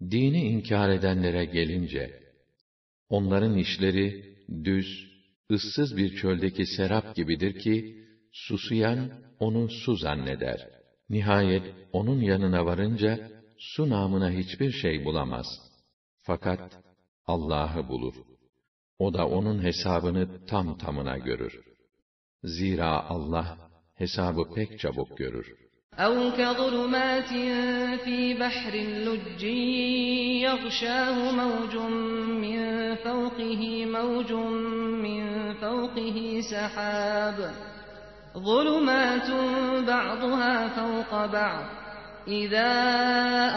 Dini 0.00 0.42
inkar 0.42 0.88
edenlere 0.88 1.44
gelince, 1.44 2.22
onların 3.08 3.56
işleri 3.56 4.36
düz, 4.64 5.08
ıssız 5.50 5.96
bir 5.96 6.16
çöldeki 6.16 6.66
serap 6.66 7.16
gibidir 7.16 7.58
ki, 7.58 8.04
susuyan 8.32 9.10
onu 9.38 9.68
su 9.68 9.96
zanneder. 9.96 10.68
Nihayet 11.10 11.74
onun 11.92 12.20
yanına 12.20 12.66
varınca, 12.66 13.30
su 13.58 13.88
namına 13.88 14.30
hiçbir 14.30 14.72
şey 14.72 15.04
bulamaz. 15.04 15.46
Fakat 16.22 16.78
Allah'ı 17.26 17.88
bulur. 17.88 18.14
O 18.98 19.14
da 19.14 19.28
onun 19.28 19.62
hesabını 19.62 20.46
tam 20.46 20.78
tamına 20.78 21.18
görür. 21.18 21.60
Zira 22.44 23.08
Allah 23.08 23.70
hesabı 23.94 24.54
pek 24.54 24.78
çabuk 24.78 25.18
görür. 25.18 25.67
أَوْ 25.98 26.30
كَظُلُمَاتٍ 26.30 27.28
فِي 28.04 28.34
بَحْرٍ 28.34 28.70
لُجٍّ 28.74 29.42
يَغْشَاهُ 30.42 31.32
مَوْجٌ 31.32 31.76
مِّن 32.30 32.94
فَوْقِهِ 32.94 33.86
مَوْجٌ 33.86 34.32
مِّن 35.02 35.54
فَوْقِهِ 35.54 36.40
سَحَابٌ. 36.50 37.50
ظُلُمَاتٌ 38.38 39.30
بَعْضُهَا 39.86 40.68
فَوْقَ 40.68 41.26
بَعْضٍ. 41.26 41.64
إِذَا 42.28 42.72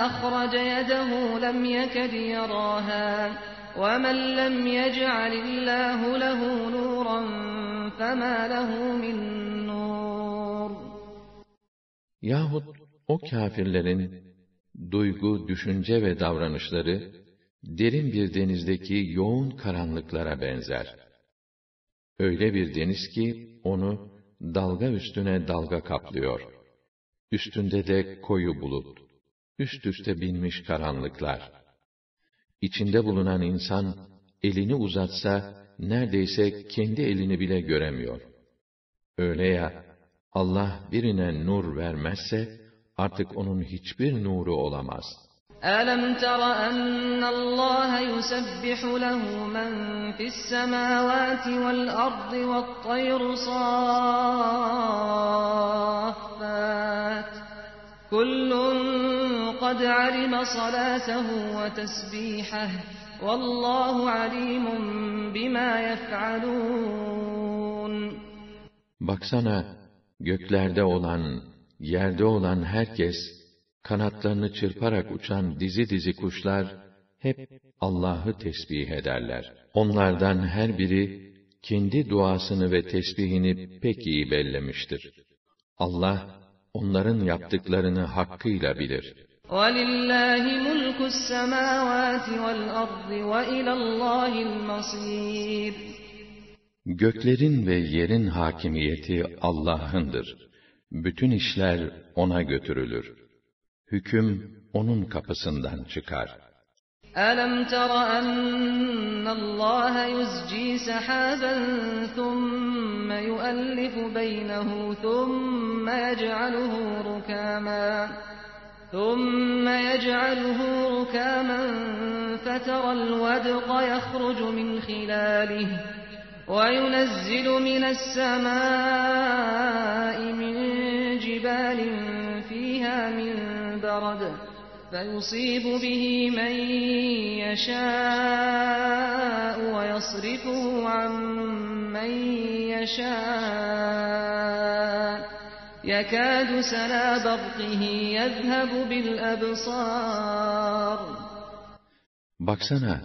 أَخْرَجَ 0.05 0.53
يَدَهُ 0.53 1.39
لَمْ 1.39 1.65
يَكَدْ 1.65 2.13
يَرَاهَا. 2.13 3.31
وَمَن 3.77 4.15
لَّمْ 4.15 4.67
يَجْعَلِ 4.67 5.33
اللَّهُ 5.33 6.17
لَهُ 6.17 6.69
نُورًا 6.69 7.21
فَمَا 7.99 8.47
لَهُ 8.47 8.91
مِن 8.91 9.15
نُّورٍ. 9.67 10.30
Yahut 12.21 12.63
o 13.07 13.17
kâfirlerin 13.29 14.11
duygu, 14.91 15.47
düşünce 15.47 16.01
ve 16.01 16.19
davranışları 16.19 17.03
derin 17.63 18.11
bir 18.13 18.33
denizdeki 18.33 19.05
yoğun 19.09 19.49
karanlıklara 19.49 20.41
benzer. 20.41 20.95
Öyle 22.19 22.53
bir 22.53 22.73
deniz 22.73 23.07
ki 23.07 23.35
onu 23.63 23.99
dalga 24.41 24.89
üstüne 24.91 25.47
dalga 25.47 25.81
kaplıyor. 25.81 26.41
Üstünde 27.31 27.87
de 27.87 28.21
koyu 28.21 28.61
bulut, 28.61 28.99
üst 29.59 29.85
üste 29.85 30.21
binmiş 30.21 30.61
karanlıklar. 30.67 31.51
İçinde 32.61 33.03
bulunan 33.03 33.41
insan 33.41 33.95
elini 34.43 34.75
uzatsa 34.75 35.61
neredeyse 35.79 36.67
kendi 36.69 37.01
elini 37.01 37.39
bile 37.39 37.61
göremiyor. 37.61 38.21
Öyle 39.17 39.47
ya 39.47 39.73
Allah 40.32 40.70
birine 40.92 41.46
nur 41.46 41.76
vermezse 41.76 42.60
artık 42.96 43.36
onun 43.36 43.62
hiçbir 43.62 44.24
nuru 44.24 44.54
olamaz. 44.54 45.04
أَلَمْ 45.62 46.02
تَرَ 46.14 46.42
أَنَّ 46.68 47.24
اللَّهَ 47.24 48.00
يُسَبِّحُ 48.00 48.80
لَهُ 48.84 49.22
مَن 49.56 49.72
فِي 50.16 50.26
السَّمَاوَاتِ 50.26 51.46
وَالْأَرْضِ 51.46 52.32
وَالطَّيْرُ 52.32 53.34
صَافَّاتٍ 53.48 54.76
كُلٌّ 58.10 58.52
قَدْ 59.60 59.82
عَلِمَ 59.82 60.44
صَلَاتَهُ 60.44 61.26
وَتَسْبِيحَهُ 61.58 62.70
وَاللَّهُ 63.22 64.10
عَلِيمٌ 64.10 64.66
بِمَا 65.32 65.70
يَفْعَلُونَ 65.92 66.96
Baksana 69.00 69.79
göklerde 70.20 70.84
olan, 70.84 71.42
yerde 71.80 72.24
olan 72.24 72.64
herkes 72.64 73.16
kanatlarını 73.82 74.52
çırparak 74.52 75.10
uçan 75.10 75.60
dizi 75.60 75.88
dizi 75.88 76.16
kuşlar 76.16 76.76
hep 77.18 77.50
Allah'ı 77.80 78.38
tesbih 78.38 78.90
ederler. 78.90 79.52
Onlardan 79.74 80.48
her 80.48 80.78
biri 80.78 81.32
kendi 81.62 82.10
duasını 82.10 82.72
ve 82.72 82.82
tesbihini 82.82 83.80
pek 83.80 84.06
iyi 84.06 84.30
bellemiştir. 84.30 85.12
Allah 85.78 86.40
onların 86.74 87.20
yaptıklarını 87.24 88.00
hakkıyla 88.00 88.78
bilir. 88.78 89.14
وَلِلَّهِ 89.48 90.44
مُلْكُ 90.68 90.98
السَّمَاوَاتِ 91.12 92.26
وَالْأَرْضِ 92.44 93.10
وَإِلَى 93.32 93.72
اللّٰهِ 93.80 94.32
الْمَصِيرُ 94.48 95.74
Göklerin 96.86 97.66
ve 97.66 97.74
yerin 97.74 98.26
hakimiyeti 98.26 99.36
Allah'ındır. 99.40 100.36
Bütün 100.92 101.30
işler 101.30 101.90
O'na 102.14 102.42
götürülür. 102.42 103.14
Hüküm 103.92 104.56
O'nun 104.72 105.04
kapısından 105.04 105.84
çıkar. 105.84 106.46
ألم 107.30 107.64
تر 107.64 107.92
أن 108.18 109.28
الله 109.28 109.94
يزجي 110.06 110.78
سحابا 110.78 111.54
ثم 112.16 113.12
يؤلف 113.12 113.98
بينه 114.14 114.94
ثم 114.94 115.88
يجعله 115.88 116.74
ركاما 117.12 118.08
ثم 118.92 119.68
يجعله 119.68 120.60
ركاما 121.00 121.62
فترى 122.44 122.92
الودق 122.92 123.68
يخرج 123.96 124.42
من 124.42 124.80
خلاله 124.80 125.68
وينزل 126.50 127.46
من 127.50 127.84
السماء 127.84 128.56
من 130.32 130.54
جبال 131.18 131.80
فيها 132.48 133.10
من 133.10 133.34
برد 133.80 134.32
فيصيب 134.90 135.62
به 135.62 136.30
من 136.30 136.52
يشاء 137.50 138.76
ويصرفه 139.74 140.88
عن 140.88 141.12
من 141.92 142.10
يشاء 142.74 144.36
يكاد 145.84 146.60
سنا 146.60 147.24
برقه 147.24 147.82
يذهب 148.20 148.88
بالأبصار 148.88 150.46
Baksana, 152.40 153.00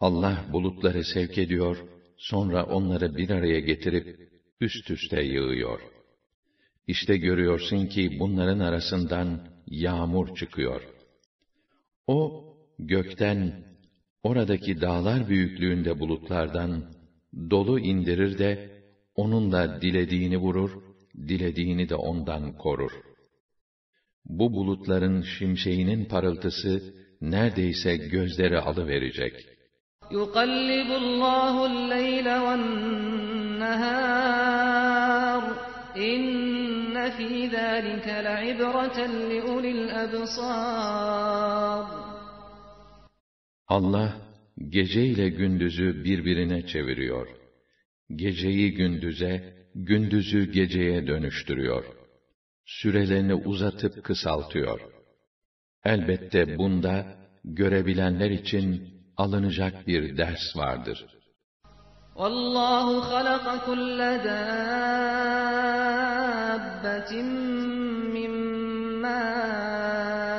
Allah 0.00 0.36
bulutları 0.52 1.04
sevk 1.04 1.38
ediyor, 1.38 1.76
sonra 2.23 2.63
onları 2.65 3.17
bir 3.17 3.29
araya 3.29 3.59
getirip 3.59 4.29
üst 4.61 4.91
üste 4.91 5.21
yığıyor. 5.21 5.79
İşte 6.87 7.17
görüyorsun 7.17 7.85
ki 7.85 8.17
bunların 8.19 8.59
arasından 8.59 9.47
yağmur 9.67 10.35
çıkıyor. 10.35 10.81
O, 12.07 12.43
gökten, 12.79 13.63
oradaki 14.23 14.81
dağlar 14.81 15.29
büyüklüğünde 15.29 15.99
bulutlardan 15.99 16.93
dolu 17.49 17.79
indirir 17.79 18.37
de, 18.37 18.81
onunla 19.15 19.81
dilediğini 19.81 20.37
vurur, 20.37 20.71
dilediğini 21.27 21.89
de 21.89 21.95
ondan 21.95 22.57
korur. 22.57 22.91
Bu 24.25 24.53
bulutların 24.53 25.21
şimşeğinin 25.21 26.05
parıltısı, 26.05 26.93
neredeyse 27.21 27.97
gözleri 27.97 28.59
alıverecek. 28.59 29.33
يُقَلِّبُ 30.10 30.90
اللّٰهُ 31.02 31.54
اللَّيْلَ 31.72 32.28
وَالنَّهَارِ 32.46 33.98
إِنَّ 35.96 37.10
فِي 37.16 37.30
ذَٰلِكَ 37.56 38.06
لَعِبْرَةً 38.28 38.98
لِأُولِي 39.30 39.70
الْأَبْصَارِ 39.78 41.18
Allah, 43.68 44.10
gece 44.68 45.04
ile 45.06 45.28
gündüzü 45.28 46.04
birbirine 46.04 46.66
çeviriyor. 46.66 47.28
Geceyi 48.14 48.74
gündüze, 48.74 49.54
gündüzü 49.74 50.52
geceye 50.52 51.06
dönüştürüyor. 51.06 51.84
Sürelerini 52.66 53.34
uzatıp 53.34 54.04
kısaltıyor. 54.04 54.80
Elbette 55.84 56.58
bunda, 56.58 57.16
görebilenler 57.44 58.30
için 58.30 58.91
alınacak 59.17 59.87
bir 59.87 60.17
ders 60.17 60.55
vardır. 60.55 61.05
وَاللّٰهُ 62.15 62.87
خَلَقَ 63.11 63.45
كُلَّ 63.67 63.99
دَابَّةٍ 64.29 65.13
مِّن 68.15 68.31
مَّاءٍ 69.05 70.33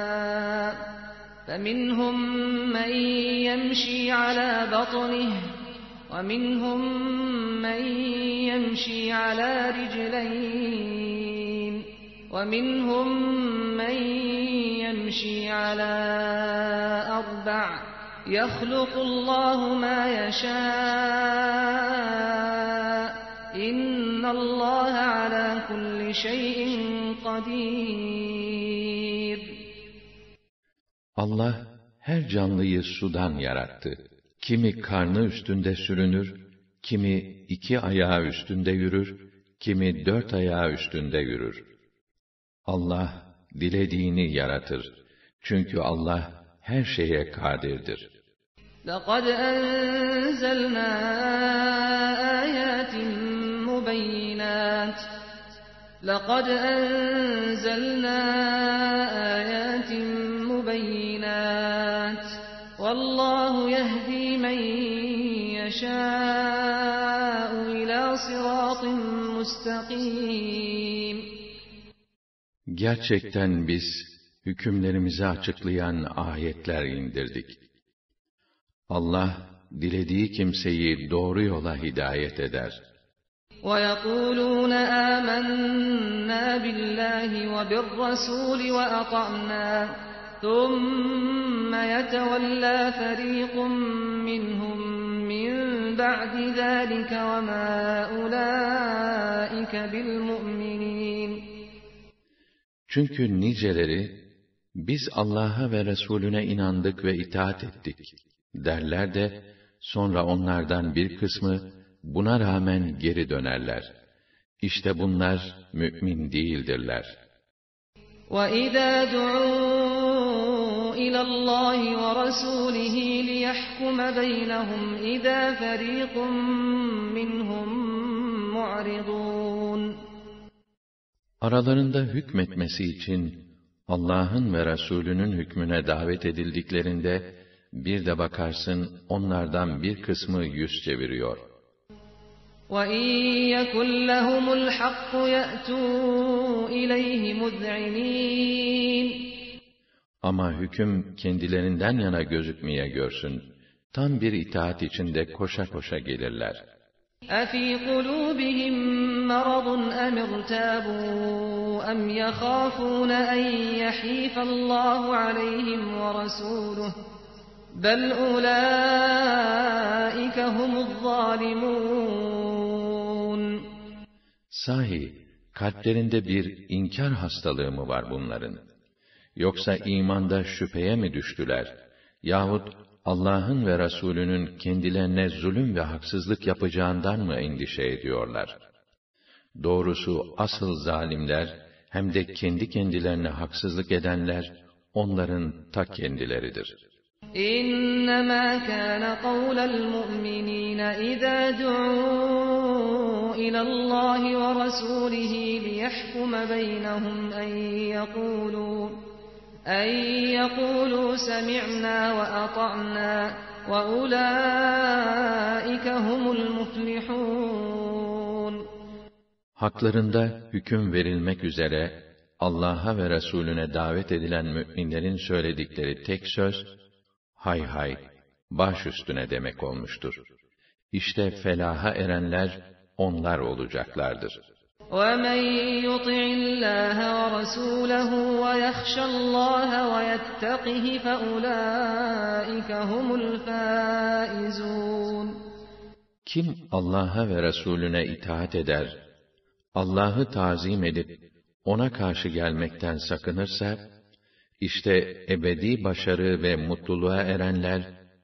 فَمِنْهُم 1.47 2.17
مَّن 2.77 2.93
يَمْشِي 3.49 3.99
عَلَىٰ 4.13 4.53
بَطْنِهِ 4.75 5.33
وَمِنْهُم 6.13 6.81
مَّن 7.63 7.83
يَمْشِي 8.51 9.01
عَلَىٰ 9.13 9.55
رِجْلَيْنِ 9.79 11.75
وَمِنْهُم 12.35 13.09
مَّن 13.77 13.97
يَمْشِي 14.85 15.37
عَلَىٰ 15.51 15.97
أَرْبَعٍ 17.21 17.84
يَخْلُقُ 18.28 18.94
اللّٰهُ 19.08 19.60
مَا 19.86 20.00
يَشَاءُ 20.22 21.60
إِنَّ 23.56 24.26
اللّٰهَ 24.26 24.94
عَلَى 25.18 25.48
كُلِّ 25.70 26.00
شَيْءٍ 26.14 26.60
قَدِيرٌ 27.26 28.20
Allah 31.16 31.68
her 32.00 32.28
canlıyı 32.28 32.84
sudan 32.84 33.40
yarattı. 33.40 33.98
Kimi 34.42 34.82
karnı 34.82 35.26
üstünde 35.26 35.76
sürünür, 35.76 36.50
kimi 36.82 37.18
iki 37.48 37.80
ayağı 37.80 38.26
üstünde 38.26 38.72
yürür, 38.72 39.32
kimi 39.60 40.06
dört 40.06 40.34
ayağı 40.34 40.72
üstünde 40.72 41.18
yürür. 41.18 41.64
Allah 42.66 43.36
dilediğini 43.60 44.34
yaratır. 44.34 44.94
Çünkü 45.42 45.80
Allah 45.80 46.46
her 46.62 46.84
şeye 46.84 47.32
kadirdir. 47.32 48.13
لَقَدْ 48.86 49.24
أَنزَلْنَا 49.28 50.90
آيَاتٍ 52.44 52.96
مُبَيِّنَاتٍ 53.70 55.00
لَقَدْ 56.04 56.48
أَنزَلْنَا 56.50 58.20
آيَاتٍ 59.38 59.92
مُبَيِّنَاتٍ 60.52 62.26
وَاللّٰهُ 62.80 63.54
يَهْدِي 63.70 64.38
مَن 64.38 64.60
يَشَاءُ 65.62 67.52
إِلَى 67.80 68.02
صِرَاطٍ 68.28 68.84
مُسْتَقِيمٍ 69.38 71.18
Gerçekten 72.74 73.68
biz 73.68 73.84
hükümlerimizi 74.46 75.26
açıklayan 75.26 76.08
ayetler 76.16 76.86
indirdik. 76.86 77.63
Allah 78.90 79.50
dilediği 79.82 80.32
kimseyi 80.32 81.10
doğru 81.10 81.42
yola 81.44 81.76
hidayet 81.84 82.40
eder. 82.40 82.82
وَيَقُولُونَ 83.64 84.74
آمَنَّا 85.14 86.46
بِاللّٰهِ 86.64 87.32
وَبِالرَّسُولِ 87.56 88.62
وَأَطَعْنَا 88.78 89.70
ثُمَّ 90.42 91.72
يَتَوَلَّى 91.96 92.80
فَرِيقٌ 93.00 93.56
مِّنْهُم 94.30 94.78
مِّن 95.32 95.50
بَعْدِ 96.04 96.36
ذَٰلِكَ 96.62 97.12
وَمَا 97.30 97.68
أُولَٰئِكَ 98.16 99.74
بِالْمُؤْمِنِينَ 99.94 101.32
Çünkü 102.88 103.42
niceleri, 103.42 104.12
biz 104.76 105.10
Allah'a 105.12 105.72
ve 105.72 105.86
Resulüne 105.86 106.46
inandık 106.46 107.04
ve 107.04 107.16
itaat 107.16 107.64
ettik 107.64 108.00
derler 108.56 109.14
de, 109.14 109.44
sonra 109.80 110.26
onlardan 110.26 110.96
bir 110.96 111.18
kısmı, 111.18 111.72
buna 112.04 112.40
rağmen 112.40 113.00
geri 113.00 113.30
dönerler. 113.30 113.84
İşte 114.62 115.00
bunlar 115.00 115.56
mümin 115.74 116.32
değildirler. 116.32 117.06
وَإِذَا 118.30 118.92
دُعُوا 119.16 120.94
إِلَى 121.04 121.20
اللّٰهِ 121.30 121.82
وَرَسُولِهِ 122.04 122.96
لِيَحْكُمَ 123.30 123.98
بَيْنَهُمْ 124.22 124.84
إِذَا 125.14 125.42
فَرِيقٌ 125.62 126.16
مِّنْهُمْ 127.18 127.70
مُعْرِضُونَ 128.56 129.96
Aralarında 131.42 132.02
hükmetmesi 132.02 132.84
için 132.84 133.50
Allah'ın 133.88 134.54
ve 134.54 134.66
Resulünün 134.66 135.32
hükmüne 135.32 135.88
davet 135.88 136.26
edildiklerinde 136.26 137.36
bir 137.74 138.06
de 138.06 138.18
bakarsın 138.18 139.00
onlardan 139.10 139.84
bir 139.84 140.02
kısmı 140.02 140.46
yüz 140.46 140.72
çeviriyor. 140.86 141.38
وَإِن 142.70 143.06
يَكُن 143.56 143.88
لَّهُمُ 144.10 144.46
الْحَقُّ 144.60 145.12
يَأْتُوا 145.38 146.68
إِلَيْهِ 146.80 147.24
مُذْعِنِينَ 147.42 149.30
Ama 150.22 150.60
hüküm 150.60 151.16
kendilerinden 151.16 152.00
yana 152.00 152.24
gözükmeye 152.24 152.88
görsün. 152.88 153.44
Tam 153.94 154.22
bir 154.22 154.34
itaat 154.34 154.82
içinde 154.82 155.32
koşa 155.32 155.66
koşa 155.66 156.00
gelirler. 156.00 156.56
أَفِي 157.30 157.76
قُلُوبِهِم 157.88 158.76
مَّرَضٌ 159.32 159.68
أَمِ 160.06 160.16
ارْتَابُوا 160.28 161.84
أَمْ 161.92 162.10
يَخَافُونَ 162.10 163.12
أَن 163.12 163.42
يَحِيفَ 163.84 164.36
اللَّهُ 164.48 165.16
عَلَيْهِمْ 165.24 165.82
وَرَسُولُهُ 166.02 166.94
Bel 167.83 168.13
ulaike 168.27 169.65
zalimun. 171.03 172.23
Sahi 174.49 175.13
kalplerinde 175.53 176.25
bir 176.25 176.65
inkar 176.69 177.13
hastalığı 177.13 177.73
mı 177.73 177.89
var 177.89 178.11
bunların? 178.11 178.59
Yoksa 179.37 179.77
imanda 179.77 180.45
şüpheye 180.45 180.97
mi 180.97 181.13
düştüler? 181.13 181.77
Yahut 182.23 182.69
Allah'ın 183.05 183.67
ve 183.67 183.79
Resulünün 183.79 184.59
kendilerine 184.59 185.29
zulüm 185.29 185.77
ve 185.77 185.81
haksızlık 185.81 186.47
yapacağından 186.47 187.21
mı 187.21 187.35
endişe 187.35 187.83
ediyorlar? 187.83 188.59
Doğrusu 189.63 190.35
asıl 190.37 190.75
zalimler 190.85 191.59
hem 191.91 192.15
de 192.15 192.27
kendi 192.27 192.71
kendilerine 192.71 193.29
haksızlık 193.29 193.93
edenler 193.93 194.53
onların 194.93 195.71
ta 195.73 195.85
kendileridir.'' 195.85 196.94
İnnemâ 197.35 198.67
kâne 198.67 199.17
kavlel 199.23 199.79
mu'minîne 199.95 200.91
idâ 201.13 201.39
du'û 201.59 203.37
ilallâhi 203.37 204.33
ve 204.43 204.51
rasûlihi 204.63 205.65
liyehkume 205.65 206.43
beynehum 206.51 207.33
en 207.43 207.53
yekûlû 207.95 208.89
en 209.67 209.91
yekûlû 210.39 211.03
semi'nâ 211.27 212.01
ve 212.17 212.27
ata'nâ 212.43 213.15
ve 213.69 213.81
ulâike 213.99 215.93
humul 215.93 216.45
muflihûn. 216.59 218.55
Haklarında 219.55 220.23
hüküm 220.53 220.93
verilmek 220.93 221.45
üzere 221.45 221.83
Allah'a 222.41 222.97
ve 222.97 223.11
Resulüne 223.11 223.75
davet 223.75 224.13
edilen 224.13 224.47
müminlerin 224.47 225.17
söyledikleri 225.17 226.03
tek 226.03 226.27
söz 226.27 226.84
hay 227.44 227.62
hay, 227.62 227.98
baş 228.52 228.86
üstüne 228.86 229.30
demek 229.30 229.64
olmuştur. 229.64 230.16
İşte 230.92 231.32
felaha 231.32 231.90
erenler 231.90 232.62
onlar 232.98 233.40
olacaklardır. 233.40 234.42
وَمَنْ 234.98 235.40
يُطِعِ 235.90 236.20
اللّٰهَ 236.40 236.98
وَرَسُولَهُ 237.20 238.12
وَيَخْشَ 238.44 238.94
اللّٰهَ 239.12 239.72
وَيَتَّقِهِ 239.94 240.86
فَأُولَٰئِكَ 241.06 242.70
هُمُ 242.92 243.08
الْفَائِزُونَ 243.22 244.70
Kim 246.26 246.58
Allah'a 246.72 247.30
ve 247.30 247.42
Resulüne 247.42 248.06
itaat 248.06 248.56
eder, 248.56 248.98
Allah'ı 249.76 250.32
tazim 250.32 250.84
edip 250.84 251.20
ona 251.66 251.92
karşı 251.92 252.30
gelmekten 252.30 252.98
sakınırsa, 252.98 253.78
işte 254.60 255.26
ebedi 255.30 255.84
başarı 255.84 256.42
ve 256.44 256.56
mutluluğa 256.56 257.22
erenler 257.22 257.82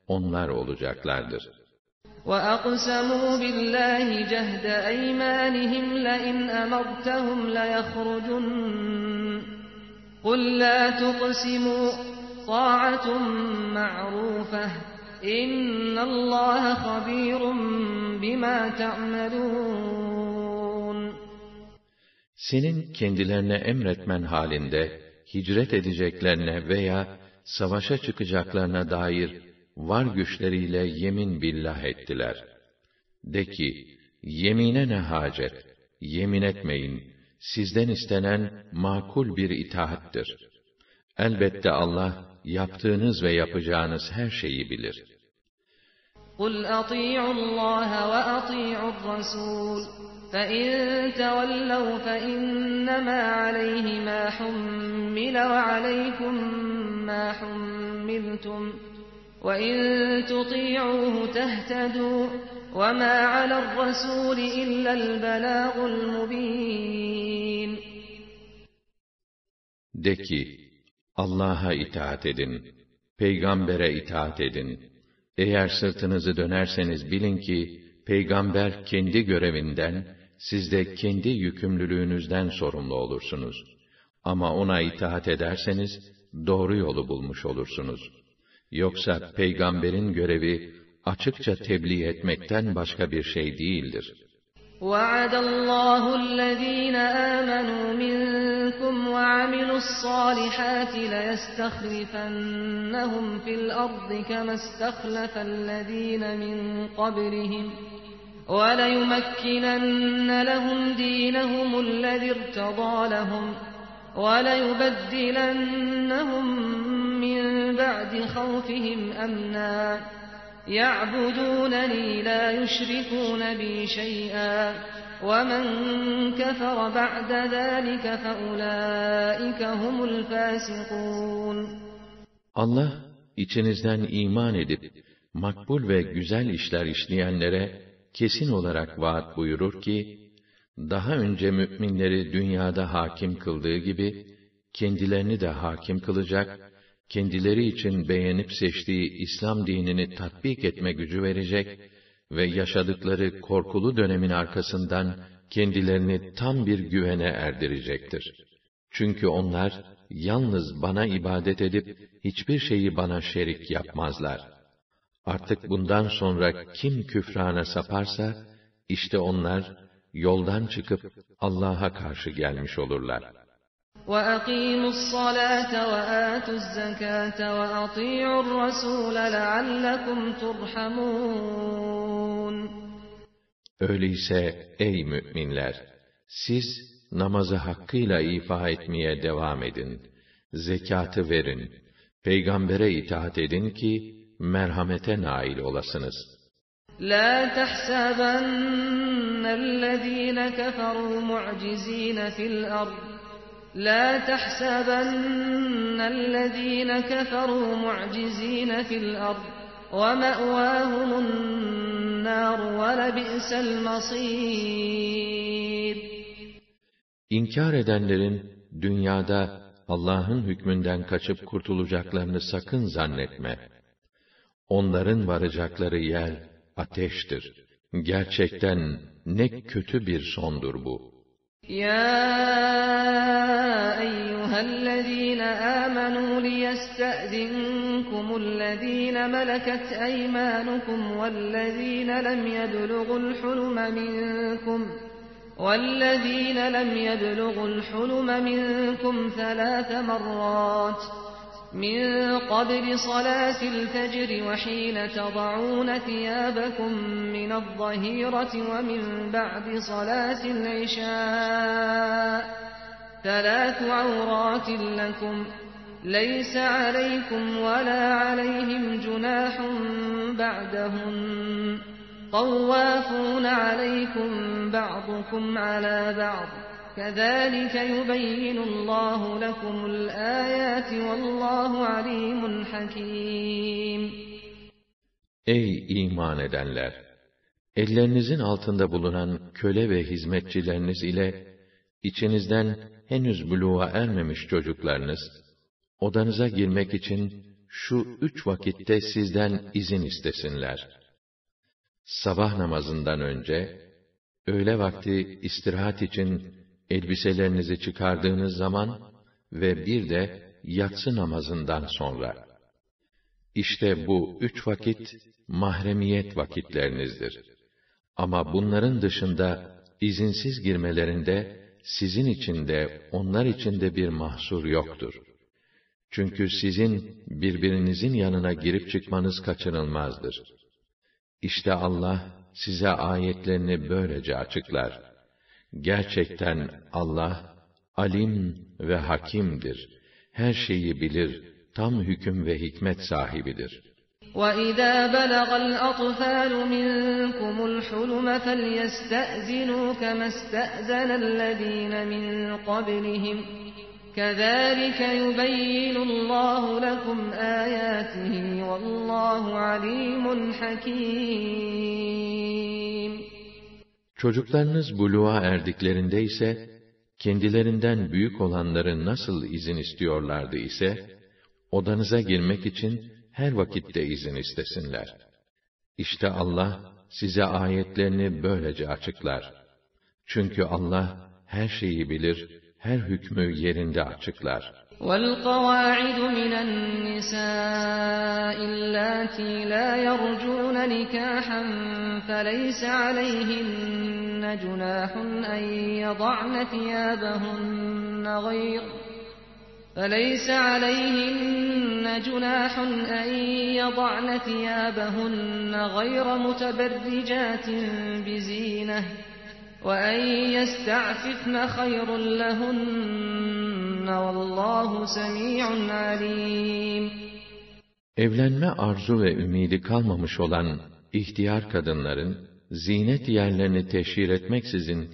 onlar 0.08 0.50
olacaklardır. 0.50 1.50
وَأَقْسَمُوا 2.26 3.30
بِاللّٰهِ 3.42 4.08
جَهْدَ 4.34 4.66
أَيْمَانِهِمْ 4.94 5.86
لَئِنْ 6.08 6.38
أَمَرْتَهُمْ 6.64 7.40
لَيَخْرُجُنَّ 7.58 8.46
قُلْ 10.26 10.42
لَا 10.60 10.82
تُقْسِمُوا 11.04 11.88
طَاعَةٌ 12.48 13.08
مَّعْرُوفَةٌ 13.78 14.68
إِنَّ 15.24 15.98
اللّٰهَ 16.10 16.64
خَبِيرٌ 16.86 17.42
بِمَا 18.22 18.60
تَعْمَلُونَ 18.82 20.26
Senin 22.36 22.94
kendilerine 22.94 23.56
emretmen 23.56 24.24
halinde, 24.24 25.02
hicret 25.34 25.74
edeceklerine 25.74 26.68
veya 26.68 27.20
savaşa 27.44 27.98
çıkacaklarına 27.98 28.90
dair 28.90 29.42
var 29.78 30.06
güçleriyle 30.06 30.88
yemin 30.88 31.42
billah 31.42 31.84
ettiler. 31.84 32.44
De 33.24 33.46
ki, 33.46 33.98
yemine 34.24 34.88
ne 34.88 34.98
hacet, 34.98 35.66
yemin 36.02 36.42
etmeyin, 36.42 37.04
sizden 37.40 37.88
istenen 37.88 38.64
makul 38.72 39.36
bir 39.36 39.50
itaattir. 39.50 40.38
Elbette 41.18 41.72
Allah, 41.72 42.40
yaptığınız 42.44 43.24
ve 43.24 43.34
yapacağınız 43.34 44.12
her 44.12 44.30
şeyi 44.30 44.70
bilir. 44.70 45.04
قُلْ 46.38 46.66
أَطِيعُوا 46.80 47.34
اللّٰهَ 47.40 47.92
وَأَطِيعُوا 48.12 48.92
الرَّسُولَ 48.96 50.09
فَإِن 50.34 50.66
تَوَلَّوْا 51.14 51.98
فَإِنَّمَا 51.98 53.22
عَلَيْهِ 53.22 53.88
مَا 54.06 54.30
حُمِّلَ 54.30 55.36
وَعَلَيْكُمْ 55.38 56.34
مَا 57.06 57.32
حُمِّلْتُمْ 57.32 58.74
وَإِن 59.42 59.76
تُطِيعُوهُ 60.26 61.16
تَهْتَدُوا 61.32 62.28
وَمَا 62.74 63.16
عَلَى 63.34 63.56
الرَّسُولِ 63.64 64.40
إِلَّا 64.64 64.94
الْبَلَاغُ 64.94 65.76
الْمُبِينُ 65.86 67.72
De 69.96 70.16
ki, 70.16 70.60
Allah'a 71.16 71.74
itaat 71.74 72.26
edin, 72.26 72.66
peygambere 73.18 73.94
itaat 73.94 74.42
edin. 74.42 74.80
Eğer 75.38 75.68
sırtınızı 75.68 76.38
dönerseniz 76.38 77.12
bilin 77.12 77.38
ki, 77.38 77.82
peygamber 78.06 78.86
kendi 78.86 79.22
görevinden, 79.26 80.06
siz 80.40 80.72
de 80.72 80.96
kendi 80.96 81.30
yükümlülüğünüzden 81.30 82.50
sorumlu 82.50 82.96
olursunuz. 82.96 83.64
Ama 84.24 84.56
ona 84.56 84.82
itaat 84.82 85.28
ederseniz, 85.28 85.92
doğru 86.48 86.76
yolu 86.76 87.08
bulmuş 87.08 87.46
olursunuz. 87.46 88.12
Yoksa 88.72 89.32
peygamberin 89.36 90.14
görevi, 90.14 90.76
açıkça 91.06 91.56
tebliğ 91.56 92.04
etmekten 92.04 92.76
başka 92.76 93.12
bir 93.12 93.24
şey 93.24 93.58
değildir. 93.58 94.14
وَعَدَ 94.82 95.34
اللّٰهُ 95.46 96.04
الَّذ۪ينَ 96.24 96.96
آمَنُوا 97.36 97.86
مِنْكُمْ 98.04 98.96
وَعَمِلُوا 99.16 99.80
الصَّالِحَاتِ 99.84 100.94
لَيَسْتَخْلِفَنَّهُمْ 101.16 102.46
فِي 103.40 103.54
الْأَرْضِ 103.62 104.10
كَمَا 104.30 104.54
اسْتَخْلَفَ 104.62 105.34
الَّذ۪ينَ 105.38 106.24
مِنْ 106.44 106.58
قَبْلِهِمْ 107.00 107.66
وَلَيُمَكِّنَنَّ 108.50 110.30
لَهُمْ 110.44 110.94
دِينَهُمُ 110.94 111.80
الَّذِي 111.80 112.32
ارْتَضَىٰ 112.32 113.10
لَهُمْ 113.10 113.54
وَلَيُبَدِّلَنَّهُمْ 114.16 115.46
مِنْ 117.20 117.76
بَعْدِ 117.76 118.26
خَوْفِهِمْ 118.26 119.12
أَمْنًا 119.12 120.00
يَعْبُدُونَنِي 120.68 122.22
لَا 122.22 122.52
يُشْرِكُونَ 122.52 123.58
بِي 123.58 123.88
شَيْئًا 123.88 124.74
وَمَنْ 125.24 125.64
كَفَرَ 126.40 126.90
بَعْدَ 126.90 127.32
ذَٰلِكَ 127.32 128.06
فَأُولَٰئِكَ 128.24 129.62
هُمُ 129.64 130.04
الْفَاسِقُونَ 130.04 131.86
Allah, 132.56 132.92
içinizden 133.38 134.08
iman 134.10 134.56
edip, 134.56 134.92
makbul 135.34 135.88
ve 135.88 136.02
güzel 136.02 136.50
işler 136.50 136.86
işleyenlere, 136.86 137.89
kesin 138.15 138.53
olarak 138.53 138.99
vaat 138.99 139.37
buyurur 139.37 139.83
ki, 139.83 140.19
daha 140.79 141.17
önce 141.17 141.51
müminleri 141.51 142.33
dünyada 142.33 142.95
hakim 142.95 143.39
kıldığı 143.39 143.77
gibi, 143.77 144.27
kendilerini 144.73 145.41
de 145.41 145.49
hakim 145.49 146.01
kılacak, 146.01 146.73
kendileri 147.09 147.67
için 147.67 148.09
beğenip 148.09 148.53
seçtiği 148.53 149.13
İslam 149.13 149.67
dinini 149.67 150.15
tatbik 150.15 150.65
etme 150.65 150.93
gücü 150.93 151.23
verecek 151.23 151.81
ve 152.33 152.47
yaşadıkları 152.47 153.41
korkulu 153.41 153.97
dönemin 153.97 154.31
arkasından 154.31 155.17
kendilerini 155.51 156.35
tam 156.35 156.67
bir 156.67 156.79
güvene 156.79 157.25
erdirecektir. 157.25 158.35
Çünkü 158.91 159.27
onlar 159.27 159.85
yalnız 160.11 160.83
bana 160.83 161.07
ibadet 161.07 161.61
edip 161.61 161.99
hiçbir 162.25 162.59
şeyi 162.59 162.97
bana 162.97 163.21
şerik 163.21 163.71
yapmazlar. 163.71 164.60
Artık 165.26 165.70
bundan 165.70 166.08
sonra 166.08 166.74
kim 166.74 167.08
küfrana 167.08 167.66
saparsa 167.66 168.36
işte 168.90 169.18
onlar 169.18 169.78
yoldan 170.14 170.68
çıkıp 170.68 171.14
Allah'a 171.40 171.94
karşı 171.94 172.30
gelmiş 172.30 172.80
olurlar. 172.80 173.24
وَأَقِيمُوا 174.08 174.94
الصَّلَاةَ 174.96 175.74
وَآتُوا 175.92 176.58
الزَّكَاةَ 176.62 177.40
وَأَطِيعُوا 177.60 178.42
الرَّسُولَ 178.46 179.16
لَعَلَّكُمْ 179.38 180.20
تُرْحَمُونَ 180.42 181.76
Öyleyse 183.80 184.76
ey 184.80 185.06
müminler! 185.06 185.82
Siz 186.28 186.66
namazı 187.12 187.56
hakkıyla 187.56 188.20
ifa 188.20 188.70
etmeye 188.70 189.24
devam 189.24 189.64
edin. 189.64 190.02
Zekatı 190.54 191.30
verin. 191.30 191.72
Peygambere 192.24 192.92
itaat 192.92 193.38
edin 193.38 193.70
ki 193.70 194.19
merhamete 194.41 195.23
nail 195.23 195.59
olasınız. 195.59 196.15
La 197.01 197.55
tahsabannellezine 197.55 200.55
keferu 200.57 201.21
mu'cizine 201.21 202.31
fil 202.31 202.75
ard. 202.81 202.93
La 203.77 204.27
tahsabannellezine 204.27 207.09
keferu 207.09 207.77
mu'cizine 207.77 208.85
fil 208.85 209.27
ard. 209.29 209.43
Ve 209.93 210.15
me'vahumun 210.15 211.51
İnkar 217.31 217.73
edenlerin 217.73 218.53
dünyada 218.81 219.61
Allah'ın 219.89 220.43
hükmünden 220.43 221.07
kaçıp 221.07 221.47
kurtulacaklarını 221.47 222.41
sakın 222.41 222.87
zannetme 222.87 223.80
Onların 224.70 225.28
varacakları 225.28 225.98
yer 225.98 226.32
ateştir. 226.78 227.66
Gerçekten 228.02 229.00
ne 229.26 229.62
kötü 229.62 230.08
bir 230.08 230.22
sondur 230.36 230.86
bu. 230.86 231.16
يا 231.70 232.12
أيها 234.00 234.62
الذين 234.62 235.42
آمنوا 235.82 236.40
ليستأذنكم 236.40 238.36
الذين 238.36 239.32
ملكت 239.32 239.94
أيمانكم 239.94 241.00
والذين 241.12 242.20
لم 242.20 242.48
يبلغوا 242.48 243.20
الحلم 243.20 243.76
منكم 243.96 244.82
والذين 245.58 246.70
لم 246.70 246.98
يبلغوا 246.98 247.68
الحلم 247.68 248.44
منكم 248.44 249.30
ثلاث 249.38 249.92
مرات 249.92 251.02
من 251.73 252.39
قبل 252.39 252.99
صلاة 252.99 253.63
الفجر 253.63 254.45
وحين 254.49 255.11
تضعون 255.11 255.99
ثيابكم 255.99 256.93
من 257.33 257.53
الظهيرة 257.53 258.51
ومن 258.55 259.31
بعد 259.33 259.79
صلاة 259.79 260.45
العشاء 260.45 261.81
ثلاث 263.25 263.83
عورات 263.83 264.69
لكم 264.69 265.45
ليس 266.05 266.57
عليكم 266.57 267.57
ولا 267.57 268.15
عليهم 268.15 269.01
جناح 269.01 269.61
بعدهم 270.39 271.79
طوافون 272.33 273.47
عليكم 273.47 274.31
بعضكم 274.71 275.59
على 275.59 276.15
بعض 276.19 276.70
كذلك 277.00 277.76
يبين 277.76 278.58
الله 278.58 279.40
لكم 279.40 279.86
الآيات 279.86 280.94
والله 280.94 281.72
عليم 281.86 282.66
حكيم 282.66 284.26
Ey 285.48 285.86
iman 286.04 286.40
edenler! 286.40 286.94
Ellerinizin 287.76 288.40
altında 288.40 288.92
bulunan 288.92 289.52
köle 289.54 289.90
ve 289.90 290.04
hizmetçileriniz 290.04 291.04
ile 291.04 291.58
içinizden 292.04 292.78
henüz 293.08 293.50
buluğa 293.50 293.90
ermemiş 293.90 294.48
çocuklarınız, 294.48 295.20
odanıza 296.00 296.48
girmek 296.48 296.94
için 296.94 297.46
şu 297.68 298.08
üç 298.22 298.48
vakitte 298.48 299.02
sizden 299.02 299.62
izin 299.74 300.02
istesinler. 300.02 300.88
Sabah 302.06 302.58
namazından 302.58 303.22
önce, 303.22 303.82
öğle 304.48 304.80
vakti 304.80 305.40
istirahat 305.42 306.02
için 306.02 306.54
elbiselerinizi 306.91 307.81
çıkardığınız 307.81 308.57
zaman 308.57 309.13
ve 309.53 309.87
bir 309.87 310.09
de 310.09 310.43
yatsı 310.65 311.17
namazından 311.17 311.87
sonra. 311.87 312.47
İşte 313.55 314.07
bu 314.07 314.39
üç 314.41 314.67
vakit 314.67 315.17
mahremiyet 315.49 316.37
vakitlerinizdir. 316.37 317.41
Ama 318.17 318.53
bunların 318.53 319.03
dışında 319.03 319.77
izinsiz 320.01 320.63
girmelerinde 320.63 321.61
sizin 321.83 322.27
için 322.27 322.69
de 322.69 323.09
onlar 323.13 323.47
için 323.47 323.81
de 323.81 323.97
bir 323.97 324.09
mahsur 324.09 324.65
yoktur. 324.65 325.15
Çünkü 326.11 326.51
sizin 326.51 327.23
birbirinizin 327.27 328.15
yanına 328.15 328.53
girip 328.53 328.91
çıkmanız 328.91 329.43
kaçınılmazdır. 329.43 330.43
İşte 331.43 331.73
Allah 331.73 332.27
size 332.55 332.89
ayetlerini 332.89 333.89
böylece 333.89 334.37
açıklar. 334.37 335.10
Gerçekten 335.82 336.70
Allah 336.94 337.56
alim 337.96 338.68
ve 338.80 338.96
hakimdir. 338.96 339.90
Her 340.32 340.54
şeyi 340.54 341.02
bilir, 341.02 341.42
tam 341.76 342.02
hüküm 342.02 342.46
ve 342.46 342.60
hikmet 342.60 343.00
sahibidir. 343.02 343.82
وَإِذَا 344.36 344.94
بَلَغَ 345.18 345.50
الْأَطْفَالُ 345.64 346.54
مِنكُمُ 346.76 347.56
الْحُلُمَ 347.72 348.28
فَلْيَسْتَأْذِنُوا 348.46 349.94
كَمَا 349.94 350.28
اسْتَأْذَنَ 350.34 351.10
الَّذِينَ 351.24 351.94
مِن 352.08 352.24
قَبْلِهِمْ 352.58 353.38
كَذَلِكَ 354.16 355.00
يُبَيِّنُ 355.22 355.98
اللَّهُ 355.98 356.80
لَكُمْ 356.80 357.20
آيَاتِهِ 357.64 358.34
وَاللَّهُ 358.70 359.44
عَلِيمٌ 359.68 360.26
حَكِيمٌ 360.60 362.16
Çocuklarınız 364.21 364.99
buluğa 364.99 365.41
erdiklerinde 365.41 366.23
ise, 366.23 366.71
kendilerinden 367.19 368.13
büyük 368.13 368.41
olanları 368.41 369.05
nasıl 369.05 369.45
izin 369.45 369.77
istiyorlardı 369.77 370.57
ise, 370.57 371.19
odanıza 371.71 372.21
girmek 372.21 372.67
için 372.67 373.13
her 373.33 373.53
vakitte 373.53 374.07
izin 374.07 374.37
istesinler. 374.37 375.17
İşte 375.99 376.29
Allah, 376.29 376.93
size 377.09 377.45
ayetlerini 377.45 378.43
böylece 378.43 378.89
açıklar. 378.89 379.55
Çünkü 380.27 380.63
Allah, 380.63 381.31
her 381.47 381.69
şeyi 381.69 382.11
bilir, 382.11 382.61
her 382.79 382.99
hükmü 382.99 383.57
yerinde 383.57 384.05
açıklar. 384.05 384.90
والقواعد 385.01 386.21
من 386.21 386.53
النساء 386.53 387.41
اللاتي 388.65 389.65
لا 389.65 389.97
يرجون 389.97 390.89
نكاحا 390.89 391.63
فليس 392.29 392.85
عليهن 392.85 394.59
جناح 394.63 395.17
أن 395.53 395.63
يضعن 395.75 396.65
ثيابهن 396.65 398.29
غير 398.29 398.83
فليس 399.97 400.51
عليهن 400.51 402.23
جناح 402.23 402.79
أن 402.79 403.35
يضعن 403.75 404.39
ثيابهن 404.39 405.75
غير 405.75 406.39
متبرجات 406.39 407.71
بزينة 408.27 409.05
وأن 409.86 410.20
يستعففن 410.58 411.68
خير 411.68 412.18
لهن 412.18 414.10
والله 414.10 415.06
سميع 415.06 415.66
عليم 415.94 417.26
Evlenme 418.18 418.70
arzu 418.70 419.22
ve 419.22 419.34
ümidi 419.34 419.82
kalmamış 419.82 420.40
olan 420.40 420.80
ihtiyar 421.14 421.70
kadınların, 421.70 422.48
zinet 422.72 423.30
yerlerini 423.30 423.88
teşhir 423.88 424.30
etmeksizin, 424.30 425.10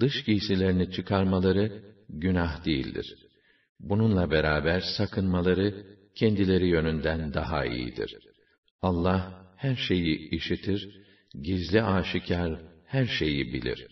dış 0.00 0.24
giysilerini 0.24 0.90
çıkarmaları 0.90 1.82
günah 2.08 2.64
değildir. 2.64 3.14
Bununla 3.80 4.30
beraber 4.30 4.80
sakınmaları, 4.80 5.86
kendileri 6.14 6.68
yönünden 6.68 7.34
daha 7.34 7.64
iyidir. 7.64 8.14
Allah, 8.82 9.46
her 9.56 9.76
şeyi 9.76 10.30
işitir, 10.30 10.88
gizli 11.42 11.82
aşikar 11.82 12.60
her 12.86 13.06
şeyi 13.06 13.52
bilir. 13.52 13.91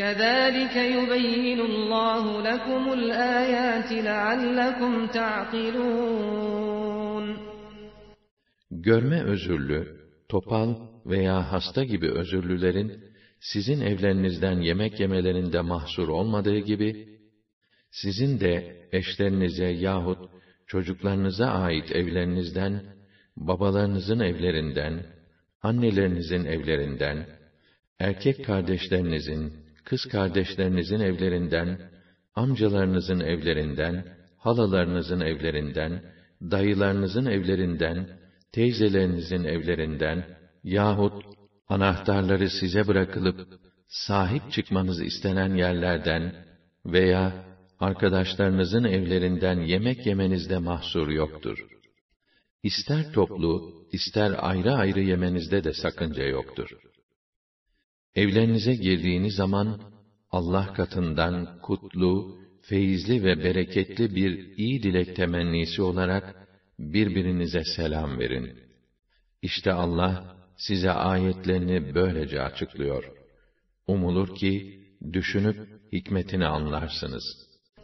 كَذَٰلِكَ 0.00 0.76
يُبَيِّنُ 0.96 1.60
اللّٰهُ 1.70 2.24
لَكُمُ 2.48 2.82
الْآيَاتِ 2.98 3.90
لَعَلَّكُمْ 4.08 4.92
تَعْقِلُونَ 5.18 6.70
Görme 8.70 9.22
özürlü, 9.22 10.00
topal 10.28 10.74
veya 11.06 11.52
hasta 11.52 11.84
gibi 11.84 12.10
özürlülerin, 12.10 13.04
sizin 13.40 13.80
evlerinizden 13.80 14.60
yemek 14.60 15.00
yemelerinde 15.00 15.60
mahsur 15.60 16.08
olmadığı 16.08 16.58
gibi, 16.58 17.18
sizin 17.90 18.40
de 18.40 18.76
eşlerinize 18.92 19.66
yahut 19.66 20.18
çocuklarınıza 20.66 21.46
ait 21.46 21.92
evlerinizden, 21.92 22.82
babalarınızın 23.36 24.20
evlerinden, 24.20 25.06
annelerinizin 25.62 26.44
evlerinden, 26.44 27.26
erkek 27.98 28.44
kardeşlerinizin, 28.44 29.63
kız 29.85 30.05
kardeşlerinizin 30.05 30.99
evlerinden, 30.99 31.79
amcalarınızın 32.35 33.19
evlerinden, 33.19 34.05
halalarınızın 34.37 35.21
evlerinden, 35.21 36.01
dayılarınızın 36.41 37.25
evlerinden, 37.25 38.09
teyzelerinizin 38.51 39.43
evlerinden 39.43 40.25
yahut 40.63 41.23
anahtarları 41.69 42.49
size 42.49 42.87
bırakılıp 42.87 43.47
sahip 43.87 44.51
çıkmanız 44.51 45.01
istenen 45.01 45.55
yerlerden 45.55 46.35
veya 46.85 47.45
arkadaşlarınızın 47.79 48.83
evlerinden 48.83 49.59
yemek 49.59 50.05
yemenizde 50.05 50.57
mahsur 50.57 51.07
yoktur. 51.09 51.65
İster 52.63 53.13
toplu, 53.13 53.73
ister 53.91 54.35
ayrı 54.37 54.73
ayrı 54.73 54.99
yemenizde 54.99 55.63
de 55.63 55.73
sakınca 55.73 56.23
yoktur. 56.23 56.69
Evlerinize 58.15 58.75
girdiğiniz 58.75 59.35
zaman, 59.35 59.81
Allah 60.31 60.73
katından 60.73 61.59
kutlu, 61.61 62.37
feyizli 62.61 63.23
ve 63.23 63.43
bereketli 63.43 64.15
bir 64.15 64.57
iyi 64.57 64.83
dilek 64.83 65.15
temennisi 65.15 65.81
olarak, 65.81 66.35
birbirinize 66.79 67.63
selam 67.75 68.19
verin. 68.19 68.59
İşte 69.41 69.71
Allah, 69.71 70.35
size 70.57 70.91
ayetlerini 70.91 71.95
böylece 71.95 72.41
açıklıyor. 72.41 73.03
Umulur 73.87 74.35
ki, 74.35 74.79
düşünüp 75.13 75.57
hikmetini 75.91 76.45
anlarsınız.'' 76.45 77.44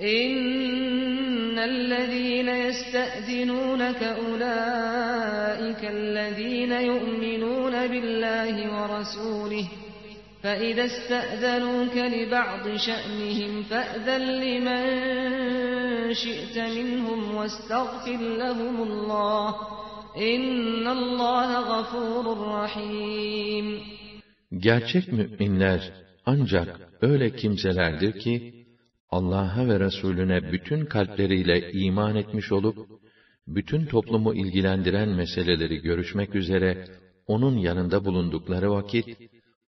إن 0.00 1.58
الذين 1.58 2.48
يستأذنونك 2.48 4.02
أولئك 4.02 5.84
الذين 5.84 6.72
يؤمنون 6.72 7.86
بالله 7.86 8.54
ورسوله 8.74 9.68
فإذا 10.42 10.84
استأذنوك 10.84 11.96
لبعض 11.96 12.76
شأنهم 12.76 13.62
فأذن 13.62 14.22
لمن 14.42 14.84
شئت 16.14 16.58
منهم 16.58 17.34
واستغفر 17.34 18.18
لهم 18.18 18.82
الله 18.82 19.54
إن 20.16 20.86
الله 20.88 21.58
غفور 21.58 22.24
رحيم 22.62 23.80
Gerçek 24.58 25.12
müminler 25.12 25.92
ancak 26.26 26.68
öyle 27.02 27.36
kimselerdir 27.36 28.20
ki 28.20 28.55
Allah'a 29.09 29.67
ve 29.67 29.79
Resulüne 29.79 30.51
bütün 30.51 30.85
kalpleriyle 30.85 31.71
iman 31.71 32.15
etmiş 32.15 32.51
olup, 32.51 32.77
bütün 33.47 33.85
toplumu 33.85 34.33
ilgilendiren 34.33 35.09
meseleleri 35.09 35.81
görüşmek 35.81 36.35
üzere 36.35 36.85
onun 37.27 37.57
yanında 37.57 38.05
bulundukları 38.05 38.71
vakit, 38.71 39.17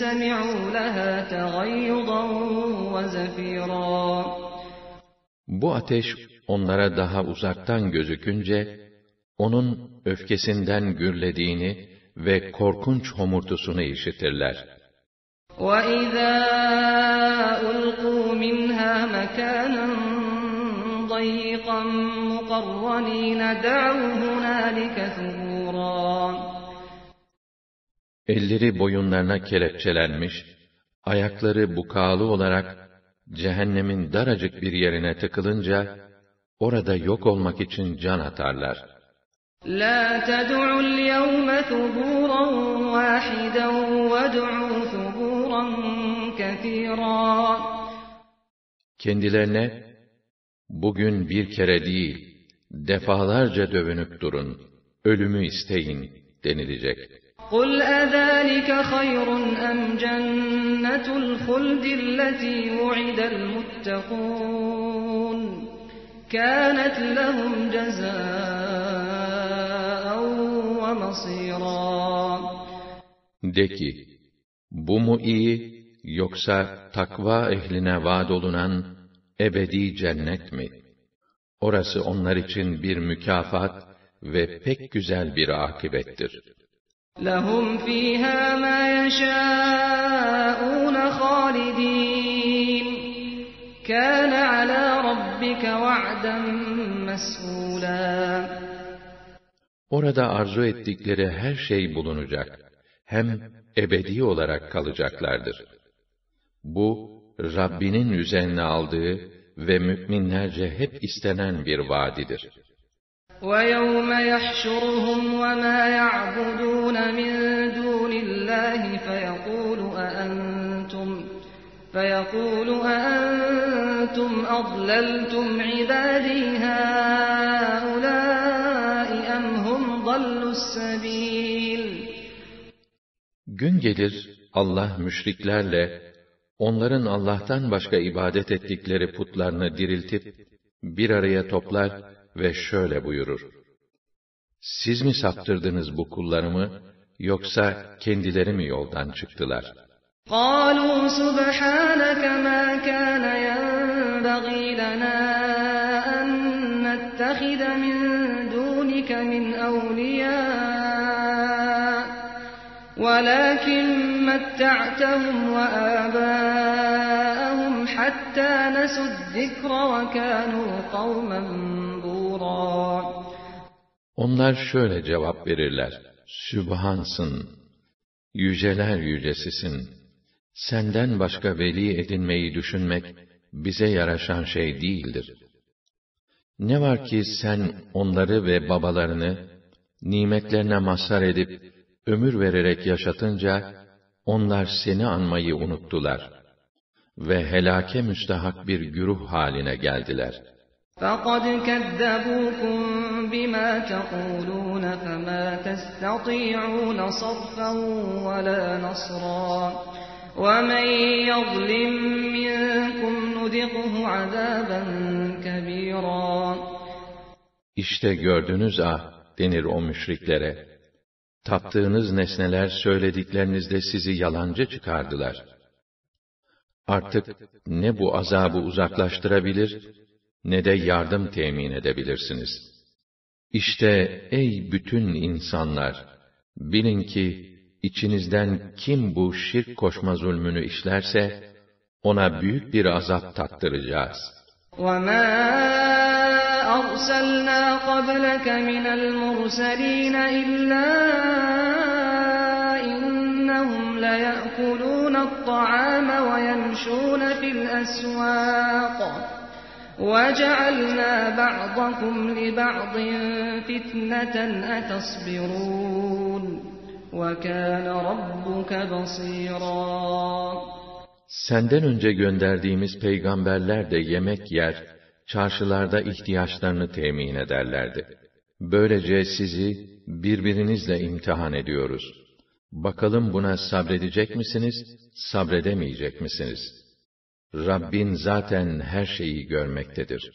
سمعوا 0.00 0.70
لها 0.76 1.10
تغيظا 1.34 2.22
وزفيرا 2.92 4.24
Bu 5.48 5.74
ateş 5.74 6.06
onlara 6.46 6.96
daha 6.96 7.22
uzaktan 7.22 7.90
gözükünce, 7.90 8.80
onun 9.38 9.90
öfkesinden 10.04 10.96
gürlediğini 10.96 11.88
ve 12.16 12.52
korkunç 12.52 13.12
homurtusunu 13.12 13.82
işitirler. 13.82 14.66
وَإِذَا 15.60 16.34
أُلْقُوا 17.70 18.34
مِنْهَا 18.34 18.92
مَكَانًا 19.16 19.86
ضَيِّقًا 21.08 21.80
مُقَرَّنِينَ 22.32 23.40
دَعَوْا 23.66 24.08
هُنَالِكَ 24.22 24.96
ثُبُورًا 25.16 26.56
Elleri 28.28 28.78
boyunlarına 28.78 29.38
kelepçelenmiş, 29.38 30.44
ayakları 31.04 31.76
bukalı 31.76 32.24
olarak 32.24 32.76
cehennemin 33.32 34.12
daracık 34.12 34.62
bir 34.62 34.72
yerine 34.72 35.18
tıkılınca, 35.18 35.86
orada 36.58 36.96
yok 36.96 37.26
olmak 37.26 37.60
için 37.60 37.96
can 37.96 38.18
atarlar. 38.18 38.76
لَا 39.66 40.20
تَدْعُوا 40.30 40.80
الْيَوْمَ 40.80 41.48
ثُبُورًا 41.70 42.44
وَاحِدًا 42.94 43.66
وَادْعُوا 44.12 44.78
ثُبُورًا 44.79 44.79
كَثِيرًا 44.79 44.79
Kendilerine, 48.98 49.82
bugün 50.68 51.28
bir 51.28 51.50
kere 51.50 51.84
değil, 51.84 52.36
defalarca 52.70 53.72
dövünüp 53.72 54.20
durun, 54.20 54.60
ölümü 55.04 55.46
isteyin 55.46 56.10
denilecek. 56.44 56.98
قُلْ 57.50 57.70
أَذَٰلِكَ 58.00 58.68
خَيْرٌ 58.92 59.28
أَمْ 59.70 59.78
جَنَّةُ 60.04 61.06
الْخُلْدِ 61.22 61.84
الَّتِي 62.00 62.56
وُعِدَ 62.80 63.18
الْمُتَّقُونَ 63.32 64.58
كَانَتْ 66.34 66.96
لَهُمْ 67.18 67.52
جَزَاءً 67.74 68.96
وَمَصِيرًا 70.82 71.96
De 73.42 73.66
ki, 73.68 73.90
bu 74.70 75.00
mu 75.00 75.20
iyi, 75.20 75.84
yoksa 76.04 76.56
takva 76.92 77.50
ehline 77.50 78.04
vaad 78.04 78.30
olunan 78.36 78.72
ebedi 79.40 79.96
cennet 79.96 80.52
mi? 80.52 80.68
Orası 81.60 82.04
onlar 82.04 82.36
için 82.36 82.82
bir 82.82 82.96
mükafat 82.96 83.86
ve 84.22 84.58
pek 84.58 84.90
güzel 84.90 85.36
bir 85.36 85.48
akibettir. 85.48 86.42
لَهُمْ 87.28 87.78
فِيهَا 87.86 88.40
مَا 88.64 88.80
يَشَاءُونَ 89.00 90.96
خَالِدِينَ 91.20 92.86
كَانَ 93.90 94.32
عَلَى 94.52 94.82
رَبِّكَ 95.10 95.64
وَعْدًا 95.84 96.36
مَسْئُولًا 97.08 98.66
Orada 99.90 100.28
arzu 100.28 100.64
ettikleri 100.64 101.30
her 101.30 101.54
şey 101.54 101.94
bulunacak. 101.94 102.58
Hem 103.04 103.40
ebedi 103.76 104.24
olarak 104.24 104.72
kalacaklardır. 104.72 105.64
Bu, 106.64 107.16
Rabbinin 107.40 108.12
üzerine 108.12 108.62
aldığı 108.62 109.20
ve 109.58 109.78
müminlerce 109.78 110.70
hep 110.78 111.04
istenen 111.04 111.64
bir 111.66 111.78
vaadidir. 111.78 112.48
وَيَوْمَ 113.42 114.10
يَحْشُرُهُمْ 114.32 115.20
وَمَا 115.42 115.80
يَعْبُدُونَ 116.00 116.96
مِن 117.18 117.32
دُونِ 117.78 118.12
اللَّهِ 118.24 118.82
فَيَقُولُ 119.06 119.80
أَأَنتُمْ 119.96 121.08
فَيَقُولُ 121.92 122.68
أَأَنتُمْ 122.94 124.32
أَضْلَلْتُمْ 124.60 125.46
عِبَادِي 125.60 126.42
هَٰؤُلَاءِ 126.64 128.08
أَمْ 129.36 129.44
هُمْ 129.66 129.82
ضَلُّوا 130.04 130.52
السَّبِيلَ 130.58 131.29
Gün 133.60 133.80
gelir, 133.80 134.30
Allah 134.52 134.96
müşriklerle, 134.98 136.12
onların 136.58 137.06
Allah'tan 137.06 137.70
başka 137.70 137.96
ibadet 137.96 138.50
ettikleri 138.50 139.12
putlarını 139.12 139.76
diriltip, 139.76 140.34
bir 140.82 141.10
araya 141.10 141.48
toplar 141.48 142.02
ve 142.36 142.54
şöyle 142.54 143.04
buyurur. 143.04 143.40
Siz 144.60 145.02
mi 145.02 145.14
saptırdınız 145.14 145.96
bu 145.96 146.10
kullarımı, 146.10 146.80
yoksa 147.18 147.96
kendileri 148.00 148.52
mi 148.52 148.66
yoldan 148.66 149.10
çıktılar? 149.10 149.64
قَالُوا 150.28 151.08
سُبْحَانَكَ 151.20 152.22
مَا 152.46 152.62
كَانَ 152.86 153.39
مَّتَّعْتَهُمْ 165.00 165.36
وَآبَاءَهُمْ 165.56 166.54
حَتَّىٰ 167.96 168.56
نَسُوا 168.78 169.06
الذِّكْرَ 169.12 169.70
وَكَانُوا 169.92 170.70
قَوْمًا 170.96 171.40
بُورًا 172.04 172.76
Onlar 174.16 174.54
şöyle 174.72 175.02
cevap 175.02 175.46
verirler. 175.46 175.92
Sübhansın, 176.26 177.48
yüceler 178.34 178.96
yücesisin. 178.96 179.90
Senden 180.54 181.18
başka 181.18 181.58
veli 181.58 182.00
edinmeyi 182.00 182.54
düşünmek, 182.54 183.04
bize 183.52 183.86
yaraşan 183.86 184.44
şey 184.44 184.80
değildir. 184.80 185.32
Ne 186.58 186.80
var 186.80 187.04
ki 187.04 187.24
sen 187.24 187.72
onları 187.94 188.44
ve 188.44 188.68
babalarını, 188.68 189.38
nimetlerine 190.02 190.78
mazhar 190.78 191.22
edip, 191.22 191.62
ömür 192.06 192.40
vererek 192.40 192.86
yaşatınca, 192.86 193.79
onlar 194.30 194.68
seni 194.84 195.06
anmayı 195.06 195.56
unuttular. 195.56 196.30
Ve 197.18 197.50
helake 197.50 198.02
müstahak 198.02 198.66
bir 198.66 198.80
güruh 198.80 199.32
haline 199.32 199.76
geldiler. 199.76 200.34
فَقَدْ 201.00 201.44
كَذَّبُوكُم 201.68 202.78
بِمَا 203.32 203.70
تَقُولُونَ 203.92 204.84
فَمَا 205.02 205.44
تَسْتَطِيعُونَ 205.66 206.98
صَرْفًا 207.22 207.70
وَلَا 208.26 208.62
نَصْرًا 208.86 209.56
وَمَن 210.44 210.86
يَظْلِم 211.32 211.92
مِّنكُمْ 212.36 213.14
نُذِقْهُ 213.38 213.92
عَذَابًا 214.14 214.80
كَبِيرًا 215.44 216.56
İşte 217.76 218.14
gördünüz 218.14 218.80
ah, 218.80 219.12
denir 219.38 219.64
o 219.64 219.80
müşriklere. 219.80 220.69
Taptığınız 221.44 222.12
nesneler 222.12 222.68
söylediklerinizde 222.68 223.80
sizi 223.80 224.12
yalancı 224.12 224.66
çıkardılar. 224.66 225.44
Artık 226.86 227.26
ne 227.66 227.98
bu 227.98 228.16
azabı 228.16 228.58
uzaklaştırabilir, 228.58 229.86
ne 230.44 230.64
de 230.64 230.72
yardım 230.72 231.30
temin 231.30 231.70
edebilirsiniz. 231.70 232.76
İşte 233.52 234.22
ey 234.30 234.72
bütün 234.72 235.14
insanlar, 235.14 236.04
bilin 236.56 237.02
ki 237.02 237.56
içinizden 237.82 238.72
kim 238.76 239.14
bu 239.14 239.34
şirk 239.34 239.76
koşma 239.76 240.16
zulmünü 240.16 240.64
işlerse, 240.64 241.54
ona 242.02 242.40
büyük 242.40 242.74
bir 242.74 242.84
azap 242.84 243.36
tattıracağız. 243.36 244.16
وَمَا 244.72 246.19
أَرْسَلْنَا 246.78 247.76
قَبْلَكَ 247.76 248.48
مِنَ 248.48 248.86
الْمُرْسَلِينَ 248.86 250.16
إِلَّا 250.16 250.88
إِنَّهُمْ 252.84 253.98
لَيَأْكُلُونَ 253.98 255.16
الطَّعَامَ 255.16 256.08
وَيَمْشُونَ 256.30 257.34
فِي 257.40 257.48
الْأَسْوَاقِ 257.50 259.00
وَجَعَلْنَا 259.98 261.36
بَعْضَكُمْ 261.36 262.14
لِبَعْضٍ 262.30 262.94
فِتْنَةً 263.68 264.36
أَتَصْبِرُونَ 264.78 266.44
وَكَانَ 267.12 267.86
رَبُّكَ 268.10 268.72
بَصِيرًا 268.92 269.96
Senden 271.28 271.84
önce 271.84 272.12
gönderdiğimiz 272.12 273.00
peygamberler 273.00 273.90
de 273.90 273.98
yemek 273.98 274.52
yer, 274.52 274.74
çarşılarda 275.27 276.01
ihtiyaçlarını 276.01 276.91
temin 276.91 277.35
ederlerdi. 277.35 278.07
Böylece 278.61 279.25
sizi 279.25 279.89
birbirinizle 280.07 280.99
imtihan 280.99 281.53
ediyoruz. 281.53 282.21
Bakalım 282.71 283.33
buna 283.33 283.57
sabredecek 283.57 284.35
misiniz, 284.35 284.75
sabredemeyecek 285.15 286.21
misiniz? 286.21 286.59
Rabbin 287.55 288.13
zaten 288.13 288.79
her 288.79 289.05
şeyi 289.05 289.47
görmektedir. 289.47 290.31